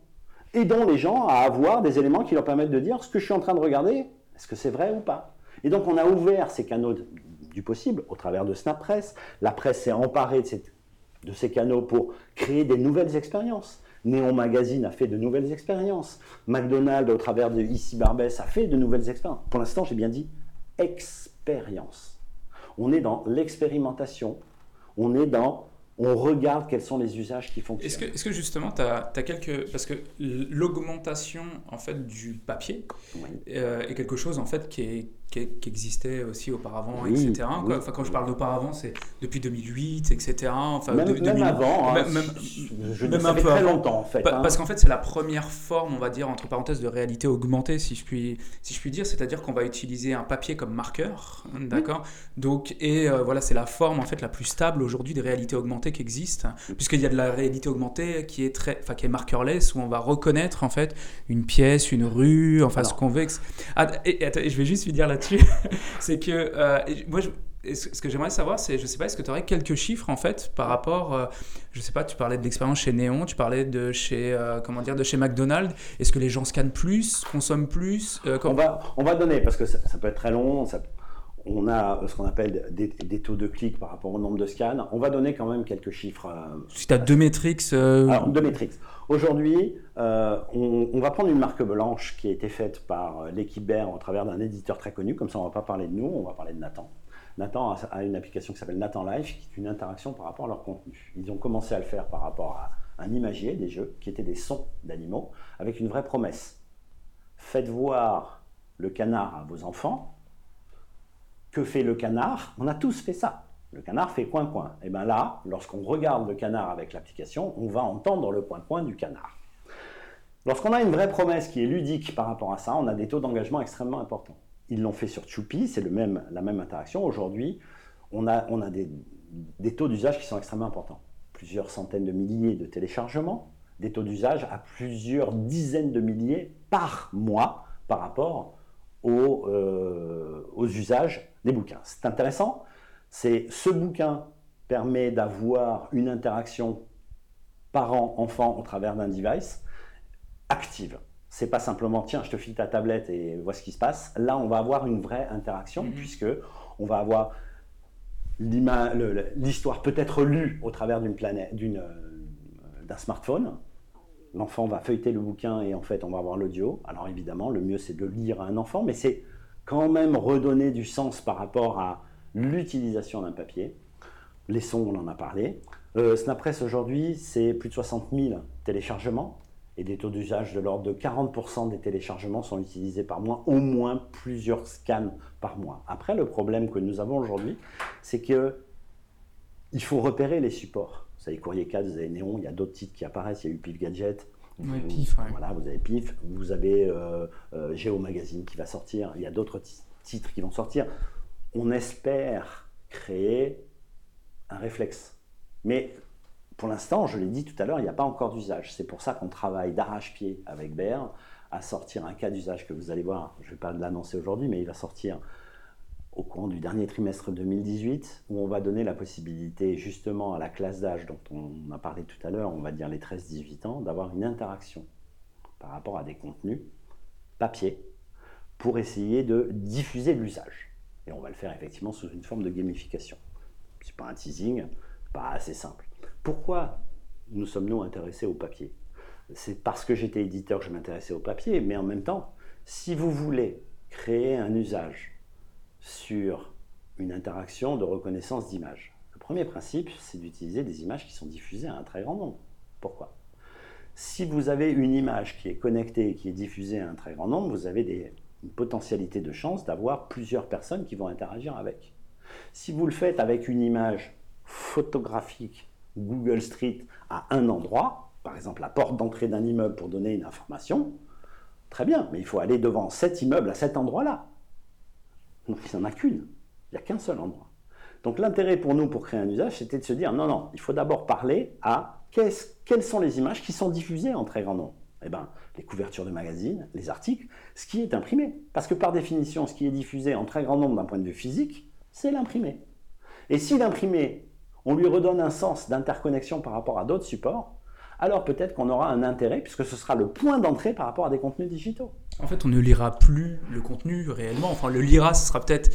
Aidons 0.55 0.87
les 0.87 0.99
gens 0.99 1.27
à 1.27 1.35
avoir 1.35 1.83
des 1.83 1.99
éléments 1.99 2.25
qui 2.25 2.35
leur 2.35 2.45
permettent 2.45 2.71
de 2.71 2.81
dire 2.81 3.05
ce 3.05 3.11
que 3.11 3.19
je 3.19 3.25
suis 3.25 3.35
en 3.35 3.41
train 3.41 3.55
de 3.55 3.61
regarder, 3.61 4.07
est-ce 4.35 4.47
que 4.47 4.57
c'est 4.57 4.71
vrai 4.71 4.93
ou 4.95 5.01
pas 5.01 5.35
Et 5.65 5.71
donc 5.71 5.87
on 5.87 5.97
a 5.97 6.05
ouvert 6.05 6.51
ces 6.51 6.65
canaux 6.65 6.95
du 6.95 7.63
possible 7.63 8.05
au 8.09 8.17
travers 8.17 8.45
de 8.45 8.55
SnapPress. 8.55 9.15
La 9.43 9.53
presse 9.53 9.83
s'est 9.83 9.93
emparée 9.93 10.43
de 10.43 10.47
ces 11.35 11.51
canaux 11.51 11.83
pour 11.83 12.15
créer 12.35 12.65
des 12.65 12.79
nouvelles 12.79 13.17
expériences. 13.17 13.83
Néon 14.05 14.33
Magazine 14.33 14.85
a 14.85 14.91
fait 14.91 15.07
de 15.07 15.17
nouvelles 15.17 15.53
expériences. 15.53 16.21
McDonald's, 16.47 17.11
au 17.13 17.17
travers 17.17 17.51
de 17.51 17.61
Ici 17.61 17.97
Barbès, 17.97 18.41
a 18.41 18.45
fait 18.45 18.67
de 18.67 18.77
nouvelles 18.77 19.09
expériences. 19.09 19.41
Pour 19.51 19.61
l'instant, 19.61 19.85
j'ai 19.85 19.95
bien 19.95 20.09
dit 20.09 20.29
expérience. 20.79 22.21
On 22.79 22.93
est 22.93 23.01
dans 23.01 23.25
l'expérimentation. 23.27 24.39
On 24.97 25.15
est 25.15 25.27
dans 25.27 25.69
on 25.99 26.15
regarde 26.15 26.69
quels 26.69 26.81
sont 26.81 26.97
les 26.97 27.19
usages 27.19 27.53
qui 27.53 27.61
fonctionnent. 27.61 27.87
Est-ce 27.87 27.99
que, 27.99 28.05
est 28.05 28.23
que, 28.23 28.31
justement, 28.31 28.71
tu 28.71 28.83
as, 28.83 29.11
quelques... 29.25 29.69
Parce 29.73 29.85
que 29.85 29.95
l'augmentation 30.21 31.43
en 31.71 31.79
fait, 31.79 32.07
du 32.07 32.35
papier 32.35 32.87
euh, 33.49 33.81
est 33.81 33.95
quelque 33.95 34.15
chose 34.17 34.39
en 34.39 34.47
fait, 34.47 34.69
qui, 34.69 34.83
est, 34.83 35.09
qui, 35.31 35.49
existait 35.67 36.25
aussi 36.25 36.51
auparavant, 36.51 37.05
etc. 37.07 37.45
enfin, 37.45 37.93
quand 37.93 38.05
je 38.05 38.11
parle 38.11 38.27
d'auparavant, 38.27 38.73
c'est 38.73 38.95
depuis 39.21 39.41
2008, 39.41 40.11
etc. 40.11 40.51
Enfin, 40.55 40.95
même, 40.95 41.43
avant, 41.43 41.95
hein, 41.95 42.05
même, 42.09 42.25
je, 42.93 43.07
même 43.07 43.27
un 43.27 43.35
peu 43.35 43.43
très 43.43 43.63
longtemps 43.63 44.01
en 44.01 44.05
fait. 44.05 44.27
Hein. 44.27 44.41
Parce 44.43 44.57
qu'en 44.57 44.65
fait, 44.65 44.79
c'est 44.79 44.89
la 44.89 44.97
première 44.97 45.51
forme, 45.51 45.95
on 45.95 45.99
va 45.99 46.09
dire, 46.09 46.29
entre 46.29 46.49
parenthèses, 46.49 46.81
de 46.81 46.89
réalité 46.89 47.27
augmentée, 47.27 47.79
si 47.79 47.95
je 47.95 48.05
puis, 48.05 48.39
si 48.63 48.73
je 48.73 48.81
puis 48.81 48.91
dire. 48.91 49.07
C'est-à-dire 49.07 49.43
qu'on 49.43 49.53
va 49.53 49.65
utiliser 49.65 50.15
un 50.15 50.23
papier 50.23 50.57
comme 50.57 50.73
marqueur, 50.73 51.45
d'accord? 51.61 52.05
Donc, 52.37 52.75
et 52.81 53.09
euh, 53.09 53.23
voilà, 53.23 53.41
c'est 53.41 53.55
la 53.55 53.67
forme 53.67 54.01
en 54.01 54.07
fait 54.07 54.21
la 54.23 54.29
plus 54.29 54.45
stable 54.45 54.83
aujourd'hui 54.83 55.13
des 55.13 55.21
réalités 55.21 55.57
augmentées 55.57 55.93
qui 55.93 56.01
existent, 56.01 56.49
puisqu'il 56.77 57.01
y 57.01 57.07
a 57.07 57.11
de 57.11 57.17
la 57.17 57.31
réalité 57.33 57.69
augmentée 57.69 58.25
qui 58.27 58.45
est 58.45 58.55
très, 58.55 58.79
enfin, 58.83 58.95
qui 58.95 59.05
est 59.05 59.11
markerless, 59.11 59.75
où 59.75 59.81
on 59.81 59.89
va 59.89 59.99
reconnaître 59.99 60.65
en 60.65 60.71
fait 60.71 60.95
une 61.29 61.45
pièce, 61.45 61.93
une 61.93 62.05
rue, 62.05 62.63
enfin 62.63 62.85
ce 62.85 62.95
qu'on 62.95 63.09
veut. 63.09 63.27
Ah, 63.77 63.89
et, 64.05 64.49
je 64.49 64.57
vais 64.57 64.65
juste 64.65 64.85
lui 64.85 64.93
dire 64.93 65.07
c'est 66.01 66.19
que 66.19 66.31
euh, 66.33 66.79
moi, 67.09 67.21
ce 67.65 68.01
que 68.01 68.09
j'aimerais 68.09 68.31
savoir, 68.31 68.59
c'est, 68.59 68.79
je 68.79 68.87
sais 68.87 68.99
pas, 68.99 69.07
est-ce 69.07 69.17
que 69.17 69.23
tu 69.23 69.31
aurais 69.31 69.45
quelques 69.45 69.75
chiffres 69.75 70.11
en 70.11 70.17
fait 70.17 70.53
par 70.55 70.69
rapport, 70.69 71.15
euh, 71.15 71.27
je 71.73 71.81
sais 71.81 71.93
pas, 71.93 72.05
tu 72.05 72.17
parlais 72.17 72.39
de 72.39 72.43
l'expérience 72.43 72.79
chez 72.79 72.93
Néon, 72.93 73.25
tu 73.25 73.37
parlais 73.37 73.65
de 73.65 73.93
chez, 73.93 74.33
euh, 74.33 74.61
comment 74.61 74.83
dire, 74.83 74.97
de 74.97 75.03
chez 75.03 75.17
McDonald's. 75.17 75.75
Est-ce 75.99 76.13
que 76.13 76.19
les 76.19 76.29
gens 76.29 76.45
scannent 76.45 76.71
plus, 76.71 77.25
consomment 77.31 77.69
plus 77.69 78.21
on, 78.45 78.55
va, 78.55 78.81
on 78.97 79.05
va 79.05 79.15
donner 79.15 79.41
parce 79.41 79.57
que 79.57 79.67
ça, 79.67 79.79
peut 80.01 80.09
être 80.09 80.17
très 80.17 80.31
long. 80.31 80.67
on 81.47 81.69
a 81.69 82.01
ce 82.07 82.15
qu'on 82.15 82.25
appelle 82.25 82.69
des, 82.71 83.21
taux 83.21 83.37
de 83.37 83.47
clics 83.47 83.79
par 83.79 83.91
rapport 83.91 84.13
au 84.13 84.19
nombre 84.19 84.39
de 84.39 84.47
scans. 84.47 84.89
On 84.93 84.99
va 84.99 85.11
donner 85.11 85.35
quand 85.35 85.51
même 85.51 85.65
quelques 85.65 85.91
chiffres. 85.91 86.29
si 86.69 86.87
tu 86.87 86.95
as 86.95 86.99
deux 86.99 87.17
métriques. 87.17 87.63
Alors, 87.73 88.29
deux 88.29 88.41
métriques. 88.41 88.73
Aujourd'hui, 89.09 89.75
euh, 89.97 90.39
on, 90.53 91.01
va 91.01 91.11
prendre 91.11 91.31
une 91.31 91.39
marque 91.39 91.63
blanche 91.63 92.15
qui 92.19 92.29
a 92.29 92.31
été 92.31 92.51
faite 92.51 92.87
par 92.87 93.21
euh, 93.21 93.31
l'équipe 93.31 93.73
au 93.91 93.97
travers 93.97 94.27
d'un 94.27 94.39
éditeur 94.39 94.77
très 94.77 94.93
connu. 94.93 95.17
Comme 95.17 95.31
ça, 95.31 95.39
on 95.39 95.45
ne 95.45 95.49
va 95.49 95.53
pas 95.55 95.63
parler 95.63 95.89
de 95.89 95.95
nous, 95.95 96.05
on 96.07 96.25
va 96.25 96.35
parler 96.35 96.53
de 96.53 96.59
Nathan. 96.59 96.91
Nathan 97.39 97.75
a, 97.91 98.03
une 98.05 98.17
application 98.17 98.53
qui 98.53 98.59
s'appelle 98.59 98.77
Nathan 98.77 99.05
Life, 99.05 99.29
qui 99.29 99.49
est 99.51 99.57
une 99.57 99.67
interaction 99.67 100.13
par 100.13 100.27
rapport 100.27 100.45
à 100.45 100.49
leur 100.49 100.63
contenu. 100.63 101.15
Ils 101.17 101.33
ont 101.33 101.39
commencé 101.39 101.75
à 101.75 101.79
le 101.79 101.87
faire 101.87 102.07
par 102.09 102.21
rapport 102.21 102.59
à 102.59 102.73
un 103.03 103.11
imagier 103.15 103.55
des 103.55 103.69
jeux, 103.69 103.97
qui 104.01 104.11
étaient 104.11 104.23
des 104.23 104.35
sons 104.35 104.67
d'animaux, 104.85 105.31
avec 105.59 105.81
une 105.81 105.89
vraie 105.89 106.05
promesse. 106.05 106.63
Faites 107.39 107.69
voir 107.69 108.43
le 108.77 108.91
canard 108.91 109.37
à 109.37 109.45
vos 109.45 109.65
enfants. 109.65 110.19
Que 111.51 111.65
fait 111.65 111.83
le 111.83 111.95
canard? 111.95 112.55
On 112.59 112.67
a 112.67 112.75
tous 112.75 113.01
fait 113.01 113.15
ça. 113.15 113.48
Le 113.73 113.83
canard 113.83 114.11
fait 114.11 114.27
coin-coin. 114.27 114.77
Et 114.83 114.91
bien 114.91 115.05
là, 115.05 115.41
lorsqu'on 115.45 115.83
regarde 115.83 116.29
le 116.29 116.35
canard 116.35 116.71
avec 116.71 116.93
l'application, 116.93 117.55
on 117.59 117.69
va 117.69 117.83
entendre 117.83 118.33
le 118.33 118.43
coin-coin 118.43 118.83
du 118.83 118.97
canard. 118.97 119.37
Lorsqu'on 120.47 120.73
a 120.73 120.81
une 120.81 120.91
vraie 120.91 121.11
promesse 121.11 121.49
qui 121.49 121.63
est 121.63 121.67
ludique 121.67 122.15
par 122.15 122.27
rapport 122.27 122.53
à 122.53 122.59
ça, 122.59 122.75
on 122.75 122.87
a 122.87 122.95
des 122.95 123.09
taux 123.09 123.21
d'engagement 123.21 123.61
extrêmement 123.61 124.01
importants. 124.01 124.39
Ils 124.71 124.81
l'ont 124.81 124.93
fait 124.93 125.07
sur 125.07 125.29
Choupi, 125.29 125.69
c'est 125.69 125.83
la 125.83 125.91
même 126.43 126.61
interaction. 126.61 127.05
Aujourd'hui, 127.05 127.59
on 128.13 128.27
a, 128.27 128.71
des, 128.71 129.75
taux 129.75 129.89
d'usage 129.89 130.19
qui 130.19 130.27
sont 130.27 130.39
extrêmement 130.39 130.67
importants. 130.67 131.01
Plusieurs 131.33 131.71
centaines 131.71 132.07
de 132.07 132.13
milliers 132.13 132.55
de 132.55 132.67
téléchargements, 132.67 133.53
des 133.81 133.93
taux 133.93 134.03
d'usage 134.03 134.45
à 134.51 134.59
plusieurs 134.59 135.33
dizaines 135.33 135.93
de 135.93 136.01
milliers 136.01 136.55
par 136.71 137.11
mois 137.13 137.65
par 137.87 138.01
rapport 138.01 138.55
aux, 139.03 139.47
euh, 139.49 140.51
aux 140.55 140.67
usages 140.67 141.31
des 141.45 141.53
bouquins. 141.53 141.81
C'est 141.85 142.07
intéressant 142.07 142.65
c'est 143.11 143.47
ce 143.51 143.71
bouquin 143.71 144.27
permet 144.69 145.11
d'avoir 145.11 145.89
une 145.93 146.09
interaction 146.09 146.83
parent-enfant 147.73 148.59
au 148.59 148.63
travers 148.63 148.97
d'un 148.97 149.09
device 149.09 149.63
active. 150.49 150.99
C'est 151.29 151.49
pas 151.51 151.59
simplement 151.59 152.03
tiens, 152.03 152.23
je 152.23 152.31
te 152.31 152.37
file 152.37 152.55
ta 152.55 152.67
tablette 152.67 153.11
et 153.11 153.37
vois 153.37 153.53
ce 153.53 153.63
qui 153.63 153.73
se 153.73 153.79
passe. 153.79 154.15
Là, 154.17 154.39
on 154.39 154.49
va 154.49 154.59
avoir 154.59 154.87
une 154.87 155.01
vraie 155.01 155.29
interaction 155.31 155.85
mhm. 155.85 155.93
puisque 155.93 156.27
on 156.79 156.87
va 156.87 156.99
avoir 156.99 157.33
l'histoire 158.41 159.83
peut-être 159.83 160.23
lue 160.23 160.61
au 160.63 160.71
travers 160.71 161.01
d'une 161.01 161.15
planète, 161.15 161.53
euh, 161.61 161.81
d'un 162.85 162.97
smartphone. 162.97 163.59
L'enfant 164.35 164.67
va 164.67 164.81
feuilleter 164.81 165.13
le 165.13 165.21
bouquin 165.21 165.61
et 165.63 165.75
en 165.75 165.83
fait, 165.83 166.05
on 166.05 166.11
va 166.11 166.19
avoir 166.19 166.37
l'audio. 166.37 166.81
Alors 166.85 167.09
évidemment, 167.09 167.51
le 167.51 167.61
mieux 167.61 167.79
c'est 167.79 167.97
de 167.97 168.07
lire 168.07 168.41
à 168.41 168.47
un 168.47 168.57
enfant, 168.57 168.83
mais 168.83 168.93
c'est 168.93 169.25
quand 169.65 169.89
même 169.89 170.17
redonner 170.17 170.71
du 170.71 170.85
sens 170.85 171.21
par 171.21 171.37
rapport 171.37 171.79
à 171.79 172.05
l'utilisation 172.39 173.23
d'un 173.23 173.33
papier. 173.33 173.75
Les 174.49 174.61
sons, 174.61 174.87
on 174.95 174.99
en 174.99 175.09
a 175.09 175.15
parlé. 175.15 175.61
Euh, 175.97 176.17
aujourd'hui, 176.63 177.17
c'est 177.17 177.53
plus 177.55 177.69
de 177.69 177.75
60 177.75 178.09
000 178.13 178.41
téléchargements 178.65 179.41
et 179.77 179.85
des 179.85 179.97
taux 179.97 180.11
d'usage 180.11 180.55
de 180.55 180.61
l'ordre 180.61 180.83
de 180.85 180.93
40% 180.93 181.71
des 181.71 181.79
téléchargements 181.79 182.43
sont 182.43 182.61
utilisés 182.61 183.05
par 183.05 183.21
mois, 183.21 183.45
au 183.47 183.59
moins 183.59 184.03
plusieurs 184.11 184.67
scans 184.67 185.15
par 185.41 185.57
mois. 185.57 185.85
Après, 185.87 186.15
le 186.15 186.27
problème 186.27 186.71
que 186.71 186.79
nous 186.79 186.99
avons 187.01 187.19
aujourd'hui, 187.19 187.57
c'est 188.03 188.21
que 188.21 188.57
il 189.73 189.83
faut 189.83 190.01
repérer 190.01 190.41
les 190.41 190.51
supports. 190.51 191.07
Vous 191.19 191.29
avez 191.29 191.39
Courrier 191.39 191.67
4, 191.69 191.85
vous 191.85 191.99
avez 191.99 192.09
Néon, 192.09 192.39
il 192.39 192.45
y 192.45 192.47
a 192.47 192.53
d'autres 192.53 192.73
titres 192.73 192.95
qui 192.95 193.05
apparaissent, 193.05 193.45
il 193.45 193.49
y 193.49 193.51
a 193.53 193.55
eu 193.55 193.59
Pif 193.59 193.79
Gadget. 193.79 194.27
Oui, 194.59 194.81
Pif, 194.89 195.17
Voilà, 195.31 195.53
vous 195.53 195.67
avez 195.69 195.79
Pif, 195.79 196.17
vous 196.25 196.51
avez 196.51 196.87
euh, 196.87 197.27
euh, 197.53 197.75
Géo 197.77 197.99
Magazine 197.99 198.45
qui 198.45 198.57
va 198.57 198.67
sortir, 198.67 199.13
il 199.15 199.23
y 199.23 199.27
a 199.27 199.31
d'autres 199.31 199.63
titres 200.03 200.33
qui 200.33 200.41
vont 200.41 200.51
sortir 200.51 200.87
on 201.55 201.71
espère 201.71 202.69
créer 202.89 203.65
un 204.51 204.57
réflexe. 204.57 205.17
Mais 205.65 205.95
pour 206.57 206.69
l'instant, 206.69 207.07
je 207.07 207.19
l'ai 207.19 207.29
dit 207.29 207.45
tout 207.45 207.61
à 207.63 207.67
l'heure, 207.67 207.79
il 207.79 207.85
n'y 207.85 207.89
a 207.89 207.95
pas 207.95 208.05
encore 208.05 208.35
d'usage. 208.35 208.73
C'est 208.73 208.87
pour 208.87 209.01
ça 209.01 209.15
qu'on 209.15 209.29
travaille 209.29 209.73
d'arrache-pied 209.73 210.43
avec 210.47 210.75
BER 210.75 211.13
à 211.51 211.63
sortir 211.63 212.05
un 212.05 212.15
cas 212.15 212.31
d'usage 212.31 212.67
que 212.67 212.73
vous 212.73 212.91
allez 212.91 213.03
voir. 213.03 213.37
Je 213.41 213.47
ne 213.47 213.51
vais 213.53 213.57
pas 213.59 213.73
l'annoncer 213.73 214.17
aujourd'hui, 214.17 214.49
mais 214.49 214.61
il 214.61 214.67
va 214.67 214.75
sortir 214.75 215.19
au 216.13 216.25
cours 216.25 216.49
du 216.49 216.59
dernier 216.59 216.87
trimestre 216.87 217.31
2018, 217.31 218.25
où 218.29 218.41
on 218.41 218.49
va 218.49 218.61
donner 218.61 218.83
la 218.83 218.93
possibilité 218.93 219.77
justement 219.77 220.35
à 220.35 220.39
la 220.39 220.49
classe 220.49 220.81
d'âge 220.81 221.07
dont 221.07 221.21
on 221.31 221.71
a 221.71 221.79
parlé 221.79 222.03
tout 222.03 222.27
à 222.27 222.31
l'heure, 222.31 222.53
on 222.53 222.61
va 222.61 222.73
dire 222.73 222.89
les 222.89 222.99
13-18 222.99 223.67
ans, 223.69 223.81
d'avoir 223.81 224.13
une 224.15 224.25
interaction 224.25 224.85
par 225.61 225.71
rapport 225.71 225.97
à 225.97 226.03
des 226.03 226.17
contenus 226.17 226.59
papier 227.39 227.81
pour 228.59 228.79
essayer 228.79 229.23
de 229.23 229.49
diffuser 229.53 230.15
l'usage. 230.15 230.73
Et 231.09 231.13
on 231.13 231.21
va 231.21 231.31
le 231.31 231.35
faire 231.35 231.55
effectivement 231.55 231.93
sous 231.93 232.11
une 232.11 232.23
forme 232.23 232.43
de 232.43 232.51
gamification. 232.51 233.17
Ce 233.81 233.89
n'est 233.89 233.95
pas 233.97 234.09
un 234.09 234.15
teasing, 234.15 234.67
pas 235.15 235.31
assez 235.31 235.55
simple. 235.55 235.89
Pourquoi 236.23 236.81
nous 237.31 237.47
sommes-nous 237.47 237.83
intéressés 237.83 238.27
au 238.27 238.35
papier? 238.35 238.75
C'est 239.33 239.63
parce 239.63 239.87
que 239.87 239.95
j'étais 239.95 240.23
éditeur 240.23 240.59
que 240.59 240.67
je 240.67 240.71
m'intéressais 240.71 241.15
au 241.15 241.19
papier, 241.19 241.61
mais 241.61 241.77
en 241.77 241.83
même 241.83 242.03
temps, 242.03 242.35
si 242.67 242.95
vous 242.95 243.11
voulez 243.11 243.63
créer 243.89 244.37
un 244.37 244.55
usage 244.55 245.19
sur 245.81 246.55
une 246.99 247.13
interaction 247.13 247.77
de 247.77 247.85
reconnaissance 247.85 248.51
d'image, 248.51 248.95
le 249.13 249.19
premier 249.19 249.47
principe, 249.47 249.89
c'est 249.99 250.19
d'utiliser 250.19 250.63
des 250.63 250.83
images 250.83 251.07
qui 251.07 251.13
sont 251.15 251.27
diffusées 251.27 251.69
à 251.69 251.75
un 251.75 251.85
très 251.85 252.03
grand 252.03 252.17
nombre. 252.17 252.39
Pourquoi? 252.81 253.17
Si 253.95 254.27
vous 254.27 254.51
avez 254.51 254.71
une 254.71 254.93
image 254.93 255.39
qui 255.39 255.49
est 255.49 255.57
connectée 255.57 256.11
et 256.11 256.15
qui 256.15 256.29
est 256.29 256.33
diffusée 256.33 256.81
à 256.81 256.91
un 256.91 256.95
très 256.95 257.15
grand 257.15 257.29
nombre, 257.29 257.49
vous 257.49 257.67
avez 257.67 257.83
des 257.83 258.13
une 258.43 258.51
potentialité 258.51 259.21
de 259.21 259.33
chance 259.33 259.65
d'avoir 259.65 260.09
plusieurs 260.09 260.47
personnes 260.47 260.87
qui 260.87 260.95
vont 260.95 261.09
interagir 261.09 261.57
avec. 261.57 261.95
Si 262.53 262.73
vous 262.73 262.87
le 262.87 262.93
faites 262.93 263.21
avec 263.21 263.49
une 263.49 263.63
image 263.63 264.15
photographique 264.45 265.69
Google 265.97 266.41
Street 266.41 266.87
à 267.11 267.27
un 267.35 267.49
endroit, 267.49 268.13
par 268.23 268.37
exemple 268.37 268.61
la 268.61 268.69
porte 268.69 268.97
d'entrée 268.97 269.29
d'un 269.29 269.45
immeuble 269.45 269.75
pour 269.75 269.89
donner 269.89 270.15
une 270.15 270.25
information, 270.25 270.93
très 271.71 271.85
bien, 271.85 272.09
mais 272.13 272.19
il 272.19 272.27
faut 272.27 272.41
aller 272.41 272.59
devant 272.59 272.91
cet 272.91 273.23
immeuble 273.23 273.51
à 273.51 273.55
cet 273.55 273.77
endroit-là. 273.77 274.27
Donc 275.49 275.59
il 275.65 275.77
n'y 275.77 275.83
en 275.83 275.89
a 275.89 275.91
qu'une, 275.91 276.27
il 276.71 276.75
n'y 276.75 276.79
a 276.79 276.83
qu'un 276.83 276.99
seul 276.99 277.19
endroit. 277.19 277.51
Donc 278.05 278.19
l'intérêt 278.19 278.57
pour 278.57 278.75
nous 278.75 278.87
pour 278.87 279.03
créer 279.03 279.21
un 279.21 279.29
usage, 279.29 279.59
c'était 279.59 279.79
de 279.79 279.85
se 279.85 279.93
dire 279.93 280.13
non, 280.13 280.27
non, 280.27 280.51
il 280.53 280.61
faut 280.61 280.73
d'abord 280.73 281.07
parler 281.07 281.57
à 281.63 282.05
quelles 282.11 282.83
sont 282.83 283.01
les 283.01 283.19
images 283.19 283.43
qui 283.43 283.53
sont 283.53 283.71
diffusées 283.71 284.15
en 284.15 284.25
très 284.25 284.43
grand 284.43 284.55
nombre. 284.55 284.75
Eh 285.05 285.09
bien, 285.09 285.29
les 285.57 285.65
couvertures 285.65 286.05
de 286.05 286.11
magazines, 286.11 286.69
les 286.75 286.91
articles, 286.91 287.27
ce 287.55 287.67
qui 287.67 287.83
est 287.83 287.95
imprimé. 287.95 288.35
Parce 288.53 288.67
que 288.67 288.75
par 288.75 288.93
définition, 288.93 289.47
ce 289.47 289.55
qui 289.55 289.67
est 289.67 289.71
diffusé 289.71 290.15
en 290.15 290.25
très 290.25 290.43
grand 290.43 290.57
nombre 290.57 290.77
d'un 290.77 290.85
point 290.85 290.99
de 290.99 291.05
vue 291.05 291.15
physique, 291.15 291.71
c'est 291.93 292.11
l'imprimé. 292.11 292.65
Et 293.31 293.39
si 293.39 293.59
l'imprimé, 293.59 294.29
on 294.65 294.75
lui 294.75 294.87
redonne 294.87 295.21
un 295.21 295.31
sens 295.31 295.69
d'interconnexion 295.69 296.41
par 296.41 296.53
rapport 296.53 296.79
à 296.79 296.85
d'autres 296.85 297.05
supports, 297.05 297.55
alors 298.01 298.25
peut-être 298.25 298.55
qu'on 298.55 298.69
aura 298.71 298.91
un 298.91 299.03
intérêt, 299.03 299.41
puisque 299.41 299.65
ce 299.65 299.77
sera 299.77 299.95
le 299.95 300.09
point 300.09 300.39
d'entrée 300.39 300.73
par 300.73 300.87
rapport 300.87 301.07
à 301.07 301.11
des 301.11 301.19
contenus 301.19 301.49
digitaux. 301.49 301.93
En 302.21 302.27
fait, 302.27 302.45
on 302.45 302.49
ne 302.49 302.59
lira 302.59 302.99
plus 302.99 303.41
le 303.51 303.61
contenu 303.61 304.09
réellement. 304.11 304.51
Enfin, 304.51 304.69
le 304.69 304.81
lira, 304.81 305.15
ce 305.15 305.27
sera 305.27 305.41
peut-être 305.41 305.71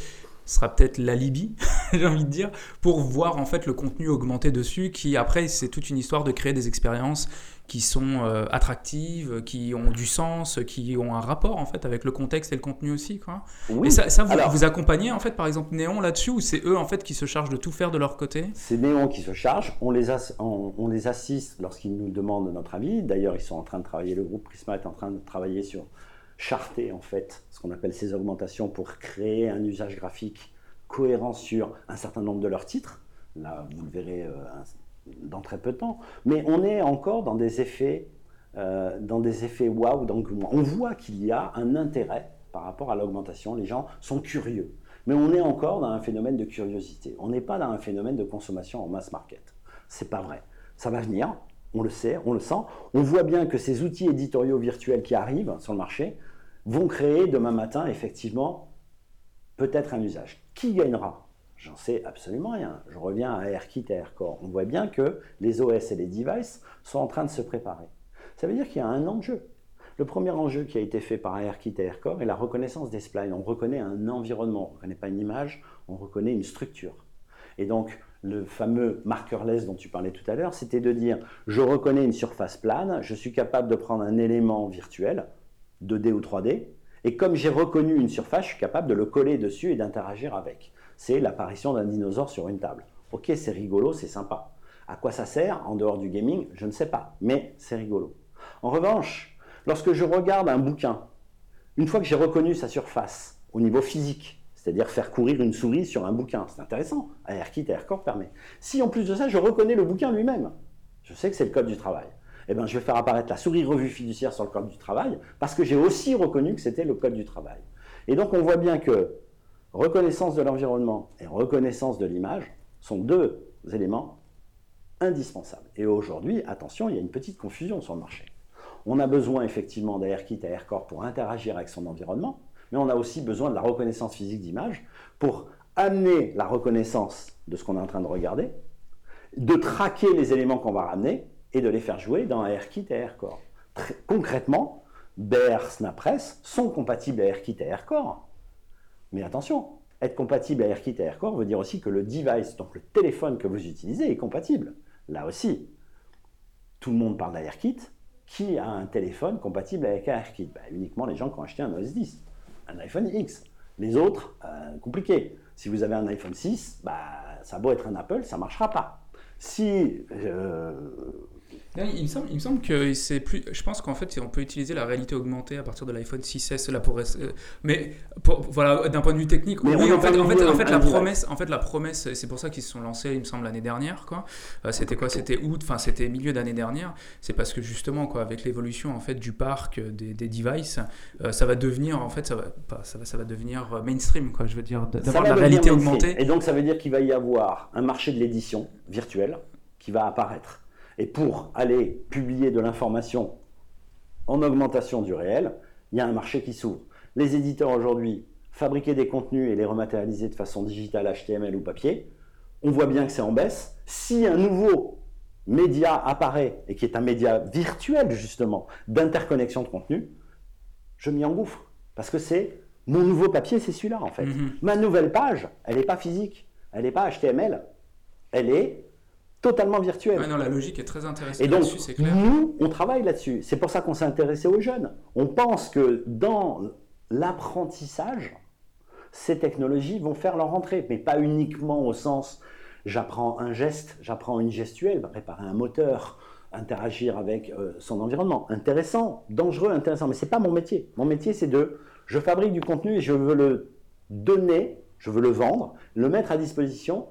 sera 0.46 0.74
peut-être 0.74 0.98
l'alibi, 0.98 1.54
j'ai 1.92 2.06
envie 2.06 2.24
de 2.24 2.30
dire, 2.30 2.50
pour 2.80 3.00
voir 3.00 3.38
en 3.38 3.46
fait 3.46 3.66
le 3.66 3.72
contenu 3.72 4.08
augmenté 4.08 4.50
dessus, 4.50 4.90
qui 4.90 5.16
après 5.16 5.48
c'est 5.48 5.68
toute 5.68 5.88
une 5.88 5.96
histoire 5.96 6.24
de 6.24 6.32
créer 6.32 6.52
des 6.52 6.68
expériences 6.68 7.28
qui 7.66 7.80
sont 7.80 8.24
euh, 8.24 8.44
attractives, 8.50 9.42
qui 9.42 9.74
ont 9.74 9.90
du 9.90 10.04
sens, 10.04 10.60
qui 10.66 10.96
ont 10.98 11.14
un 11.14 11.20
rapport 11.20 11.56
en 11.56 11.64
fait 11.64 11.86
avec 11.86 12.04
le 12.04 12.10
contexte 12.10 12.52
et 12.52 12.56
le 12.56 12.60
contenu 12.60 12.90
aussi, 12.92 13.18
quoi. 13.18 13.44
Et 13.84 13.90
ça, 13.90 14.10
ça 14.10 14.24
vous, 14.24 14.36
vous 14.50 14.64
accompagnez 14.64 15.10
en 15.12 15.18
fait 15.18 15.32
par 15.32 15.46
exemple 15.46 15.74
Néon 15.74 16.00
là-dessus, 16.00 16.30
ou 16.30 16.40
c'est 16.40 16.62
eux 16.66 16.76
en 16.76 16.86
fait 16.86 17.02
qui 17.02 17.14
se 17.14 17.24
chargent 17.24 17.48
de 17.48 17.56
tout 17.56 17.72
faire 17.72 17.90
de 17.90 17.98
leur 17.98 18.16
côté? 18.16 18.50
C'est 18.54 18.76
Néon 18.76 19.08
qui 19.08 19.22
se 19.22 19.32
charge, 19.32 19.76
on 19.80 19.90
les, 19.90 20.10
on, 20.38 20.74
on 20.76 20.88
les 20.88 21.08
assiste 21.08 21.60
lorsqu'ils 21.60 21.96
nous 21.96 22.10
demandent 22.10 22.52
notre 22.52 22.74
avis. 22.74 23.02
D'ailleurs, 23.02 23.34
ils 23.34 23.40
sont 23.40 23.56
en 23.56 23.62
train 23.62 23.78
de 23.78 23.84
travailler, 23.84 24.14
le 24.14 24.24
groupe 24.24 24.44
Prisma 24.44 24.74
est 24.74 24.86
en 24.86 24.92
train 24.92 25.10
de 25.10 25.18
travailler 25.18 25.62
sur 25.62 25.86
charter 26.36 26.92
en 26.92 27.00
fait 27.00 27.44
ce 27.50 27.60
qu'on 27.60 27.70
appelle 27.70 27.94
ces 27.94 28.12
augmentations 28.12 28.68
pour 28.68 28.98
créer 28.98 29.48
un 29.48 29.62
usage 29.64 29.96
graphique 29.96 30.52
cohérent 30.88 31.32
sur 31.32 31.72
un 31.88 31.96
certain 31.96 32.20
nombre 32.20 32.40
de 32.40 32.48
leurs 32.48 32.66
titres. 32.66 33.00
Là, 33.36 33.66
vous 33.74 33.84
le 33.84 33.90
verrez 33.90 34.24
euh, 34.24 34.34
dans 35.22 35.40
très 35.40 35.58
peu 35.58 35.72
de 35.72 35.78
temps. 35.78 35.98
Mais 36.24 36.44
on 36.46 36.62
est 36.62 36.82
encore 36.82 37.22
dans 37.22 37.34
des 37.34 37.60
effets, 37.60 38.08
euh, 38.56 38.98
dans 39.00 39.20
des 39.20 39.44
effets 39.44 39.68
waouh, 39.68 40.04
d'engouement. 40.04 40.48
On 40.52 40.62
voit 40.62 40.94
qu'il 40.94 41.24
y 41.24 41.32
a 41.32 41.52
un 41.54 41.76
intérêt 41.76 42.30
par 42.52 42.62
rapport 42.62 42.90
à 42.90 42.96
l'augmentation. 42.96 43.54
Les 43.54 43.66
gens 43.66 43.86
sont 44.00 44.20
curieux. 44.20 44.74
Mais 45.06 45.14
on 45.14 45.32
est 45.32 45.40
encore 45.40 45.80
dans 45.80 45.88
un 45.88 46.00
phénomène 46.00 46.36
de 46.36 46.44
curiosité. 46.44 47.14
On 47.18 47.28
n'est 47.28 47.40
pas 47.42 47.58
dans 47.58 47.70
un 47.70 47.78
phénomène 47.78 48.16
de 48.16 48.24
consommation 48.24 48.82
en 48.82 48.88
mass 48.88 49.12
market. 49.12 49.54
C'est 49.88 50.08
pas 50.08 50.22
vrai. 50.22 50.42
Ça 50.76 50.90
va 50.90 51.00
venir 51.00 51.36
on 51.74 51.82
le 51.82 51.90
sait, 51.90 52.18
on 52.24 52.32
le 52.32 52.40
sent. 52.40 52.54
On 52.94 53.02
voit 53.02 53.24
bien 53.24 53.46
que 53.46 53.58
ces 53.58 53.82
outils 53.82 54.06
éditoriaux 54.06 54.58
virtuels 54.58 55.02
qui 55.02 55.14
arrivent 55.14 55.54
sur 55.58 55.72
le 55.72 55.78
marché 55.78 56.16
vont 56.64 56.86
créer 56.86 57.26
demain 57.26 57.50
matin 57.50 57.86
effectivement 57.86 58.72
peut-être 59.56 59.92
un 59.92 60.00
usage. 60.00 60.42
Qui 60.54 60.74
gagnera? 60.74 61.23
J'en 61.64 61.76
sais 61.76 62.04
absolument 62.04 62.50
rien. 62.50 62.82
Je 62.90 62.98
reviens 62.98 63.32
à 63.32 63.46
AirKit 63.46 63.86
et 63.88 63.94
AirCore. 63.94 64.38
On 64.42 64.48
voit 64.48 64.66
bien 64.66 64.86
que 64.86 65.22
les 65.40 65.62
OS 65.62 65.92
et 65.92 65.96
les 65.96 66.06
devices 66.06 66.60
sont 66.82 66.98
en 66.98 67.06
train 67.06 67.24
de 67.24 67.30
se 67.30 67.40
préparer. 67.40 67.86
Ça 68.36 68.46
veut 68.46 68.52
dire 68.52 68.68
qu'il 68.68 68.76
y 68.76 68.80
a 68.80 68.86
un 68.86 69.06
enjeu. 69.06 69.48
Le 69.96 70.04
premier 70.04 70.30
enjeu 70.30 70.64
qui 70.64 70.76
a 70.76 70.82
été 70.82 71.00
fait 71.00 71.16
par 71.16 71.38
AirKit 71.38 71.74
et 71.78 71.84
AirCore 71.84 72.20
est 72.20 72.26
la 72.26 72.34
reconnaissance 72.34 72.90
des 72.90 73.00
splines. 73.00 73.32
On 73.32 73.40
reconnaît 73.40 73.78
un 73.78 74.08
environnement, 74.08 74.66
on 74.66 74.70
ne 74.72 74.76
reconnaît 74.76 74.94
pas 74.94 75.08
une 75.08 75.18
image, 75.18 75.62
on 75.88 75.96
reconnaît 75.96 76.34
une 76.34 76.42
structure. 76.42 77.06
Et 77.56 77.64
donc, 77.64 77.98
le 78.20 78.44
fameux 78.44 79.00
markerless 79.06 79.64
dont 79.64 79.74
tu 79.74 79.88
parlais 79.88 80.10
tout 80.10 80.30
à 80.30 80.34
l'heure, 80.34 80.52
c'était 80.52 80.82
de 80.82 80.92
dire 80.92 81.18
je 81.46 81.62
reconnais 81.62 82.04
une 82.04 82.12
surface 82.12 82.58
plane, 82.58 83.00
je 83.00 83.14
suis 83.14 83.32
capable 83.32 83.68
de 83.68 83.76
prendre 83.76 84.04
un 84.04 84.18
élément 84.18 84.68
virtuel, 84.68 85.28
2D 85.82 86.12
ou 86.12 86.20
3D, 86.20 86.66
et 87.04 87.16
comme 87.16 87.34
j'ai 87.34 87.48
reconnu 87.48 87.94
une 87.94 88.10
surface, 88.10 88.44
je 88.44 88.50
suis 88.50 88.60
capable 88.60 88.86
de 88.86 88.94
le 88.94 89.06
coller 89.06 89.38
dessus 89.38 89.72
et 89.72 89.76
d'interagir 89.76 90.34
avec. 90.34 90.73
C'est 90.96 91.20
l'apparition 91.20 91.74
d'un 91.74 91.84
dinosaure 91.84 92.30
sur 92.30 92.48
une 92.48 92.58
table. 92.58 92.84
Ok, 93.12 93.32
c'est 93.36 93.52
rigolo, 93.52 93.92
c'est 93.92 94.06
sympa. 94.06 94.52
À 94.86 94.96
quoi 94.96 95.12
ça 95.12 95.26
sert 95.26 95.62
en 95.68 95.76
dehors 95.76 95.98
du 95.98 96.08
gaming 96.08 96.48
Je 96.52 96.66
ne 96.66 96.70
sais 96.70 96.86
pas, 96.86 97.16
mais 97.20 97.54
c'est 97.58 97.76
rigolo. 97.76 98.16
En 98.62 98.70
revanche, 98.70 99.38
lorsque 99.66 99.92
je 99.92 100.04
regarde 100.04 100.48
un 100.48 100.58
bouquin, 100.58 101.06
une 101.76 101.86
fois 101.86 102.00
que 102.00 102.06
j'ai 102.06 102.14
reconnu 102.14 102.54
sa 102.54 102.68
surface 102.68 103.40
au 103.52 103.60
niveau 103.60 103.80
physique, 103.80 104.44
c'est-à-dire 104.54 104.88
faire 104.88 105.10
courir 105.10 105.42
une 105.42 105.52
souris 105.52 105.84
sur 105.84 106.06
un 106.06 106.12
bouquin. 106.12 106.46
C'est 106.48 106.62
intéressant. 106.62 107.10
AirKit 107.28 107.66
et 107.68 107.76
permet. 108.04 108.30
Si 108.60 108.80
en 108.80 108.88
plus 108.88 109.06
de 109.06 109.14
ça, 109.14 109.28
je 109.28 109.36
reconnais 109.36 109.74
le 109.74 109.84
bouquin 109.84 110.10
lui-même, 110.10 110.52
je 111.02 111.12
sais 111.12 111.30
que 111.30 111.36
c'est 111.36 111.44
le 111.44 111.50
code 111.50 111.66
du 111.66 111.76
travail. 111.76 112.06
Eh 112.48 112.54
bien, 112.54 112.66
je 112.66 112.78
vais 112.78 112.84
faire 112.84 112.96
apparaître 112.96 113.28
la 113.28 113.36
souris 113.36 113.64
revue 113.64 113.88
fiduciaire 113.88 114.32
sur 114.32 114.44
le 114.44 114.50
code 114.50 114.68
du 114.68 114.78
travail 114.78 115.18
parce 115.38 115.54
que 115.54 115.64
j'ai 115.64 115.76
aussi 115.76 116.14
reconnu 116.14 116.54
que 116.54 116.60
c'était 116.60 116.84
le 116.84 116.94
code 116.94 117.14
du 117.14 117.24
travail. 117.24 117.58
Et 118.08 118.16
donc, 118.16 118.32
on 118.32 118.42
voit 118.42 118.56
bien 118.56 118.78
que 118.78 119.14
reconnaissance 119.74 120.36
de 120.36 120.42
l'environnement 120.42 121.10
et 121.20 121.26
reconnaissance 121.26 121.98
de 121.98 122.06
l'image 122.06 122.44
sont 122.80 122.98
deux 122.98 123.52
éléments 123.72 124.20
indispensables. 125.00 125.68
Et 125.76 125.84
aujourd'hui, 125.84 126.42
attention, 126.46 126.88
il 126.88 126.94
y 126.94 126.98
a 126.98 127.00
une 127.00 127.10
petite 127.10 127.36
confusion 127.36 127.80
sur 127.80 127.94
le 127.94 128.00
marché. 128.00 128.24
On 128.86 129.00
a 129.00 129.06
besoin 129.06 129.42
effectivement 129.42 129.98
d'AirKit 129.98 130.40
et 130.42 130.46
AirCore 130.46 130.86
pour 130.86 131.02
interagir 131.04 131.56
avec 131.56 131.68
son 131.68 131.86
environnement, 131.86 132.40
mais 132.70 132.78
on 132.78 132.88
a 132.88 132.94
aussi 132.94 133.20
besoin 133.20 133.50
de 133.50 133.54
la 133.54 133.62
reconnaissance 133.62 134.14
physique 134.14 134.40
d'image 134.40 134.84
pour 135.18 135.46
amener 135.74 136.32
la 136.34 136.46
reconnaissance 136.46 137.32
de 137.48 137.56
ce 137.56 137.64
qu'on 137.64 137.76
est 137.76 137.80
en 137.80 137.86
train 137.86 138.00
de 138.00 138.06
regarder, 138.06 138.50
de 139.36 139.54
traquer 139.54 140.12
les 140.14 140.32
éléments 140.32 140.58
qu'on 140.58 140.72
va 140.72 140.84
ramener 140.84 141.26
et 141.52 141.60
de 141.60 141.68
les 141.68 141.80
faire 141.80 141.98
jouer 141.98 142.26
dans 142.26 142.46
AirKit 142.46 142.86
et 142.90 142.94
AirCore. 142.94 143.40
concrètement, 144.06 144.84
Bear, 145.16 145.70
SnapRes 145.70 146.38
sont 146.42 146.70
compatibles 146.70 147.20
à 147.22 147.24
AirKit 147.24 147.56
et 147.60 147.64
AirCore. 147.64 148.23
Mais 149.14 149.22
attention, 149.22 149.68
être 150.02 150.16
compatible 150.16 150.62
à 150.64 150.66
AirKit 150.66 150.96
et 150.98 151.02
AirCore 151.02 151.36
veut 151.36 151.46
dire 151.46 151.58
aussi 151.58 151.80
que 151.80 151.88
le 151.88 152.02
device, 152.02 152.56
donc 152.56 152.74
le 152.74 152.82
téléphone 152.92 153.38
que 153.38 153.46
vous 153.46 153.66
utilisez, 153.66 154.10
est 154.10 154.16
compatible. 154.16 154.74
Là 155.08 155.24
aussi, 155.24 155.70
tout 156.80 156.90
le 156.90 156.96
monde 156.96 157.16
parle 157.16 157.32
d'AirKit. 157.32 157.78
Qui 158.26 158.58
a 158.58 158.66
un 158.66 158.86
téléphone 158.86 159.38
compatible 159.38 159.84
avec 159.86 160.08
AirKit? 160.08 160.50
Ben, 160.54 160.62
Uniquement 160.72 161.06
les 161.06 161.14
gens 161.14 161.28
qui 161.30 161.38
ont 161.38 161.42
acheté 161.42 161.62
un 161.62 161.72
OS 161.74 161.92
10 161.92 162.24
un 162.68 162.78
iPhone 162.78 163.06
X. 163.06 163.44
Les 163.78 163.96
autres, 163.96 164.34
euh, 164.44 164.78
compliqué. 164.78 165.38
Si 165.56 165.68
vous 165.68 165.82
avez 165.82 165.94
un 165.94 166.06
iPhone 166.06 166.34
6, 166.34 166.80
bah, 166.82 166.94
ça 167.42 167.56
a 167.56 167.58
beau 167.58 167.70
être 167.72 167.86
un 167.86 167.94
Apple, 167.94 168.24
ça 168.24 168.36
ne 168.36 168.40
marchera 168.40 168.70
pas. 168.70 169.00
Si 169.38 170.06
euh, 170.12 170.72
il 171.76 172.02
me 172.02 172.06
semble, 172.06 172.26
il 172.30 172.34
me 172.34 172.40
semble 172.40 172.60
que 172.60 172.94
c'est 172.94 173.20
plus. 173.20 173.44
Je 173.50 173.62
pense 173.62 173.80
qu'en 173.80 173.94
fait, 173.94 174.18
on 174.22 174.28
peut 174.28 174.40
utiliser 174.40 174.74
la 174.74 174.84
réalité 174.84 175.14
augmentée 175.14 175.56
à 175.56 175.62
partir 175.62 175.86
de 175.86 175.92
l'iPhone 175.92 176.20
6S 176.20 176.70
là 176.70 176.80
pour. 176.80 176.98
Euh, 176.98 177.02
mais 177.62 177.92
voilà, 178.24 178.88
d'un 178.88 179.00
point 179.00 179.12
de 179.12 179.18
vue 179.18 179.26
technique, 179.26 179.64
oui. 179.64 179.74
En 179.74 180.00
fait, 180.00 180.18
en 180.18 180.28
fait, 180.28 180.44
en 180.44 180.54
fait 180.54 180.70
la 180.70 180.78
promesse, 180.78 181.26
en 181.28 181.36
fait, 181.36 181.48
la 181.48 181.58
promesse, 181.58 182.12
c'est 182.14 182.26
pour 182.28 182.38
ça 182.38 182.50
qu'ils 182.50 182.62
se 182.62 182.70
sont 182.70 182.80
lancés, 182.80 183.12
il 183.12 183.20
me 183.20 183.24
semble, 183.24 183.44
l'année 183.44 183.60
dernière, 183.60 184.06
quoi. 184.06 184.24
Euh, 184.64 184.72
c'était 184.72 184.96
quoi? 184.96 185.08
C'était 185.08 185.38
août, 185.38 185.60
enfin, 185.64 185.78
c'était 185.78 186.08
milieu 186.08 186.32
d'année 186.32 186.52
dernière. 186.52 186.94
C'est 187.20 187.32
parce 187.32 187.52
que 187.52 187.60
justement, 187.60 188.06
quoi, 188.06 188.22
avec 188.22 188.44
l'évolution 188.44 188.94
en 188.94 189.00
fait 189.00 189.14
du 189.14 189.32
parc 189.32 189.80
des, 189.80 190.14
des 190.14 190.28
devices, 190.28 190.80
euh, 191.22 191.32
ça 191.32 191.46
va 191.46 191.54
devenir, 191.54 192.00
en 192.00 192.08
fait, 192.08 192.26
ça 192.26 192.36
va, 192.36 192.44
ça 192.82 192.98
va, 192.98 193.04
ça 193.04 193.16
va 193.16 193.24
devenir 193.24 193.82
mainstream, 193.84 194.32
quoi. 194.32 194.46
Je 194.46 194.56
veux 194.56 194.62
dire, 194.62 194.86
d'avoir 194.86 195.24
la 195.24 195.34
réalité 195.34 195.70
augmentée. 195.70 196.14
Et 196.18 196.24
donc, 196.24 196.42
ça 196.42 196.52
veut 196.52 196.62
dire 196.62 196.78
qu'il 196.78 196.92
va 196.92 197.00
y 197.00 197.12
avoir 197.12 197.70
un 197.74 197.82
marché 197.82 198.12
de 198.12 198.18
l'édition 198.18 198.68
virtuelle 198.88 199.38
qui 199.78 199.90
va 199.90 200.06
apparaître 200.06 200.63
et 200.98 201.06
pour 201.06 201.50
aller 201.54 202.04
publier 202.10 202.50
de 202.50 202.60
l'information 202.60 203.34
en 204.26 204.42
augmentation 204.42 205.02
du 205.02 205.14
réel, 205.14 205.52
il 205.92 205.98
y 205.98 206.00
a 206.00 206.06
un 206.06 206.12
marché 206.12 206.42
qui 206.42 206.52
s'ouvre. 206.52 206.80
Les 207.16 207.36
éditeurs 207.36 207.70
aujourd'hui, 207.70 208.24
fabriquer 208.50 208.94
des 208.94 209.08
contenus 209.08 209.50
et 209.50 209.56
les 209.56 209.64
rematérialiser 209.64 210.28
de 210.28 210.34
façon 210.34 210.62
digitale, 210.62 211.12
HTML 211.12 211.54
ou 211.54 211.60
papier, 211.60 212.10
on 212.62 212.70
voit 212.70 212.86
bien 212.86 213.04
que 213.06 213.12
c'est 213.12 213.22
en 213.22 213.32
baisse. 213.32 213.76
Si 213.86 214.26
un 214.26 214.36
nouveau 214.36 214.98
média 215.46 215.94
apparaît, 215.94 216.62
et 216.68 216.74
qui 216.74 216.84
est 216.84 216.96
un 216.96 217.00
média 217.00 217.38
virtuel 217.38 218.10
justement, 218.10 218.66
d'interconnexion 218.88 219.62
de 219.62 219.68
contenu, 219.68 220.08
je 220.96 221.10
m'y 221.10 221.24
engouffre. 221.24 221.64
Parce 221.94 222.10
que 222.10 222.18
c'est 222.18 222.60
mon 222.86 223.00
nouveau 223.00 223.28
papier, 223.28 223.58
c'est 223.58 223.72
celui-là 223.72 224.02
en 224.02 224.10
fait. 224.10 224.24
Mm-hmm. 224.24 224.50
Ma 224.62 224.76
nouvelle 224.76 225.12
page, 225.12 225.48
elle 225.64 225.76
n'est 225.76 225.84
pas 225.84 225.96
physique, 225.96 226.48
elle 226.72 226.82
n'est 226.82 226.92
pas 226.92 227.10
HTML, 227.10 227.62
elle 228.32 228.50
est 228.50 228.84
totalement 229.44 229.78
virtuel. 229.78 230.18
non, 230.26 230.38
la 230.38 230.48
logique 230.48 230.78
est 230.78 230.84
très 230.84 231.04
intéressante. 231.04 231.44
Et 231.44 231.48
donc, 231.48 231.64
nous, 231.98 232.56
on 232.60 232.68
travaille 232.70 233.02
là-dessus. 233.02 233.42
C'est 233.42 233.58
pour 233.58 233.68
ça 233.68 233.82
qu'on 233.82 233.92
s'est 233.92 234.06
intéressé 234.06 234.48
aux 234.48 234.58
jeunes. 234.58 234.92
On 235.16 235.26
pense 235.26 235.68
que 235.68 236.02
dans 236.06 236.62
l'apprentissage, 237.10 238.34
ces 239.12 239.38
technologies 239.38 239.98
vont 239.98 240.14
faire 240.14 240.38
leur 240.38 240.54
entrée, 240.54 240.86
mais 240.88 240.96
pas 240.96 241.18
uniquement 241.20 241.86
au 241.86 241.92
sens 241.92 242.40
j'apprends 242.86 243.38
un 243.38 243.52
geste, 243.52 243.98
j'apprends 244.00 244.40
une 244.40 244.50
gestuelle, 244.50 245.02
préparer 245.02 245.44
un 245.44 245.52
moteur, 245.52 246.18
interagir 246.52 247.18
avec 247.18 247.50
euh, 247.50 247.72
son 247.78 248.00
environnement. 248.00 248.46
Intéressant, 248.50 249.24
dangereux, 249.28 249.70
intéressant, 249.70 250.08
mais 250.08 250.14
ce 250.14 250.24
n'est 250.24 250.30
pas 250.30 250.38
mon 250.38 250.52
métier. 250.52 250.90
Mon 250.96 251.04
métier, 251.04 251.34
c'est 251.34 251.48
de, 251.48 251.80
je 252.06 252.18
fabrique 252.18 252.52
du 252.52 252.60
contenu 252.60 252.96
et 252.96 253.00
je 253.00 253.12
veux 253.12 253.34
le 253.34 253.74
donner, 254.08 254.78
je 254.98 255.10
veux 255.10 255.20
le 255.20 255.30
vendre, 255.30 255.74
le 255.94 256.08
mettre 256.08 256.32
à 256.32 256.38
disposition 256.38 257.08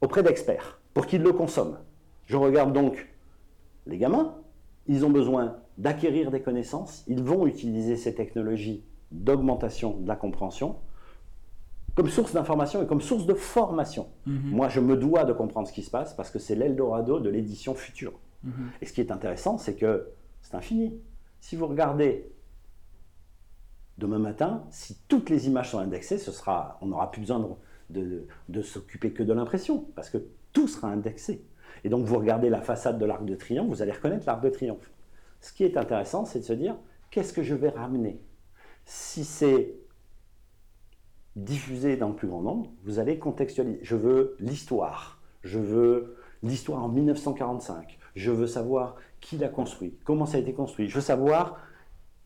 auprès 0.00 0.22
d'experts 0.22 0.80
pour 0.94 1.06
qu'ils 1.06 1.22
le 1.22 1.32
consomment. 1.32 1.78
Je 2.26 2.36
regarde 2.36 2.72
donc 2.72 3.08
les 3.86 3.98
gamins, 3.98 4.34
ils 4.86 5.04
ont 5.04 5.10
besoin 5.10 5.56
d'acquérir 5.76 6.30
des 6.30 6.40
connaissances, 6.40 7.04
ils 7.06 7.22
vont 7.22 7.46
utiliser 7.46 7.96
ces 7.96 8.14
technologies 8.14 8.84
d'augmentation 9.10 9.98
de 9.98 10.08
la 10.08 10.16
compréhension 10.16 10.76
comme 11.94 12.08
source 12.08 12.32
d'information 12.32 12.80
et 12.80 12.86
comme 12.86 13.00
source 13.00 13.26
de 13.26 13.34
formation. 13.34 14.06
Mhm. 14.24 14.50
Moi, 14.52 14.68
je 14.68 14.78
me 14.78 14.96
dois 14.96 15.24
de 15.24 15.32
comprendre 15.32 15.66
ce 15.66 15.72
qui 15.72 15.82
se 15.82 15.90
passe 15.90 16.14
parce 16.14 16.30
que 16.30 16.38
c'est 16.38 16.54
l'Eldorado 16.54 17.18
de 17.18 17.28
l'édition 17.28 17.74
future. 17.74 18.12
Mhm. 18.44 18.52
Et 18.80 18.86
ce 18.86 18.92
qui 18.92 19.00
est 19.00 19.10
intéressant, 19.10 19.58
c'est 19.58 19.74
que 19.74 20.08
c'est 20.40 20.54
infini. 20.54 20.96
Si 21.40 21.56
vous 21.56 21.66
regardez 21.66 22.30
demain 23.98 24.20
matin, 24.20 24.64
si 24.70 24.96
toutes 25.08 25.28
les 25.28 25.48
images 25.48 25.72
sont 25.72 25.80
indexées, 25.80 26.18
ce 26.18 26.30
sera, 26.30 26.78
on 26.82 26.86
n'aura 26.86 27.10
plus 27.10 27.20
besoin 27.20 27.40
de, 27.40 27.46
de 27.90 28.62
s'occuper 28.62 29.12
que 29.12 29.22
de 29.22 29.32
l'impression, 29.32 29.86
parce 29.94 30.10
que 30.10 30.18
tout 30.52 30.68
sera 30.68 30.88
indexé. 30.88 31.44
Et 31.84 31.88
donc, 31.88 32.04
vous 32.04 32.18
regardez 32.18 32.50
la 32.50 32.60
façade 32.60 32.98
de 32.98 33.04
l'Arc 33.04 33.24
de 33.24 33.34
Triomphe, 33.34 33.68
vous 33.68 33.82
allez 33.82 33.92
reconnaître 33.92 34.26
l'Arc 34.26 34.42
de 34.42 34.50
Triomphe. 34.50 34.90
Ce 35.40 35.52
qui 35.52 35.64
est 35.64 35.76
intéressant, 35.76 36.24
c'est 36.24 36.40
de 36.40 36.44
se 36.44 36.52
dire, 36.52 36.76
qu'est-ce 37.10 37.32
que 37.32 37.42
je 37.42 37.54
vais 37.54 37.68
ramener? 37.68 38.20
Si 38.84 39.24
c'est 39.24 39.74
diffusé 41.36 41.96
dans 41.96 42.08
le 42.08 42.16
plus 42.16 42.26
grand 42.26 42.42
nombre, 42.42 42.72
vous 42.82 42.98
allez 42.98 43.18
contextualiser. 43.18 43.78
Je 43.82 43.94
veux 43.94 44.36
l'histoire. 44.40 45.22
Je 45.42 45.58
veux 45.58 46.16
l'histoire 46.42 46.82
en 46.82 46.88
1945. 46.88 47.98
Je 48.14 48.30
veux 48.30 48.46
savoir 48.46 48.96
qui 49.20 49.36
l'a 49.36 49.48
construit, 49.48 49.96
comment 50.04 50.26
ça 50.26 50.38
a 50.38 50.40
été 50.40 50.52
construit. 50.52 50.88
Je 50.88 50.96
veux 50.96 51.00
savoir 51.00 51.60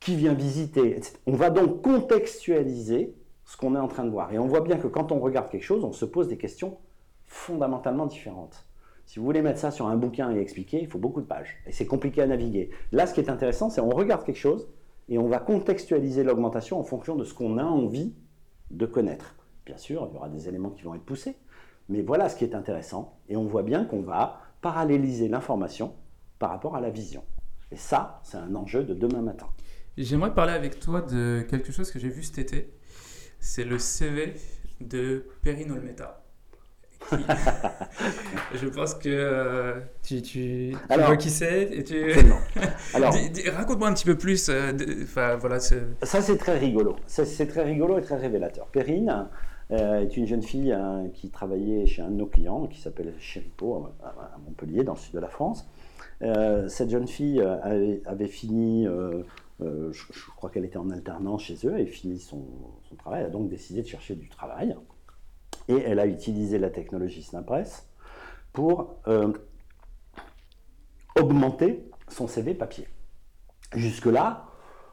qui 0.00 0.16
vient 0.16 0.34
visiter. 0.34 0.98
On 1.26 1.36
va 1.36 1.50
donc 1.50 1.82
contextualiser 1.82 3.14
ce 3.52 3.58
qu'on 3.58 3.74
est 3.74 3.78
en 3.78 3.86
train 3.86 4.04
de 4.04 4.10
voir. 4.10 4.32
Et 4.32 4.38
on 4.38 4.46
voit 4.46 4.62
bien 4.62 4.78
que 4.78 4.86
quand 4.86 5.12
on 5.12 5.20
regarde 5.20 5.50
quelque 5.50 5.62
chose, 5.62 5.84
on 5.84 5.92
se 5.92 6.06
pose 6.06 6.26
des 6.26 6.38
questions 6.38 6.78
fondamentalement 7.26 8.06
différentes. 8.06 8.66
Si 9.04 9.18
vous 9.18 9.26
voulez 9.26 9.42
mettre 9.42 9.58
ça 9.58 9.70
sur 9.70 9.88
un 9.88 9.96
bouquin 9.96 10.34
et 10.34 10.40
expliquer, 10.40 10.80
il 10.80 10.88
faut 10.88 10.98
beaucoup 10.98 11.20
de 11.20 11.26
pages. 11.26 11.58
Et 11.66 11.72
c'est 11.72 11.84
compliqué 11.84 12.22
à 12.22 12.26
naviguer. 12.26 12.70
Là, 12.92 13.06
ce 13.06 13.12
qui 13.12 13.20
est 13.20 13.28
intéressant, 13.28 13.68
c'est 13.68 13.82
on 13.82 13.90
regarde 13.90 14.24
quelque 14.24 14.38
chose 14.38 14.70
et 15.10 15.18
on 15.18 15.28
va 15.28 15.38
contextualiser 15.38 16.24
l'augmentation 16.24 16.80
en 16.80 16.82
fonction 16.82 17.14
de 17.14 17.24
ce 17.24 17.34
qu'on 17.34 17.58
a 17.58 17.64
envie 17.64 18.14
de 18.70 18.86
connaître. 18.86 19.36
Bien 19.66 19.76
sûr, 19.76 20.08
il 20.10 20.14
y 20.14 20.16
aura 20.16 20.30
des 20.30 20.48
éléments 20.48 20.70
qui 20.70 20.84
vont 20.84 20.94
être 20.94 21.04
poussés, 21.04 21.36
mais 21.90 22.00
voilà 22.00 22.30
ce 22.30 22.36
qui 22.36 22.44
est 22.44 22.54
intéressant. 22.54 23.18
Et 23.28 23.36
on 23.36 23.44
voit 23.44 23.64
bien 23.64 23.84
qu'on 23.84 24.00
va 24.00 24.40
paralléliser 24.62 25.28
l'information 25.28 25.92
par 26.38 26.48
rapport 26.48 26.74
à 26.74 26.80
la 26.80 26.88
vision. 26.88 27.22
Et 27.70 27.76
ça, 27.76 28.22
c'est 28.22 28.38
un 28.38 28.54
enjeu 28.54 28.82
de 28.82 28.94
demain 28.94 29.20
matin. 29.20 29.48
J'aimerais 29.98 30.32
parler 30.32 30.54
avec 30.54 30.80
toi 30.80 31.02
de 31.02 31.44
quelque 31.50 31.70
chose 31.70 31.90
que 31.90 31.98
j'ai 31.98 32.08
vu 32.08 32.22
cet 32.22 32.38
été. 32.38 32.72
C'est 33.44 33.64
le 33.64 33.80
CV 33.80 34.34
de 34.80 35.26
Perrine 35.42 35.72
Olmeta. 35.72 36.22
je 38.54 38.68
pense 38.68 38.94
que 38.94 39.08
euh, 39.08 39.80
tu, 40.04 40.22
tu, 40.22 40.76
vois 40.88 41.16
qui 41.16 41.28
c'est. 41.28 41.82
Tu... 41.82 42.12
Alors, 42.94 43.12
raconte-moi 43.52 43.88
un 43.88 43.94
petit 43.94 44.04
peu 44.04 44.16
plus. 44.16 44.48
Euh, 44.48 44.72
voilà, 45.40 45.58
ça, 45.58 45.74
c'est 46.02 46.38
très 46.38 46.56
rigolo. 46.56 46.94
C'est 47.08 47.48
très 47.48 47.64
rigolo 47.64 47.98
et 47.98 48.02
très 48.02 48.16
révélateur. 48.16 48.68
Perrine 48.68 49.26
euh, 49.72 50.02
est 50.02 50.16
une 50.16 50.28
jeune 50.28 50.44
fille 50.44 50.74
qui 51.12 51.28
travaillait 51.28 51.84
chez 51.86 52.00
un 52.00 52.10
de 52.10 52.16
nos 52.16 52.26
clients, 52.26 52.68
qui 52.68 52.80
s'appelle 52.80 53.12
Chéripo, 53.18 53.88
à, 54.04 54.38
Montpellier, 54.46 54.84
dans 54.84 54.94
le 54.94 54.98
sud 54.98 55.14
de 55.14 55.20
la 55.20 55.28
France. 55.28 55.68
cette 56.20 56.90
jeune 56.90 57.08
fille 57.08 57.42
avait, 57.42 58.28
fini, 58.28 58.86
je, 59.60 60.30
crois 60.36 60.50
qu'elle 60.50 60.64
était 60.64 60.78
en 60.78 60.90
alternance 60.90 61.42
chez 61.42 61.54
eux, 61.64 61.70
elle 61.70 61.82
avait 61.82 61.86
fini 61.86 62.18
son, 62.18 62.44
son 62.88 62.96
travail, 62.96 63.20
elle 63.20 63.26
a 63.26 63.30
donc 63.30 63.48
décidé 63.48 63.82
de 63.82 63.86
chercher 63.86 64.16
du 64.16 64.28
travail. 64.28 64.76
Et 65.68 65.76
elle 65.76 66.00
a 66.00 66.06
utilisé 66.06 66.58
la 66.58 66.70
technologie 66.70 67.22
Snapress 67.22 67.86
pour 68.52 68.96
euh, 69.06 69.32
augmenter 71.18 71.88
son 72.08 72.26
CV 72.26 72.54
papier. 72.54 72.88
Jusque-là, 73.74 74.46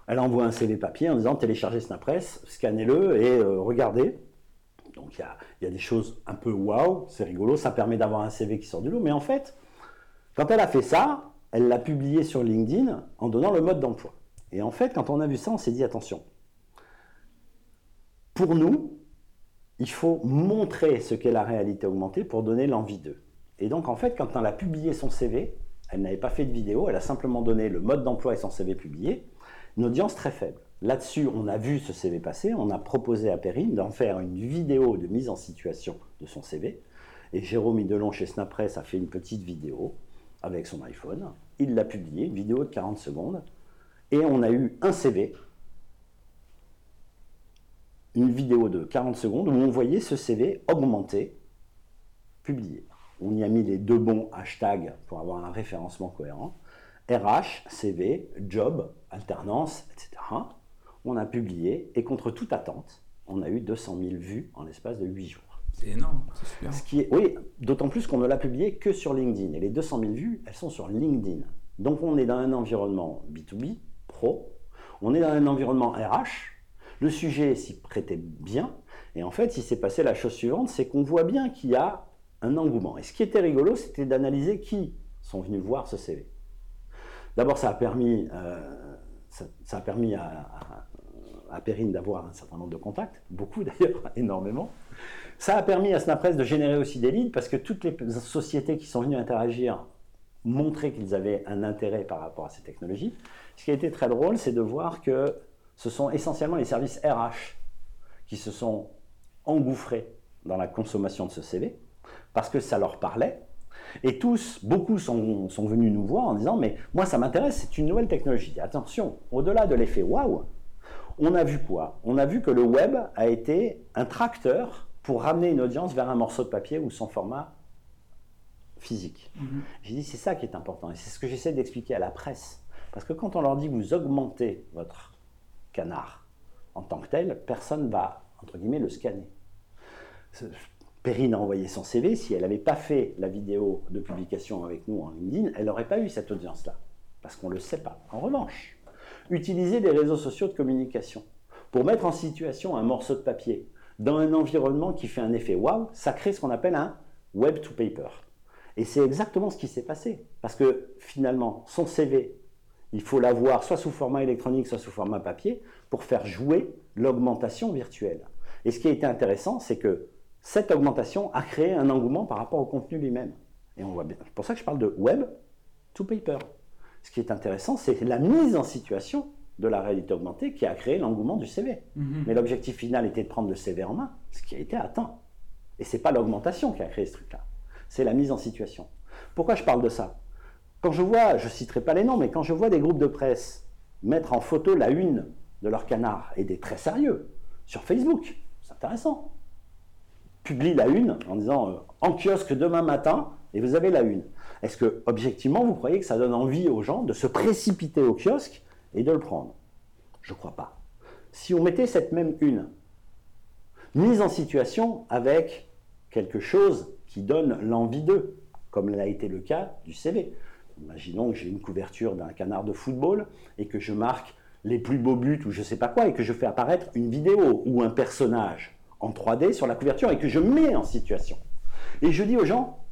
elle 0.07 0.19
envoie 0.19 0.45
un 0.45 0.51
CV 0.51 0.77
papier 0.77 1.09
en 1.09 1.15
disant 1.15 1.35
téléchargez 1.35 1.81
Snapress, 1.81 2.41
scannez-le 2.47 3.21
et 3.21 3.37
euh, 3.37 3.59
regardez. 3.59 4.19
Donc 4.95 5.17
il 5.17 5.25
y, 5.61 5.67
a, 5.67 5.69
des 5.69 5.77
choses 5.77 6.21
un 6.25 6.33
peu 6.33 6.51
waouh, 6.51 7.05
c'est 7.09 7.23
rigolo, 7.23 7.55
ça 7.55 7.71
permet 7.71 7.97
d'avoir 7.97 8.21
un 8.21 8.29
CV 8.29 8.59
qui 8.59 8.67
sort 8.67 8.81
du 8.81 8.89
lot. 8.89 8.99
Mais 8.99 9.11
en 9.11 9.19
fait, 9.19 9.55
quand 10.35 10.49
elle 10.51 10.59
a 10.59 10.67
fait 10.67 10.81
ça, 10.81 11.31
elle 11.51 11.67
l'a 11.67 11.79
publié 11.79 12.23
sur 12.23 12.43
LinkedIn 12.43 13.05
en 13.17 13.29
donnant 13.29 13.51
le 13.51 13.61
mode 13.61 13.79
d'emploi. 13.79 14.13
Et 14.51 14.61
en 14.61 14.71
fait, 14.71 14.93
quand 14.93 15.09
on 15.09 15.19
a 15.19 15.27
vu 15.27 15.37
ça, 15.37 15.51
on 15.51 15.57
s'est 15.57 15.71
dit 15.71 15.83
attention. 15.83 16.23
Pour 18.33 18.55
nous, 18.55 18.97
il 19.79 19.89
faut 19.89 20.19
montrer 20.23 20.99
ce 20.99 21.15
qu'est 21.15 21.31
la 21.31 21.43
réalité 21.43 21.87
augmentée 21.87 22.23
pour 22.23 22.43
donner 22.43 22.67
l'envie 22.67 22.99
d'eux. 22.99 23.21
Et 23.59 23.69
donc, 23.69 23.87
en 23.87 23.95
fait, 23.95 24.15
quand 24.17 24.35
elle 24.35 24.45
a 24.45 24.51
publié 24.51 24.93
son 24.93 25.09
CV, 25.09 25.55
elle 25.91 26.01
n'avait 26.01 26.17
pas 26.17 26.29
fait 26.29 26.45
de 26.45 26.51
vidéo, 26.51 26.87
elle 26.89 26.95
a 26.95 27.01
simplement 27.01 27.41
donné 27.41 27.69
le 27.69 27.79
mode 27.79 28.03
d'emploi 28.03 28.33
et 28.33 28.37
son 28.37 28.49
CV 28.49 28.75
publié, 28.75 29.27
une 29.77 29.85
audience 29.85 30.15
très 30.15 30.31
faible. 30.31 30.59
Là-dessus, 30.81 31.27
on 31.33 31.47
a 31.47 31.57
vu 31.57 31.79
ce 31.79 31.91
CV 31.91 32.19
passer, 32.19 32.53
on 32.53 32.69
a 32.69 32.79
proposé 32.79 33.29
à 33.29 33.37
Perrine 33.37 33.75
d'en 33.75 33.89
faire 33.89 34.19
une 34.19 34.35
vidéo 34.35 34.97
de 34.97 35.07
mise 35.07 35.29
en 35.29 35.35
situation 35.35 35.97
de 36.21 36.25
son 36.25 36.41
CV. 36.41 36.81
Et 37.33 37.41
Jérôme 37.41 37.79
Idelon 37.79 38.11
chez 38.11 38.25
Snapress 38.25 38.77
a 38.77 38.83
fait 38.83 38.97
une 38.97 39.09
petite 39.09 39.43
vidéo 39.43 39.95
avec 40.41 40.67
son 40.67 40.81
iPhone. 40.83 41.31
Il 41.59 41.75
l'a 41.75 41.83
publié, 41.83 42.25
une 42.25 42.33
vidéo 42.33 42.63
de 42.63 42.69
40 42.69 42.97
secondes. 42.97 43.43
Et 44.11 44.19
on 44.19 44.41
a 44.41 44.51
eu 44.51 44.77
un 44.81 44.91
CV 44.91 45.35
une 48.15 48.31
vidéo 48.31 48.69
de 48.69 48.83
40 48.83 49.15
secondes 49.15 49.47
où 49.47 49.51
on 49.51 49.69
voyait 49.69 49.99
ce 49.99 50.15
CV 50.15 50.63
augmenté, 50.69 51.37
publié. 52.43 52.85
On 53.21 53.35
y 53.35 53.43
a 53.43 53.49
mis 53.49 53.63
les 53.63 53.77
deux 53.77 53.97
bons 53.97 54.29
hashtags 54.31 54.93
pour 55.07 55.19
avoir 55.19 55.43
un 55.45 55.51
référencement 55.51 56.09
cohérent. 56.09 56.57
RH, 57.09 57.69
CV, 57.69 58.29
job, 58.47 58.91
alternance, 59.09 59.87
etc. 59.91 60.21
On 61.05 61.17
a 61.17 61.25
publié 61.25 61.91
et 61.95 62.03
contre 62.03 62.29
toute 62.29 62.53
attente, 62.53 63.03
on 63.27 63.41
a 63.41 63.49
eu 63.49 63.61
200 63.61 63.97
000 63.99 64.15
vues 64.15 64.51
en 64.53 64.63
l'espace 64.63 64.99
de 64.99 65.07
8 65.07 65.27
jours. 65.27 65.61
C'est 65.73 65.89
énorme, 65.89 66.23
c'est 66.35 66.47
super. 66.47 66.73
Ce 66.73 66.83
qui 66.83 66.99
est, 67.01 67.09
oui, 67.11 67.35
d'autant 67.59 67.89
plus 67.89 68.05
qu'on 68.05 68.17
ne 68.17 68.27
l'a 68.27 68.37
publié 68.37 68.75
que 68.75 68.91
sur 68.91 69.13
LinkedIn. 69.13 69.53
Et 69.53 69.59
les 69.59 69.69
200 69.69 69.99
000 69.99 70.13
vues, 70.13 70.41
elles 70.45 70.53
sont 70.53 70.69
sur 70.69 70.87
LinkedIn. 70.87 71.41
Donc 71.77 72.03
on 72.03 72.17
est 72.17 72.25
dans 72.25 72.37
un 72.37 72.51
environnement 72.53 73.23
B2B, 73.31 73.77
On 75.01 75.13
est 75.13 75.19
dans 75.19 75.29
un 75.29 75.47
environnement 75.47 75.91
RH, 75.91 76.27
le 76.99 77.09
sujet 77.09 77.55
s'y 77.55 77.79
prêtait 77.79 78.17
bien, 78.17 78.75
et 79.15 79.23
en 79.23 79.31
fait, 79.31 79.57
il 79.57 79.63
s'est 79.63 79.79
passé 79.79 80.03
la 80.03 80.13
chose 80.13 80.33
suivante, 80.33 80.69
c'est 80.69 80.87
qu'on 80.87 81.03
voit 81.03 81.23
bien 81.23 81.49
qu'il 81.49 81.71
y 81.71 81.75
a 81.75 82.05
un 82.41 82.57
engouement. 82.57 82.97
Et 82.97 83.03
ce 83.03 83.13
qui 83.13 83.23
était 83.23 83.39
rigolo, 83.39 83.75
c'était 83.75 84.05
d'analyser 84.05 84.59
qui 84.59 84.93
sont 85.21 85.41
venus 85.41 85.61
voir 85.61 85.87
ce 85.87 85.97
CV. 85.97 86.27
D'abord, 87.37 87.57
ça 87.57 87.69
a 87.69 87.73
permis, 87.73 88.27
euh, 88.33 88.95
ça, 89.29 89.77
a 89.77 89.81
permis 89.81 90.15
à, 90.15 90.47
à, 91.51 91.61
Perrine 91.61 91.91
d'avoir 91.91 92.27
un 92.27 92.33
certain 92.33 92.57
nombre 92.57 92.71
de 92.71 92.77
contacts, 92.77 93.21
beaucoup 93.29 93.63
d'ailleurs, 93.63 94.11
énormément. 94.15 94.71
Ça 95.37 95.57
a 95.57 95.63
permis 95.63 95.93
à 95.93 95.99
Snapress 95.99 96.35
de 96.35 96.43
générer 96.43 96.77
aussi 96.77 96.99
des 96.99 97.11
leads 97.11 97.31
parce 97.31 97.47
que 97.47 97.57
toutes 97.57 97.83
les 97.83 97.95
sociétés 98.11 98.77
qui 98.77 98.85
sont 98.85 99.01
venues 99.01 99.15
interagir 99.15 99.85
montraient 100.45 100.91
qu'ils 100.91 101.15
avaient 101.15 101.43
un 101.45 101.63
intérêt 101.63 102.03
par 102.03 102.19
rapport 102.19 102.45
à 102.45 102.49
ces 102.49 102.61
technologies. 102.61 103.13
Ce 103.55 103.65
qui 103.65 103.71
a 103.71 103.73
été 103.73 103.91
très 103.91 104.07
drôle, 104.07 104.37
c'est 104.37 104.53
de 104.53 104.61
voir 104.61 105.01
que 105.01 105.35
ce 105.75 105.89
sont 105.89 106.09
essentiellement 106.09 106.55
les 106.55 106.65
services 106.65 106.99
RH 107.03 107.57
qui 108.27 108.37
se 108.37 108.51
sont 108.51 108.89
engouffrés 109.45 110.07
dans 110.45 110.57
la 110.57 110.67
consommation 110.67 111.25
de 111.25 111.31
ce 111.31 111.41
CV 111.41 111.79
parce 112.33 112.49
que 112.49 112.59
ça 112.59 112.77
leur 112.77 112.99
parlait. 112.99 113.41
Et 114.03 114.19
tous, 114.19 114.63
beaucoup 114.63 114.99
sont, 114.99 115.47
venus 115.67 115.91
nous 115.91 116.05
voir 116.05 116.25
en 116.25 116.35
disant 116.35 116.57
Mais 116.57 116.75
moi, 116.93 117.05
ça 117.05 117.17
m'intéresse, 117.17 117.61
c'est 117.61 117.77
une 117.77 117.87
nouvelle 117.87 118.07
technologie. 118.07 118.59
Attention, 118.59 119.17
au-delà 119.31 119.67
de 119.67 119.75
l'effet 119.75 120.03
waouh, 120.03 120.43
on 121.17 121.33
a 121.33 121.43
vu 121.43 121.59
quoi? 121.59 121.99
On 122.03 122.17
a 122.17 122.25
vu 122.25 122.41
que 122.41 122.51
le 122.51 122.63
web 122.63 122.95
a 123.15 123.27
été 123.27 123.83
un 123.95 124.05
tracteur 124.05 124.89
pour 125.01 125.23
ramener 125.23 125.49
une 125.49 125.61
audience 125.61 125.93
vers 125.93 126.09
un 126.09 126.15
morceau 126.15 126.43
de 126.43 126.49
papier 126.49 126.77
ou 126.77 126.89
son 126.89 127.07
format 127.07 127.53
physique. 128.79 129.31
Mhm. 129.35 129.61
J'ai 129.83 129.95
dit 129.95 130.03
C'est 130.03 130.17
ça 130.17 130.35
qui 130.35 130.45
est 130.45 130.55
important. 130.55 130.91
Et 130.91 130.95
c'est 130.95 131.09
ce 131.09 131.19
que 131.19 131.27
j'essaie 131.27 131.53
d'expliquer 131.53 131.95
à 131.95 131.99
la 131.99 132.11
presse. 132.11 132.63
Parce 132.91 133.05
que 133.05 133.13
quand 133.13 133.35
on 133.35 133.41
leur 133.41 133.55
dit 133.55 133.67
Vous 133.67 133.93
augmentez 133.93 134.65
votre 134.73 135.13
canard 135.73 136.25
en 136.75 136.81
tant 136.81 136.99
que 136.99 137.07
tel, 137.07 137.41
personne 137.45 137.89
va, 137.89 138.23
entre 138.41 138.57
guillemets, 138.57 138.79
le 138.79 138.89
scanner. 138.89 139.27
Perrine 141.03 141.33
a 141.33 141.39
envoyé 141.39 141.67
son 141.67 141.83
CV, 141.83 142.15
si 142.15 142.33
elle 142.33 142.41
n'avait 142.41 142.57
pas 142.57 142.75
fait 142.75 143.15
la 143.17 143.27
vidéo 143.27 143.83
de 143.89 143.99
publication 143.99 144.65
avec 144.65 144.87
nous 144.87 145.01
en 145.01 145.11
LinkedIn, 145.11 145.51
elle 145.55 145.65
n'aurait 145.65 145.87
pas 145.87 145.99
eu 145.99 146.09
cette 146.09 146.31
audience-là, 146.31 146.77
parce 147.21 147.35
qu'on 147.35 147.49
ne 147.49 147.55
le 147.55 147.59
sait 147.59 147.81
pas. 147.81 148.05
En 148.11 148.19
revanche, 148.19 148.77
utiliser 149.29 149.79
des 149.79 149.91
réseaux 149.91 150.17
sociaux 150.17 150.47
de 150.47 150.53
communication 150.53 151.23
pour 151.71 151.85
mettre 151.85 152.05
en 152.05 152.11
situation 152.11 152.75
un 152.75 152.83
morceau 152.83 153.15
de 153.15 153.21
papier 153.21 153.69
dans 153.97 154.17
un 154.17 154.33
environnement 154.33 154.93
qui 154.93 155.07
fait 155.07 155.21
un 155.21 155.33
effet 155.33 155.55
waouh, 155.55 155.89
ça 155.93 156.13
crée 156.13 156.33
ce 156.33 156.41
qu'on 156.41 156.49
appelle 156.49 156.75
un 156.75 156.97
web 157.33 157.59
to 157.61 157.71
paper. 157.71 158.09
Et 158.79 158.85
c'est 158.85 159.03
exactement 159.03 159.49
ce 159.49 159.57
qui 159.57 159.67
s'est 159.67 159.83
passé, 159.83 160.25
parce 160.41 160.55
que 160.55 160.93
finalement, 160.99 161.63
son 161.67 161.85
CV 161.85 162.39
il 162.91 163.01
faut 163.01 163.19
l'avoir 163.19 163.63
soit 163.63 163.77
sous 163.77 163.91
format 163.91 164.23
électronique, 164.23 164.67
soit 164.67 164.79
sous 164.79 164.89
format 164.89 165.19
papier, 165.19 165.61
pour 165.89 166.03
faire 166.03 166.25
jouer 166.25 166.73
l'augmentation 166.95 167.71
virtuelle. 167.71 168.21
Et 168.65 168.71
ce 168.71 168.79
qui 168.79 168.87
a 168.87 168.91
été 168.91 169.05
intéressant, 169.05 169.59
c'est 169.59 169.77
que 169.77 170.07
cette 170.41 170.71
augmentation 170.71 171.31
a 171.33 171.41
créé 171.41 171.73
un 171.73 171.89
engouement 171.89 172.25
par 172.25 172.37
rapport 172.37 172.59
au 172.59 172.65
contenu 172.65 172.97
lui-même. 172.97 173.33
Et 173.77 173.83
on 173.83 173.91
voit 173.91 174.05
bien. 174.05 174.17
C'est 174.23 174.33
pour 174.33 174.45
ça 174.45 174.53
que 174.53 174.59
je 174.59 174.65
parle 174.65 174.79
de 174.79 174.93
web 174.97 175.23
to 175.93 176.03
paper. 176.03 176.37
Ce 177.03 177.11
qui 177.11 177.19
est 177.19 177.31
intéressant, 177.31 177.77
c'est 177.77 178.01
la 178.01 178.17
mise 178.17 178.55
en 178.55 178.63
situation 178.63 179.27
de 179.59 179.67
la 179.67 179.81
réalité 179.81 180.13
augmentée 180.13 180.53
qui 180.53 180.65
a 180.65 180.73
créé 180.73 180.97
l'engouement 180.97 181.37
du 181.37 181.45
CV. 181.45 181.83
Mhm. 181.95 182.23
Mais 182.27 182.33
l'objectif 182.33 182.77
final 182.77 183.05
était 183.05 183.23
de 183.23 183.29
prendre 183.29 183.49
le 183.49 183.55
CV 183.55 183.83
en 183.83 183.93
main, 183.93 184.11
ce 184.31 184.41
qui 184.41 184.55
a 184.55 184.59
été 184.59 184.75
atteint. 184.75 185.19
Et 185.77 185.83
ce 185.83 185.95
n'est 185.95 186.01
pas 186.01 186.11
l'augmentation 186.11 186.71
qui 186.71 186.81
a 186.81 186.87
créé 186.87 187.05
ce 187.05 187.13
truc-là, 187.13 187.45
c'est 187.89 188.03
la 188.03 188.13
mise 188.13 188.31
en 188.31 188.37
situation. 188.37 188.87
Pourquoi 189.35 189.55
je 189.55 189.63
parle 189.63 189.81
de 189.81 189.89
ça? 189.89 190.19
Quand 190.81 190.91
je 190.91 191.01
vois, 191.01 191.37
je 191.37 191.45
ne 191.45 191.49
citerai 191.49 191.81
pas 191.81 191.93
les 191.93 192.05
noms, 192.05 192.15
mais 192.15 192.31
quand 192.31 192.43
je 192.43 192.53
vois 192.53 192.69
des 192.69 192.79
groupes 192.79 192.99
de 192.99 193.07
presse 193.07 193.67
mettre 194.01 194.31
en 194.31 194.39
photo 194.39 194.75
la 194.75 194.89
une 194.89 195.27
de 195.61 195.67
leur 195.67 195.85
canard, 195.85 196.31
et 196.37 196.45
des 196.45 196.57
très 196.57 196.77
sérieux, 196.77 197.29
sur 197.65 197.83
Facebook, 197.83 198.37
c'est 198.61 198.71
intéressant. 198.71 199.33
Publie 200.43 200.73
la 200.73 200.87
une 200.87 201.17
en 201.27 201.35
disant 201.35 201.69
euh, 201.69 201.73
en 201.99 202.13
kiosque 202.13 202.53
demain 202.53 202.81
matin, 202.81 203.31
et 203.53 203.59
vous 203.59 203.75
avez 203.75 203.89
la 203.89 204.01
une. 204.01 204.23
Est-ce 204.61 204.77
que, 204.77 205.03
objectivement, 205.05 205.65
vous 205.65 205.73
croyez 205.73 205.99
que 205.99 206.05
ça 206.05 206.17
donne 206.17 206.33
envie 206.33 206.69
aux 206.69 206.81
gens 206.81 207.03
de 207.03 207.13
se 207.13 207.27
précipiter 207.27 208.01
au 208.01 208.13
kiosque 208.13 208.63
et 208.93 209.03
de 209.03 209.11
le 209.11 209.19
prendre? 209.19 209.55
Je 210.21 210.33
ne 210.33 210.37
crois 210.37 210.55
pas. 210.55 210.77
Si 211.31 211.53
on 211.53 211.63
mettait 211.63 211.87
cette 211.87 212.11
même 212.11 212.35
une, 212.39 212.69
mise 213.95 214.21
en 214.21 214.29
situation 214.29 215.05
avec 215.09 215.69
quelque 216.09 216.39
chose 216.39 216.89
qui 217.09 217.21
donne 217.21 217.59
l'envie 217.61 218.03
d'eux, 218.03 218.37
comme 218.71 218.89
l'a 218.89 219.07
été 219.07 219.27
le 219.27 219.39
cas 219.39 219.73
du 219.83 219.93
CV. 219.93 220.33
Imaginons 220.81 221.31
que 221.31 221.37
j'ai 221.37 221.49
une 221.49 221.59
couverture 221.59 222.15
d'un 222.15 222.29
canard 222.29 222.63
de 222.63 222.71
football 222.71 223.27
et 223.57 223.67
que 223.67 223.79
je 223.79 223.91
marque 223.91 224.35
les 224.63 224.79
plus 224.79 224.97
beaux 224.97 225.15
buts 225.15 225.41
ou 225.45 225.51
je 225.51 225.59
ne 225.59 225.65
sais 225.65 225.77
pas 225.77 225.87
quoi 225.87 226.07
et 226.07 226.13
que 226.13 226.23
je 226.23 226.33
fais 226.33 226.45
apparaître 226.45 226.87
une 226.93 227.09
vidéo 227.09 227.63
ou 227.65 227.81
un 227.81 227.89
personnage 227.89 228.77
en 228.99 229.09
3D 229.09 229.53
sur 229.53 229.67
la 229.67 229.75
couverture 229.75 230.11
et 230.11 230.19
que 230.19 230.29
je 230.29 230.39
mets 230.39 230.75
en 230.75 230.83
situation. 230.83 231.37
Et 232.01 232.11
je 232.11 232.23
dis 232.23 232.37
aux 232.37 232.45
gens, 232.45 232.85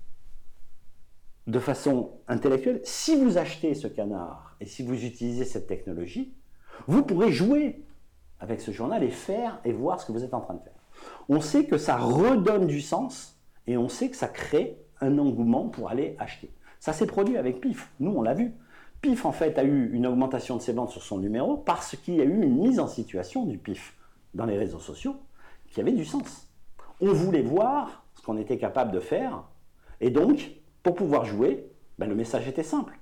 de 1.46 1.60
façon 1.60 2.12
intellectuelle, 2.28 2.82
si 2.84 3.16
vous 3.22 3.38
achetez 3.38 3.74
ce 3.74 3.88
canard 3.88 4.58
et 4.60 4.66
si 4.66 4.84
vous 4.84 5.06
utilisez 5.06 5.46
cette 5.46 5.68
technologie, 5.68 6.34
vous 6.88 7.04
pourrez 7.04 7.32
jouer 7.32 7.84
avec 8.40 8.62
ce 8.62 8.72
journal 8.72 9.04
et 9.04 9.10
faire 9.10 9.62
et 9.64 9.72
voir 9.72 10.00
ce 10.00 10.06
que 10.06 10.12
vous 10.12 10.24
êtes 10.24 10.34
en 10.34 10.42
train 10.42 10.56
de 10.56 10.60
faire. 10.60 10.74
On 11.30 11.42
sait 11.42 11.66
que 11.66 11.78
ça 11.78 11.98
redonne 11.98 12.68
du 12.68 12.82
sens 12.82 13.37
et 13.68 13.78
on 13.78 13.90
sait 13.90 14.10
que 14.10 14.16
ça 14.16 14.28
crée 14.28 14.78
un 15.02 15.18
engouement 15.18 15.68
pour 15.68 15.90
aller 15.90 16.16
acheter. 16.20 16.50
Ça 16.80 16.94
s'est 16.94 17.06
produit 17.06 17.38
avec 17.38 17.62
PIF. 17.62 17.92
Nous, 18.00 18.12
on 18.12 18.22
l'a 18.22 18.34
vu. 18.34 18.54
PIF, 19.02 19.26
en 19.26 19.32
fait, 19.32 19.58
a 19.60 19.64
eu 19.64 19.92
une 19.94 20.08
augmentation 20.08 20.56
de 20.56 20.62
ses 20.62 20.74
ventes 20.74 20.92
sur 20.92 21.04
son 21.04 21.20
numéro 21.20 21.58
parce 21.58 21.96
qu'il 21.96 22.16
y 22.16 22.22
a 22.22 22.26
eu 22.26 22.42
une 22.42 22.58
mise 22.58 22.80
en 22.80 22.88
situation 22.88 23.46
du 23.46 23.58
PIF 23.58 23.96
dans 24.34 24.46
les 24.46 24.58
réseaux 24.58 24.80
sociaux 24.80 25.16
qui 25.70 25.82
avait 25.82 25.92
du 25.92 26.06
sens. 26.06 26.48
On 27.02 27.14
voulait 27.14 27.42
voir 27.42 28.06
ce 28.16 28.22
qu'on 28.24 28.38
était 28.38 28.58
capable 28.58 28.92
de 28.92 29.00
faire 29.00 29.44
et 30.00 30.10
donc, 30.10 30.52
pour 30.84 30.96
pouvoir 30.96 31.26
jouer, 31.26 31.68
ben, 31.98 32.08
le 32.08 32.16
message 32.16 32.48
était 32.48 32.64
simple. 32.64 32.98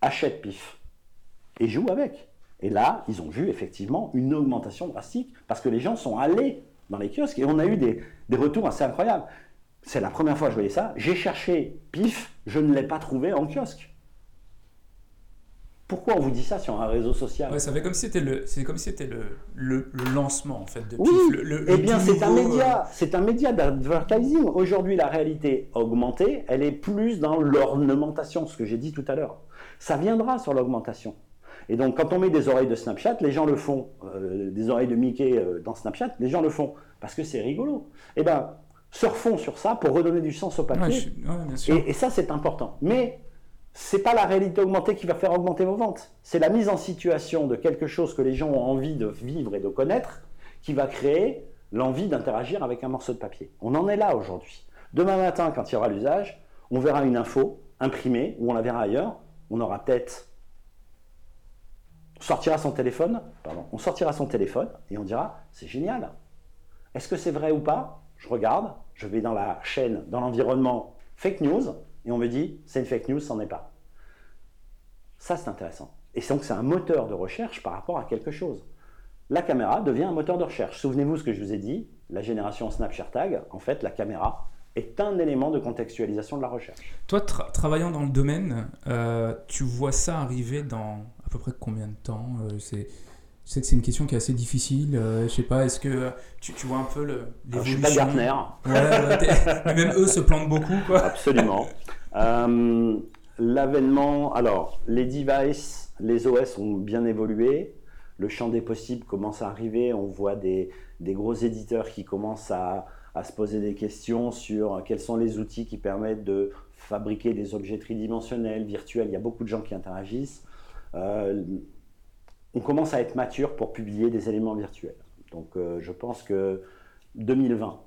Achète 0.00 0.42
PIF 0.42 0.78
et 1.60 1.66
joue 1.66 1.86
avec. 1.90 2.28
Et 2.60 2.70
là, 2.70 3.04
ils 3.08 3.22
ont 3.22 3.28
vu 3.28 3.48
effectivement 3.48 4.10
une 4.14 4.34
augmentation 4.34 4.88
drastique 4.88 5.32
parce 5.46 5.60
que 5.60 5.68
les 5.68 5.80
gens 5.80 5.96
sont 5.96 6.18
allés 6.18 6.62
dans 6.90 6.98
les 6.98 7.10
kiosques 7.10 7.38
et 7.38 7.44
on 7.44 7.58
a 7.58 7.66
eu 7.66 7.76
des, 7.76 8.02
des 8.28 8.36
retours 8.36 8.66
assez 8.66 8.84
incroyables. 8.84 9.24
C'est 9.88 10.00
la 10.00 10.10
première 10.10 10.36
fois 10.36 10.48
que 10.48 10.52
je 10.52 10.56
voyais 10.56 10.68
ça. 10.68 10.92
J'ai 10.96 11.14
cherché 11.14 11.80
PIF, 11.92 12.30
je 12.46 12.60
ne 12.60 12.74
l'ai 12.74 12.82
pas 12.82 12.98
trouvé 12.98 13.32
en 13.32 13.46
kiosque. 13.46 13.90
Pourquoi 15.86 16.16
on 16.18 16.20
vous 16.20 16.30
dit 16.30 16.42
ça 16.42 16.58
sur 16.58 16.78
un 16.78 16.88
réseau 16.88 17.14
social? 17.14 17.50
Ouais, 17.50 17.58
ça 17.58 17.72
fait 17.72 17.80
comme 17.80 17.94
si 17.94 18.02
c'était 18.02 18.20
le, 18.20 18.44
c'est 18.44 18.64
comme 18.64 18.76
si 18.76 18.90
c'était 18.90 19.06
le, 19.06 19.38
le, 19.54 19.90
lancement 20.14 20.60
en 20.60 20.66
fait 20.66 20.86
de 20.90 20.98
PIF. 20.98 21.64
Eh 21.68 21.78
bien 21.78 21.98
c'est 22.00 22.22
un 22.22 22.30
média, 22.30 22.82
euh, 22.82 22.88
c'est 22.92 23.14
un 23.14 23.22
média 23.22 23.54
d'advertising. 23.54 24.44
Aujourd'hui, 24.44 24.94
la 24.94 25.06
réalité 25.06 25.70
augmentée, 25.72 26.44
elle 26.48 26.62
est 26.62 26.72
plus 26.72 27.18
dans 27.18 27.40
l'ornementation, 27.40 28.46
ce 28.46 28.58
que 28.58 28.66
j'ai 28.66 28.76
dit 28.76 28.92
tout 28.92 29.06
à 29.08 29.14
l'heure. 29.14 29.40
Ça 29.78 29.96
viendra 29.96 30.38
sur 30.38 30.52
l'augmentation. 30.52 31.14
Et 31.70 31.76
donc, 31.76 31.96
quand 31.96 32.12
on 32.12 32.18
met 32.18 32.28
des 32.28 32.48
oreilles 32.48 32.68
de 32.68 32.74
Snapchat, 32.74 33.16
les 33.22 33.32
gens 33.32 33.46
le 33.46 33.56
font. 33.56 33.88
Euh, 34.04 34.50
des 34.50 34.68
oreilles 34.68 34.86
de 34.86 34.96
Mickey 34.96 35.38
euh, 35.38 35.60
dans 35.60 35.74
Snapchat, 35.74 36.14
les 36.20 36.28
gens 36.28 36.42
le 36.42 36.50
font 36.50 36.74
parce 37.00 37.14
que 37.14 37.24
c'est 37.24 37.40
rigolo. 37.40 37.88
Eh 38.16 38.22
bien, 38.22 38.50
surfons 38.90 39.38
sur 39.38 39.58
ça 39.58 39.74
pour 39.74 39.94
redonner 39.94 40.20
du 40.20 40.32
sens 40.32 40.58
au 40.58 40.64
papier. 40.64 41.12
et, 41.68 41.92
ça, 41.92 42.10
c'est 42.10 42.30
important. 42.30 42.78
Mais 42.80 43.20
c'est 43.72 44.02
pas 44.02 44.14
la 44.14 44.24
réalité 44.24 44.60
augmentée 44.60 44.94
qui 44.94 45.06
va 45.06 45.14
faire 45.14 45.32
augmenter 45.32 45.64
vos 45.64 45.76
ventes. 45.76 46.12
C'est 46.22 46.38
la 46.38 46.48
mise 46.48 46.68
en 46.68 46.76
situation 46.76 47.46
de 47.46 47.56
quelque 47.56 47.86
chose 47.86 48.14
que 48.14 48.22
les 48.22 48.34
gens 48.34 48.48
ont 48.48 48.62
envie 48.62 48.96
de 48.96 49.06
vivre 49.06 49.54
et 49.54 49.60
de 49.60 49.68
connaître 49.68 50.22
qui 50.62 50.72
va 50.72 50.86
créer 50.86 51.46
l'envie 51.70 52.08
d'interagir 52.08 52.62
avec 52.62 52.82
un 52.82 52.88
morceau 52.88 53.12
de 53.12 53.18
papier. 53.18 53.52
On 53.60 53.74
en 53.74 53.88
est 53.88 53.96
là 53.96 54.16
aujourd'hui. 54.16 54.66
Demain 54.94 55.18
matin, 55.18 55.52
quand 55.54 55.70
il 55.70 55.74
y 55.74 55.76
aura 55.76 55.88
l'usage, 55.88 56.42
on 56.70 56.80
verra 56.80 57.04
une 57.04 57.16
info 57.16 57.60
imprimée 57.78 58.36
ou 58.38 58.50
on 58.50 58.54
la 58.54 58.62
verra 58.62 58.80
ailleurs. 58.80 59.16
On 59.50 59.60
aura 59.60 59.84
peut-être 59.84 60.28
sortira 62.20 62.58
son 62.58 62.72
téléphone, 62.72 63.22
pardon, 63.44 63.66
on 63.70 63.78
sortira 63.78 64.12
son 64.12 64.26
téléphone 64.26 64.68
et 64.90 64.98
on 64.98 65.04
dira 65.04 65.40
c'est 65.52 65.68
génial. 65.68 66.10
Est-ce 66.94 67.08
que 67.08 67.16
c'est 67.16 67.30
vrai 67.30 67.52
ou 67.52 67.60
pas? 67.60 68.02
Je 68.18 68.28
regarde, 68.28 68.72
je 68.94 69.06
vais 69.06 69.20
dans 69.20 69.32
la 69.32 69.60
chaîne, 69.62 70.04
dans 70.08 70.20
l'environnement 70.20 70.94
fake 71.16 71.40
news, 71.40 71.62
et 72.04 72.12
on 72.12 72.18
me 72.18 72.26
dit, 72.26 72.60
c'est 72.66 72.80
une 72.80 72.86
fake 72.86 73.08
news, 73.08 73.20
c'en 73.20 73.40
est 73.40 73.46
pas. 73.46 73.72
Ça, 75.18 75.36
c'est 75.36 75.48
intéressant. 75.48 75.94
Et 76.14 76.20
donc, 76.20 76.44
c'est 76.44 76.52
un 76.52 76.62
moteur 76.62 77.06
de 77.08 77.14
recherche 77.14 77.62
par 77.62 77.72
rapport 77.72 77.98
à 77.98 78.04
quelque 78.04 78.30
chose. 78.30 78.64
La 79.30 79.42
caméra 79.42 79.80
devient 79.80 80.04
un 80.04 80.12
moteur 80.12 80.38
de 80.38 80.44
recherche. 80.44 80.80
Souvenez-vous 80.80 81.18
ce 81.18 81.24
que 81.24 81.32
je 81.32 81.42
vous 81.42 81.52
ai 81.52 81.58
dit, 81.58 81.88
la 82.10 82.22
génération 82.22 82.70
Snapchat 82.70 83.08
Tag, 83.12 83.42
en 83.50 83.58
fait, 83.58 83.82
la 83.82 83.90
caméra 83.90 84.48
est 84.74 85.00
un 85.00 85.18
élément 85.18 85.50
de 85.50 85.58
contextualisation 85.58 86.36
de 86.36 86.42
la 86.42 86.48
recherche. 86.48 86.94
Toi, 87.06 87.20
travaillant 87.20 87.90
dans 87.90 88.04
le 88.04 88.10
domaine, 88.10 88.68
euh, 88.86 89.34
tu 89.48 89.64
vois 89.64 89.92
ça 89.92 90.20
arriver 90.20 90.62
dans 90.62 91.04
à 91.26 91.30
peu 91.30 91.38
près 91.38 91.52
combien 91.58 91.88
de 91.88 91.94
temps 91.94 92.36
euh, 92.42 92.58
je 93.48 93.54
sais 93.54 93.60
que 93.62 93.66
c'est 93.66 93.76
une 93.76 93.82
question 93.82 94.04
qui 94.04 94.14
est 94.14 94.18
assez 94.18 94.34
difficile. 94.34 94.94
Euh, 94.94 95.22
je 95.22 95.28
sais 95.28 95.42
pas, 95.42 95.64
est-ce 95.64 95.80
que 95.80 96.10
tu, 96.38 96.52
tu, 96.52 96.66
vois 96.66 96.76
un 96.76 96.84
peu 96.84 97.02
le, 97.02 97.28
l'évolution 97.50 97.78
Je 97.80 97.86
suis 97.86 97.96
pas 97.96 98.04
Gartner. 98.04 98.32
Ouais, 98.66 99.74
même 99.74 99.92
eux 99.96 100.06
se 100.06 100.20
plantent 100.20 100.50
beaucoup. 100.50 100.76
Quoi. 100.86 101.02
Absolument. 101.02 101.66
Euh, 102.14 102.98
l'avènement, 103.38 104.34
alors, 104.34 104.82
les 104.86 105.06
devices, 105.06 105.94
les 105.98 106.26
OS 106.26 106.58
ont 106.58 106.74
bien 106.74 107.06
évolué. 107.06 107.74
Le 108.18 108.28
champ 108.28 108.50
des 108.50 108.60
possibles 108.60 109.06
commence 109.06 109.40
à 109.40 109.48
arriver. 109.48 109.94
On 109.94 110.08
voit 110.08 110.36
des, 110.36 110.68
des 111.00 111.14
gros 111.14 111.32
éditeurs 111.32 111.88
qui 111.88 112.04
commencent 112.04 112.50
à, 112.50 112.84
à, 113.14 113.24
se 113.24 113.32
poser 113.32 113.62
des 113.62 113.74
questions 113.74 114.30
sur 114.30 114.82
quels 114.84 115.00
sont 115.00 115.16
les 115.16 115.38
outils 115.38 115.64
qui 115.64 115.78
permettent 115.78 116.24
de 116.24 116.50
fabriquer 116.74 117.32
des 117.32 117.54
objets 117.54 117.78
tridimensionnels, 117.78 118.64
virtuels. 118.66 119.06
Il 119.08 119.12
y 119.12 119.16
a 119.16 119.20
beaucoup 119.20 119.44
de 119.44 119.48
gens 119.48 119.62
qui 119.62 119.74
interagissent. 119.74 120.44
Euh, 120.94 121.42
on 122.58 122.60
commence 122.60 122.92
à 122.92 123.00
être 123.00 123.14
mature 123.14 123.54
pour 123.54 123.72
publier 123.72 124.10
des 124.10 124.28
éléments 124.28 124.56
virtuels. 124.56 124.96
Donc 125.30 125.56
euh, 125.56 125.78
je 125.80 125.92
pense 125.92 126.24
que 126.24 126.62
2020, 127.14 127.80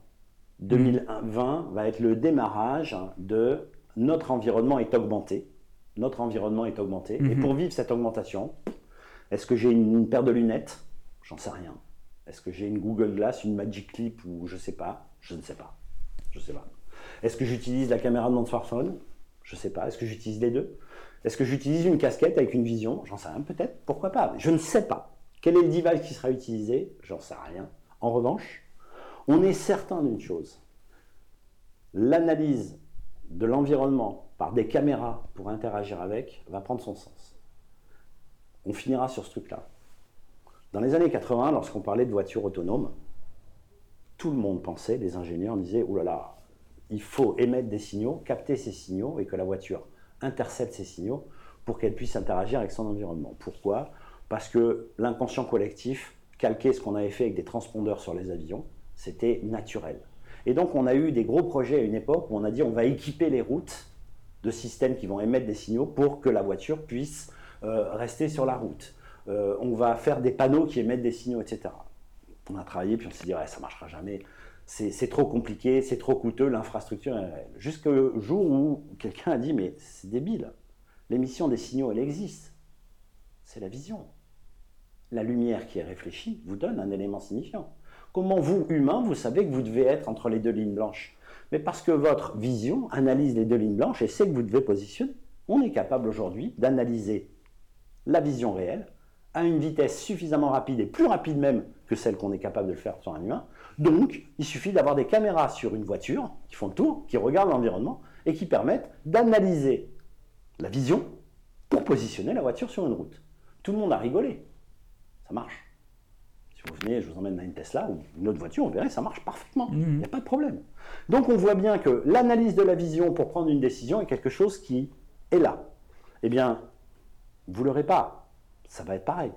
2020 0.61 1.71
va 1.73 1.87
être 1.89 1.99
le 1.99 2.15
démarrage 2.15 2.95
de 3.17 3.67
notre 3.97 4.31
environnement 4.31 4.79
est 4.79 4.93
augmenté. 4.93 5.51
Notre 5.97 6.21
environnement 6.21 6.65
est 6.65 6.79
augmenté. 6.79 7.15
Et 7.15 7.35
mhm. 7.35 7.41
pour 7.41 7.53
vivre 7.53 7.73
cette 7.73 7.91
augmentation, 7.91 8.53
est-ce 9.29 9.45
que 9.45 9.57
j'ai 9.57 9.69
une, 9.69 10.07
paire 10.07 10.23
de 10.23 10.31
lunettes? 10.31 10.79
J'en 11.23 11.37
sais 11.37 11.49
rien. 11.49 11.75
Est-ce 12.25 12.39
que 12.39 12.51
j'ai 12.51 12.67
une 12.67 12.79
Google 12.79 13.13
Glass, 13.13 13.43
une 13.43 13.55
Magic 13.55 13.91
Clip 13.91 14.21
ou 14.25 14.47
je 14.47 14.55
sais 14.55 14.71
pas? 14.71 15.09
Je 15.19 15.35
ne 15.35 15.41
sais 15.41 15.55
pas. 15.55 15.77
Je 16.31 16.39
sais 16.39 16.53
pas. 16.53 16.65
Est-ce 17.23 17.35
que 17.35 17.43
j'utilise 17.43 17.89
la 17.89 17.99
caméra 17.99 18.29
de 18.29 18.35
mon 18.35 18.45
smartphone? 18.45 18.99
Je 19.43 19.57
ne 19.57 19.59
sais 19.59 19.71
pas. 19.71 19.89
Est-ce 19.89 19.97
que 19.97 20.05
j'utilise 20.05 20.39
les 20.39 20.51
deux? 20.51 20.77
Est-ce 21.23 21.37
que 21.37 21.43
j'utilise 21.43 21.85
une 21.85 21.97
casquette 21.97 22.37
avec 22.37 22.53
une 22.53 22.63
vision? 22.63 23.03
J'en 23.05 23.17
sais 23.17 23.29
rien, 23.29 23.41
peut-être. 23.41 23.83
Pourquoi 23.85 24.11
pas 24.11 24.33
Je 24.37 24.49
ne 24.49 24.57
sais 24.57 24.87
pas. 24.87 25.15
Quel 25.41 25.55
est 25.55 25.61
le 25.61 25.69
device 25.69 26.07
qui 26.07 26.13
sera 26.13 26.31
utilisé? 26.31 26.95
J'en 27.01 27.19
sais 27.19 27.35
rien. 27.51 27.69
En 27.99 28.11
revanche, 28.11 28.63
on 29.27 29.43
est 29.43 29.53
certain 29.53 30.01
d'une 30.01 30.19
chose. 30.19 30.61
L'analyse 31.93 32.79
de 33.29 33.45
l'environnement 33.45 34.29
par 34.37 34.53
des 34.53 34.67
caméras 34.67 35.27
pour 35.35 35.49
interagir 35.49 36.01
avec 36.01 36.43
va 36.49 36.61
prendre 36.61 36.81
son 36.81 36.95
sens. 36.95 37.39
On 38.65 38.73
finira 38.73 39.07
sur 39.07 39.25
ce 39.25 39.31
truc-là. 39.31 39.67
Dans 40.73 40.79
les 40.79 40.95
années 40.95 41.09
80, 41.09 41.51
lorsqu'on 41.51 41.81
parlait 41.81 42.05
de 42.05 42.11
voitures 42.11 42.45
autonomes, 42.45 42.91
tout 44.17 44.31
le 44.31 44.37
monde 44.37 44.61
pensait, 44.63 44.97
les 44.97 45.15
ingénieurs 45.15 45.57
disaient, 45.57 45.85
oh 45.87 45.97
là 45.97 46.03
là, 46.03 46.37
il 46.89 47.01
faut 47.01 47.35
émettre 47.37 47.69
des 47.69 47.79
signaux, 47.79 48.21
capter 48.25 48.55
ces 48.55 48.71
signaux 48.71 49.19
et 49.19 49.25
que 49.25 49.35
la 49.35 49.43
voiture 49.43 49.87
intercepte 50.21 50.73
ces 50.73 50.83
signaux 50.83 51.27
pour 51.65 51.79
qu'elle 51.79 51.93
puisse 51.93 52.15
interagir 52.15 52.59
avec 52.59 52.71
son 52.71 52.87
environnement. 52.87 53.35
Pourquoi? 53.39 53.91
Parce 54.29 54.49
que 54.49 54.89
l'inconscient 54.97 55.45
collectif 55.45 56.15
calquait 56.37 56.73
ce 56.73 56.81
qu'on 56.81 56.95
avait 56.95 57.09
fait 57.09 57.25
avec 57.25 57.35
des 57.35 57.43
transpondeurs 57.43 57.99
sur 57.99 58.13
les 58.13 58.31
avions, 58.31 58.65
c'était 58.95 59.41
naturel. 59.43 59.99
Et 60.45 60.53
donc 60.53 60.73
on 60.75 60.87
a 60.87 60.95
eu 60.95 61.11
des 61.11 61.23
gros 61.23 61.43
projets 61.43 61.79
à 61.79 61.83
une 61.83 61.95
époque 61.95 62.27
où 62.29 62.37
on 62.37 62.43
a 62.43 62.51
dit 62.51 62.63
on 62.63 62.71
va 62.71 62.85
équiper 62.85 63.29
les 63.29 63.41
routes 63.41 63.87
de 64.43 64.51
systèmes 64.51 64.95
qui 64.95 65.05
vont 65.05 65.19
émettre 65.19 65.45
des 65.45 65.53
signaux 65.53 65.85
pour 65.85 66.19
que 66.19 66.29
la 66.29 66.41
voiture 66.41 66.81
puisse 66.81 67.31
euh, 67.63 67.93
rester 67.93 68.27
sur 68.27 68.45
la 68.45 68.55
route. 68.55 68.95
Euh, 69.27 69.55
on 69.59 69.73
va 69.73 69.95
faire 69.95 70.21
des 70.21 70.31
panneaux 70.31 70.65
qui 70.65 70.79
émettent 70.79 71.03
des 71.03 71.11
signaux, 71.11 71.41
etc. 71.41 71.69
On 72.49 72.57
a 72.57 72.63
travaillé, 72.63 72.97
puis 72.97 73.07
on 73.07 73.11
s'est 73.11 73.25
dit, 73.25 73.35
ouais, 73.35 73.45
ça 73.45 73.59
marchera 73.59 73.87
jamais 73.87 74.21
c'est 74.71 75.09
trop 75.09 75.25
compliqué, 75.25 75.81
c'est 75.81 75.97
trop 75.97 76.15
coûteux, 76.15 76.47
l'infrastructure 76.47 77.21
Jusqu'au 77.57 78.17
jour 78.21 78.49
où 78.49 78.85
quelqu'un 78.99 79.33
a 79.33 79.37
dit 79.37 79.51
mais 79.51 79.75
c'est 79.77 80.09
débile, 80.09 80.53
l'émission 81.09 81.49
des 81.49 81.57
signaux 81.57 81.91
elle 81.91 81.99
existe, 81.99 82.53
c'est 83.43 83.59
la 83.59 83.67
vision. 83.67 84.07
la 85.11 85.23
lumière 85.23 85.67
qui 85.67 85.79
est 85.79 85.83
réfléchie 85.83 86.41
vous 86.45 86.55
donne 86.55 86.79
un 86.79 86.89
élément 86.89 87.19
signifiant. 87.19 87.73
Comment 88.13 88.39
vous, 88.39 88.65
humain, 88.69 89.01
vous 89.01 89.13
savez 89.13 89.45
que 89.45 89.51
vous 89.51 89.61
devez 89.61 89.83
être 89.83 90.07
entre 90.07 90.29
les 90.29 90.39
deux 90.39 90.51
lignes 90.51 90.73
blanches? 90.73 91.17
Mais 91.51 91.59
parce 91.59 91.81
que 91.81 91.91
votre 91.91 92.37
vision 92.37 92.89
analyse 92.91 93.35
les 93.35 93.43
deux 93.43 93.57
lignes 93.57 93.75
blanches 93.75 94.01
et 94.01 94.07
sait 94.07 94.25
que 94.25 94.33
vous 94.33 94.41
devez 94.41 94.61
positionner. 94.61 95.11
On 95.49 95.61
est 95.61 95.71
capable 95.71 96.07
aujourd'hui 96.07 96.55
d'analyser 96.57 97.29
la 98.05 98.21
vision 98.21 98.53
réelle 98.53 98.87
à 99.33 99.43
une 99.43 99.59
vitesse 99.59 100.01
suffisamment 100.01 100.49
rapide 100.49 100.79
et 100.79 100.85
plus 100.85 101.07
rapide 101.07 101.37
même 101.37 101.65
que 101.87 101.95
celle 101.95 102.15
qu'on 102.15 102.31
est 102.31 102.39
capable 102.39 102.67
de 102.67 102.73
le 102.73 102.77
faire 102.77 102.97
sur 103.01 103.13
un 103.13 103.21
humain. 103.21 103.45
Donc, 103.81 104.21
il 104.37 104.45
suffit 104.45 104.71
d'avoir 104.71 104.93
des 104.93 105.07
caméras 105.07 105.49
sur 105.49 105.73
une 105.73 105.83
voiture 105.83 106.29
qui 106.47 106.55
font 106.55 106.67
le 106.67 106.73
tour, 106.75 107.07
qui 107.07 107.17
regardent 107.17 107.49
l'environnement 107.49 108.01
et 108.27 108.33
qui 108.35 108.45
permettent 108.45 108.87
d'analyser 109.05 109.89
la 110.59 110.69
vision 110.69 111.03
pour 111.67 111.83
positionner 111.83 112.31
la 112.35 112.43
voiture 112.43 112.69
sur 112.69 112.85
une 112.85 112.93
route. 112.93 113.19
Tout 113.63 113.71
le 113.71 113.79
monde 113.79 113.91
a 113.91 113.97
rigolé. 113.97 114.45
Ça 115.27 115.33
marche. 115.33 115.65
Si 116.53 116.61
vous 116.67 116.75
venez, 116.79 117.01
je 117.01 117.09
vous 117.09 117.17
emmène 117.17 117.35
dans 117.35 117.41
une 117.41 117.55
Tesla 117.55 117.89
ou 117.89 118.03
une 118.19 118.27
autre 118.27 118.37
voiture, 118.37 118.65
vous 118.65 118.71
verrez, 118.71 118.91
ça 118.91 119.01
marche 119.01 119.25
parfaitement. 119.25 119.71
Mmh. 119.71 119.81
Il 119.81 119.97
n'y 119.97 120.05
a 120.05 120.09
pas 120.09 120.19
de 120.19 120.25
problème. 120.25 120.61
Donc 121.09 121.27
on 121.27 121.35
voit 121.35 121.55
bien 121.55 121.79
que 121.79 122.03
l'analyse 122.05 122.53
de 122.53 122.61
la 122.61 122.75
vision 122.75 123.11
pour 123.11 123.29
prendre 123.29 123.49
une 123.49 123.59
décision 123.59 123.99
est 123.99 124.05
quelque 124.05 124.29
chose 124.29 124.59
qui 124.59 124.91
est 125.31 125.39
là. 125.39 125.63
Eh 126.21 126.29
bien, 126.29 126.61
vous 127.47 127.63
l'aurez 127.63 127.83
pas. 127.83 128.29
Ça 128.67 128.83
va 128.83 128.93
être 128.93 129.05
pareil. 129.05 129.31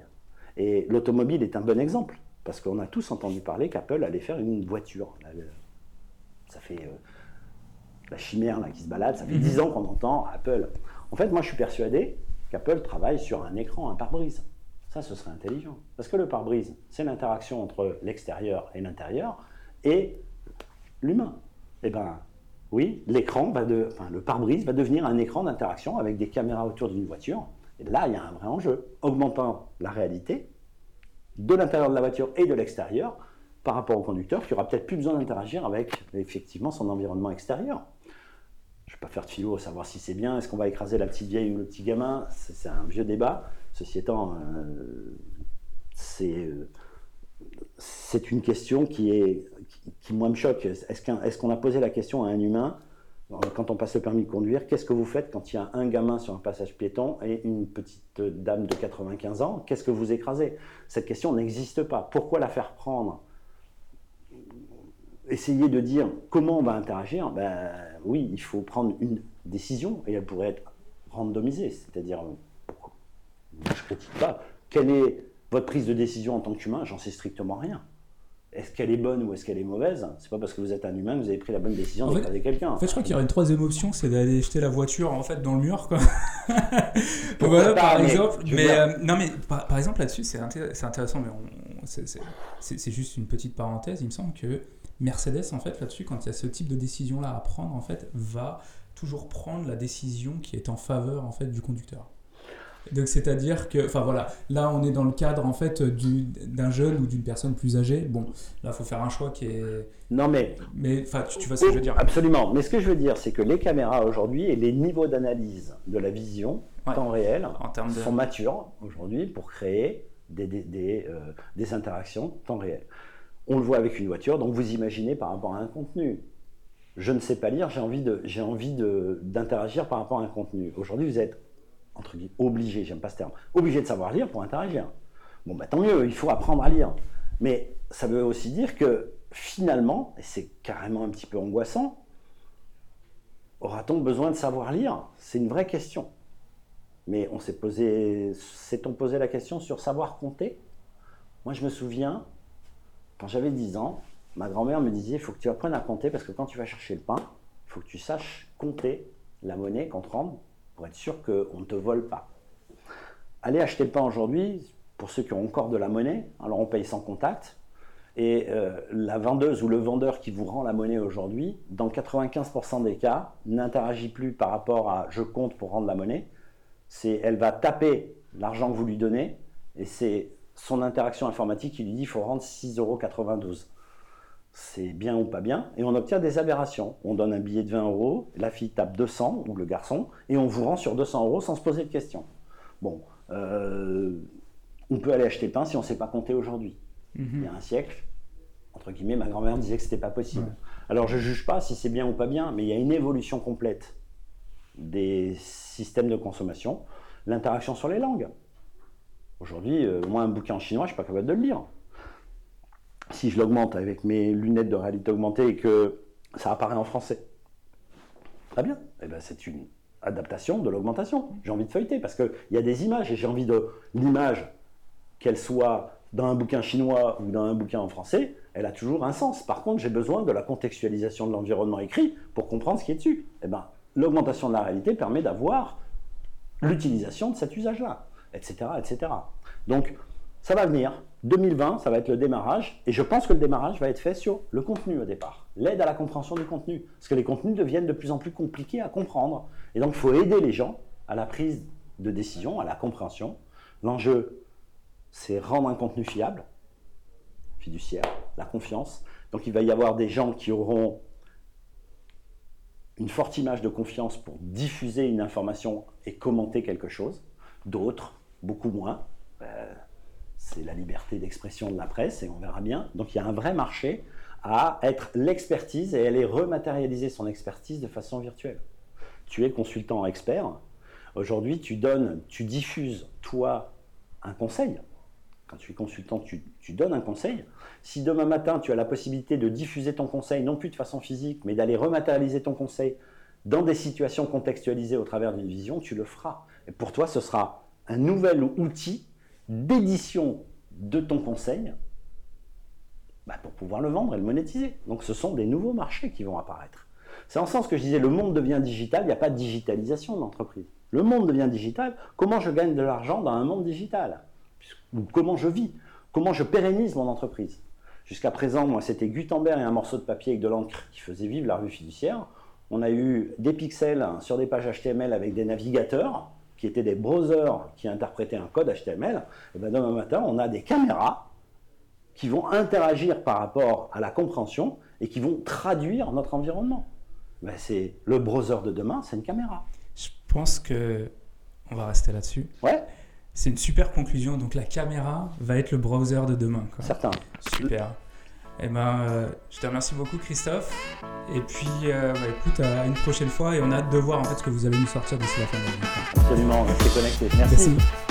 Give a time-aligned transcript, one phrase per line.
[0.59, 2.19] Et l'automobile est un bon exemple.
[2.45, 5.15] Parce qu'on a tous entendu parler qu'Apple allait faire une voiture.
[6.51, 6.93] Ça fait euh,
[8.11, 9.41] la chimère là, qui se balade, ça fait mmh.
[9.41, 10.69] dix ans qu'on entend Apple.
[11.11, 12.19] En fait, moi je suis persuadé
[12.51, 14.45] qu'Apple travaille sur un écran, un pare-brise.
[14.89, 15.77] Ça, ce serait intelligent.
[15.97, 19.39] Parce que le pare-brise, c'est l'interaction entre l'extérieur et l'intérieur
[19.83, 20.21] et
[21.03, 21.35] l'humain.
[21.83, 22.21] Eh bien,
[22.71, 26.65] oui, l'écran va de, enfin, le pare-brise va devenir un écran d'interaction avec des caméras
[26.65, 27.49] autour d'une voiture.
[27.81, 28.87] Et là, il y a un vrai enjeu.
[29.03, 30.49] Augmentant la réalité
[31.37, 33.17] de l'intérieur de la voiture et de l'extérieur
[33.63, 37.83] par rapport au conducteur qui aura peut-être plus besoin d'interagir avec effectivement son environnement extérieur
[38.87, 40.99] je ne vais pas faire de philo, savoir si c'est bien, est-ce qu'on va écraser
[40.99, 43.51] la petite vieille ou le petit gamin, c'est un vieux débat.
[43.73, 45.17] Ceci étant, euh,
[46.21, 46.69] euh,
[47.79, 49.47] c'est une question qui, est,
[50.01, 50.67] qui, moi me choque.
[50.67, 52.79] Est-ce qu'on a posé la question à un humain
[53.31, 55.71] quand on passe le permis de conduire, qu'est-ce que vous faites quand il y a
[55.73, 59.91] un gamin sur un passage piéton et une petite dame de 95 ans Qu'est-ce que
[59.91, 60.57] vous écrasez?
[60.89, 62.09] Cette question n'existe pas.
[62.13, 63.23] Pourquoi la faire prendre?
[65.29, 67.73] Essayer de dire comment on va interagir, ben
[68.05, 70.73] oui, il faut prendre une décision et elle pourrait être
[71.11, 71.71] randomisée.
[71.71, 72.23] C'est-à-dire,
[73.53, 74.43] je ne critique pas.
[74.69, 76.85] Quelle est votre prise de décision en tant qu'humain?
[76.85, 77.83] J'en sais strictement rien.
[78.55, 80.85] Est-ce qu'elle est bonne ou est-ce qu'elle est mauvaise C'est pas parce que vous êtes
[80.85, 82.71] un humain que vous avez pris la bonne décision d'écraser quelqu'un.
[82.71, 85.13] En fait, je crois qu'il y aurait une troisième option, c'est d'aller jeter la voiture
[85.13, 85.99] en fait dans le mur, quoi.
[87.41, 88.45] voilà, par exemple.
[88.53, 91.31] Mais, euh, non, mais par, exemple là-dessus, c'est intéressant, mais
[91.85, 94.03] c'est juste une petite parenthèse.
[94.03, 94.63] Il me semble que
[95.01, 97.81] Mercedes, en fait, là-dessus, quand il y a ce type de décision-là à prendre, en
[97.81, 98.61] fait, va
[98.95, 102.14] toujours prendre la décision qui est en faveur, en fait, du conducteur.
[102.93, 106.97] Donc c'est-à-dire que, enfin voilà, là on est dans le cadre en fait d'un jeune
[107.03, 108.01] ou d'une personne plus âgée.
[108.01, 108.27] Bon,
[108.63, 109.63] là il faut faire un choix qui est.
[110.11, 110.57] Non mais.
[110.75, 111.95] Mais enfin, tu, vois ce que je veux dire.
[111.97, 112.53] Absolument.
[112.53, 115.75] Mais ce que je veux dire, c'est que les caméras aujourd'hui et les niveaux d'analyse
[115.87, 121.33] de la vision temps réel en sont matures aujourd'hui pour créer des, des, des, euh,
[121.57, 122.83] des interactions temps réel.
[123.47, 126.21] On le voit avec une voiture, donc vous imaginez par rapport à un contenu.
[126.97, 128.75] Je ne sais pas lire, j'ai envie, de, j'ai envie
[129.23, 130.73] d'interagir par rapport à un contenu.
[130.77, 131.39] Aujourd'hui, vous êtes,
[131.95, 134.91] entre guillemets, obligé, j'aime pas ce terme, obligé de savoir lire pour interagir.
[135.47, 136.95] Bon, bah, tant mieux, il faut apprendre à lire.
[137.41, 142.05] Mais ça veut aussi dire que finalement, et c'est carrément un petit peu angoissant,
[143.61, 145.05] aura-t-on besoin de savoir lire?
[145.19, 146.09] C'est une vraie question.
[147.07, 150.59] Mais on s'est posé, s'est-on posé la question sur savoir compter?
[151.45, 152.25] Moi, je me souviens,
[153.19, 154.01] quand j'avais 10 ans,
[154.37, 156.57] ma grand-mère me disait il faut que tu apprennes à compter parce que quand tu
[156.57, 159.07] vas chercher le pain, il faut que tu saches compter
[159.43, 160.41] la monnaie qu'on te rend
[160.75, 162.29] pour être sûr qu'on ne te vole pas.
[163.43, 166.67] Aller acheter le pain aujourd'hui, pour ceux qui ont encore de la monnaie, alors on
[166.67, 167.57] paye sans contact.
[168.17, 172.85] Et euh, la vendeuse ou le vendeur qui vous rend la monnaie aujourd'hui, dans 95%
[172.85, 176.29] des cas, n'interagit plus par rapport à je compte pour rendre la monnaie.
[176.89, 179.37] C'est elle va taper l'argent que vous lui donnez
[179.77, 182.99] et c'est son interaction informatique, il lui dit il faut rendre 6,92 euros.
[184.57, 186.95] C'est bien ou pas bien, et on obtient des aberrations.
[187.03, 190.37] On donne un billet de 20 euros, la fille tape 200, ou le garçon, et
[190.37, 192.25] on vous rend sur 200 euros sans se poser de questions.
[192.81, 194.17] Bon, euh,
[194.91, 196.79] on peut aller acheter pain si on ne sait pas compter aujourd'hui.
[197.17, 197.29] Mhm.
[197.35, 198.05] Il y a un siècle,
[198.75, 200.55] entre guillemets, ma grand-mère disait que ce n'était pas possible.
[200.89, 202.77] Alors je ne juge pas si c'est bien ou pas bien, mais il y a
[202.77, 203.97] une évolution complète
[204.77, 206.83] des systèmes de consommation.
[207.27, 208.29] L'interaction sur les langues.
[209.41, 211.63] Aujourd'hui, euh, moi, un bouquin en chinois, je ne suis pas capable de le lire.
[213.11, 216.01] Si je l'augmente avec mes lunettes de réalité augmentée et que
[216.37, 217.27] ça apparaît en français,
[218.51, 218.79] très bien.
[219.03, 219.67] Eh ben, c'est une
[220.03, 221.29] adaptation de l'augmentation.
[221.45, 224.47] J'ai envie de feuilleter parce qu'il y a des images et j'ai envie de l'image,
[225.19, 229.05] qu'elle soit dans un bouquin chinois ou dans un bouquin en français, elle a toujours
[229.05, 229.45] un sens.
[229.45, 232.97] Par contre, j'ai besoin de la contextualisation de l'environnement écrit pour comprendre ce qui est
[232.97, 233.27] dessus.
[233.43, 235.79] Eh ben, l'augmentation de la réalité permet d'avoir
[236.63, 239.13] l'utilisation de cet usage-là etc., etc.
[239.67, 239.95] Donc,
[240.43, 241.03] ça va venir.
[241.25, 242.83] 2020, ça va être le démarrage.
[242.87, 245.47] Et je pense que le démarrage va être fait sur le contenu au départ.
[245.57, 246.81] L'aide à la compréhension du contenu.
[246.99, 249.49] Parce que les contenus deviennent de plus en plus compliqués à comprendre.
[249.75, 251.65] Et donc, il faut aider les gens à la prise
[251.99, 253.37] de décision, à la compréhension.
[253.83, 254.45] L'enjeu,
[255.11, 256.45] c'est rendre un contenu fiable,
[257.59, 258.05] fiduciaire,
[258.37, 259.05] la confiance.
[259.33, 261.01] Donc il va y avoir des gens qui auront
[262.99, 267.23] une forte image de confiance pour diffuser une information et commenter quelque chose.
[267.67, 269.07] D'autres, beaucoup moins.
[269.43, 269.75] Euh,
[270.75, 272.91] liberté d'expression de la presse et on verra bien.
[272.95, 274.05] Donc il y a un vrai marché
[274.43, 278.61] à être l'expertise et aller rematérialiser son expertise de façon virtuelle.
[279.27, 280.51] Tu es consultant expert.
[281.15, 283.73] Aujourd'hui, tu donnes, tu diffuses, toi,
[284.23, 284.79] un conseil.
[285.47, 287.45] Quand tu es consultant, tu, tu, donnes un conseil.
[287.83, 291.01] Si demain matin, tu as la possibilité de diffuser ton conseil, non plus de façon
[291.01, 292.97] physique, mais d'aller rematérialiser ton conseil
[293.45, 296.47] dans des situations contextualisées au travers d'une vision, tu le feras.
[296.79, 299.07] Pour toi, ce sera un nouvel outil
[299.49, 300.45] d'édition
[300.79, 301.73] de ton conseil
[303.27, 304.75] bah, pour pouvoir le vendre et le monétiser.
[304.87, 306.87] Donc ce sont des nouveaux marchés qui vont apparaître.
[307.29, 309.37] C'est en sens que je disais, le monde devient digital, il n'y a pas de
[309.37, 310.67] digitalisation de l'entreprise.
[310.91, 314.21] Le monde devient digital, comment je gagne de l'argent dans un monde digital?
[314.93, 315.73] Ou comment je vis?
[316.13, 317.63] Comment je pérennise mon entreprise?
[318.05, 321.27] Jusqu'à présent, moi, c'était Gutenberg et un morceau de papier avec de l'encre qui faisait
[321.27, 322.27] vivre la revue fiduciaire.
[322.71, 326.31] On a eu des pixels sur des pages HTML avec des navigateurs
[326.65, 329.23] qui étaient des browsers qui interprétaient un code HTML,
[329.55, 331.29] et bien demain matin, on a des caméras
[332.15, 336.87] qui vont interagir par rapport à la compréhension et qui vont traduire notre environnement.
[337.43, 339.67] Ben c'est le browser de demain, c'est une caméra.
[339.95, 341.11] Je pense que
[341.71, 342.49] on va rester là-dessus.
[342.63, 342.83] Ouais.
[343.35, 344.39] C'est une super conclusion.
[344.39, 346.65] Donc la caméra va être le browser de demain.
[346.75, 346.83] Quoi.
[346.83, 347.11] Certain.
[347.59, 347.91] Super.
[348.61, 350.73] Eh ben, euh, je te remercie beaucoup, Christophe.
[351.35, 353.57] Et puis, euh, bah, écoute, à une prochaine fois.
[353.57, 355.41] Et on a hâte de voir en fait ce que vous allez nous sortir d'ici
[355.41, 355.79] la fin de l'année.
[356.17, 357.29] Absolument, on rester connecté.
[357.37, 357.71] Merci.
[357.71, 358.04] Merci.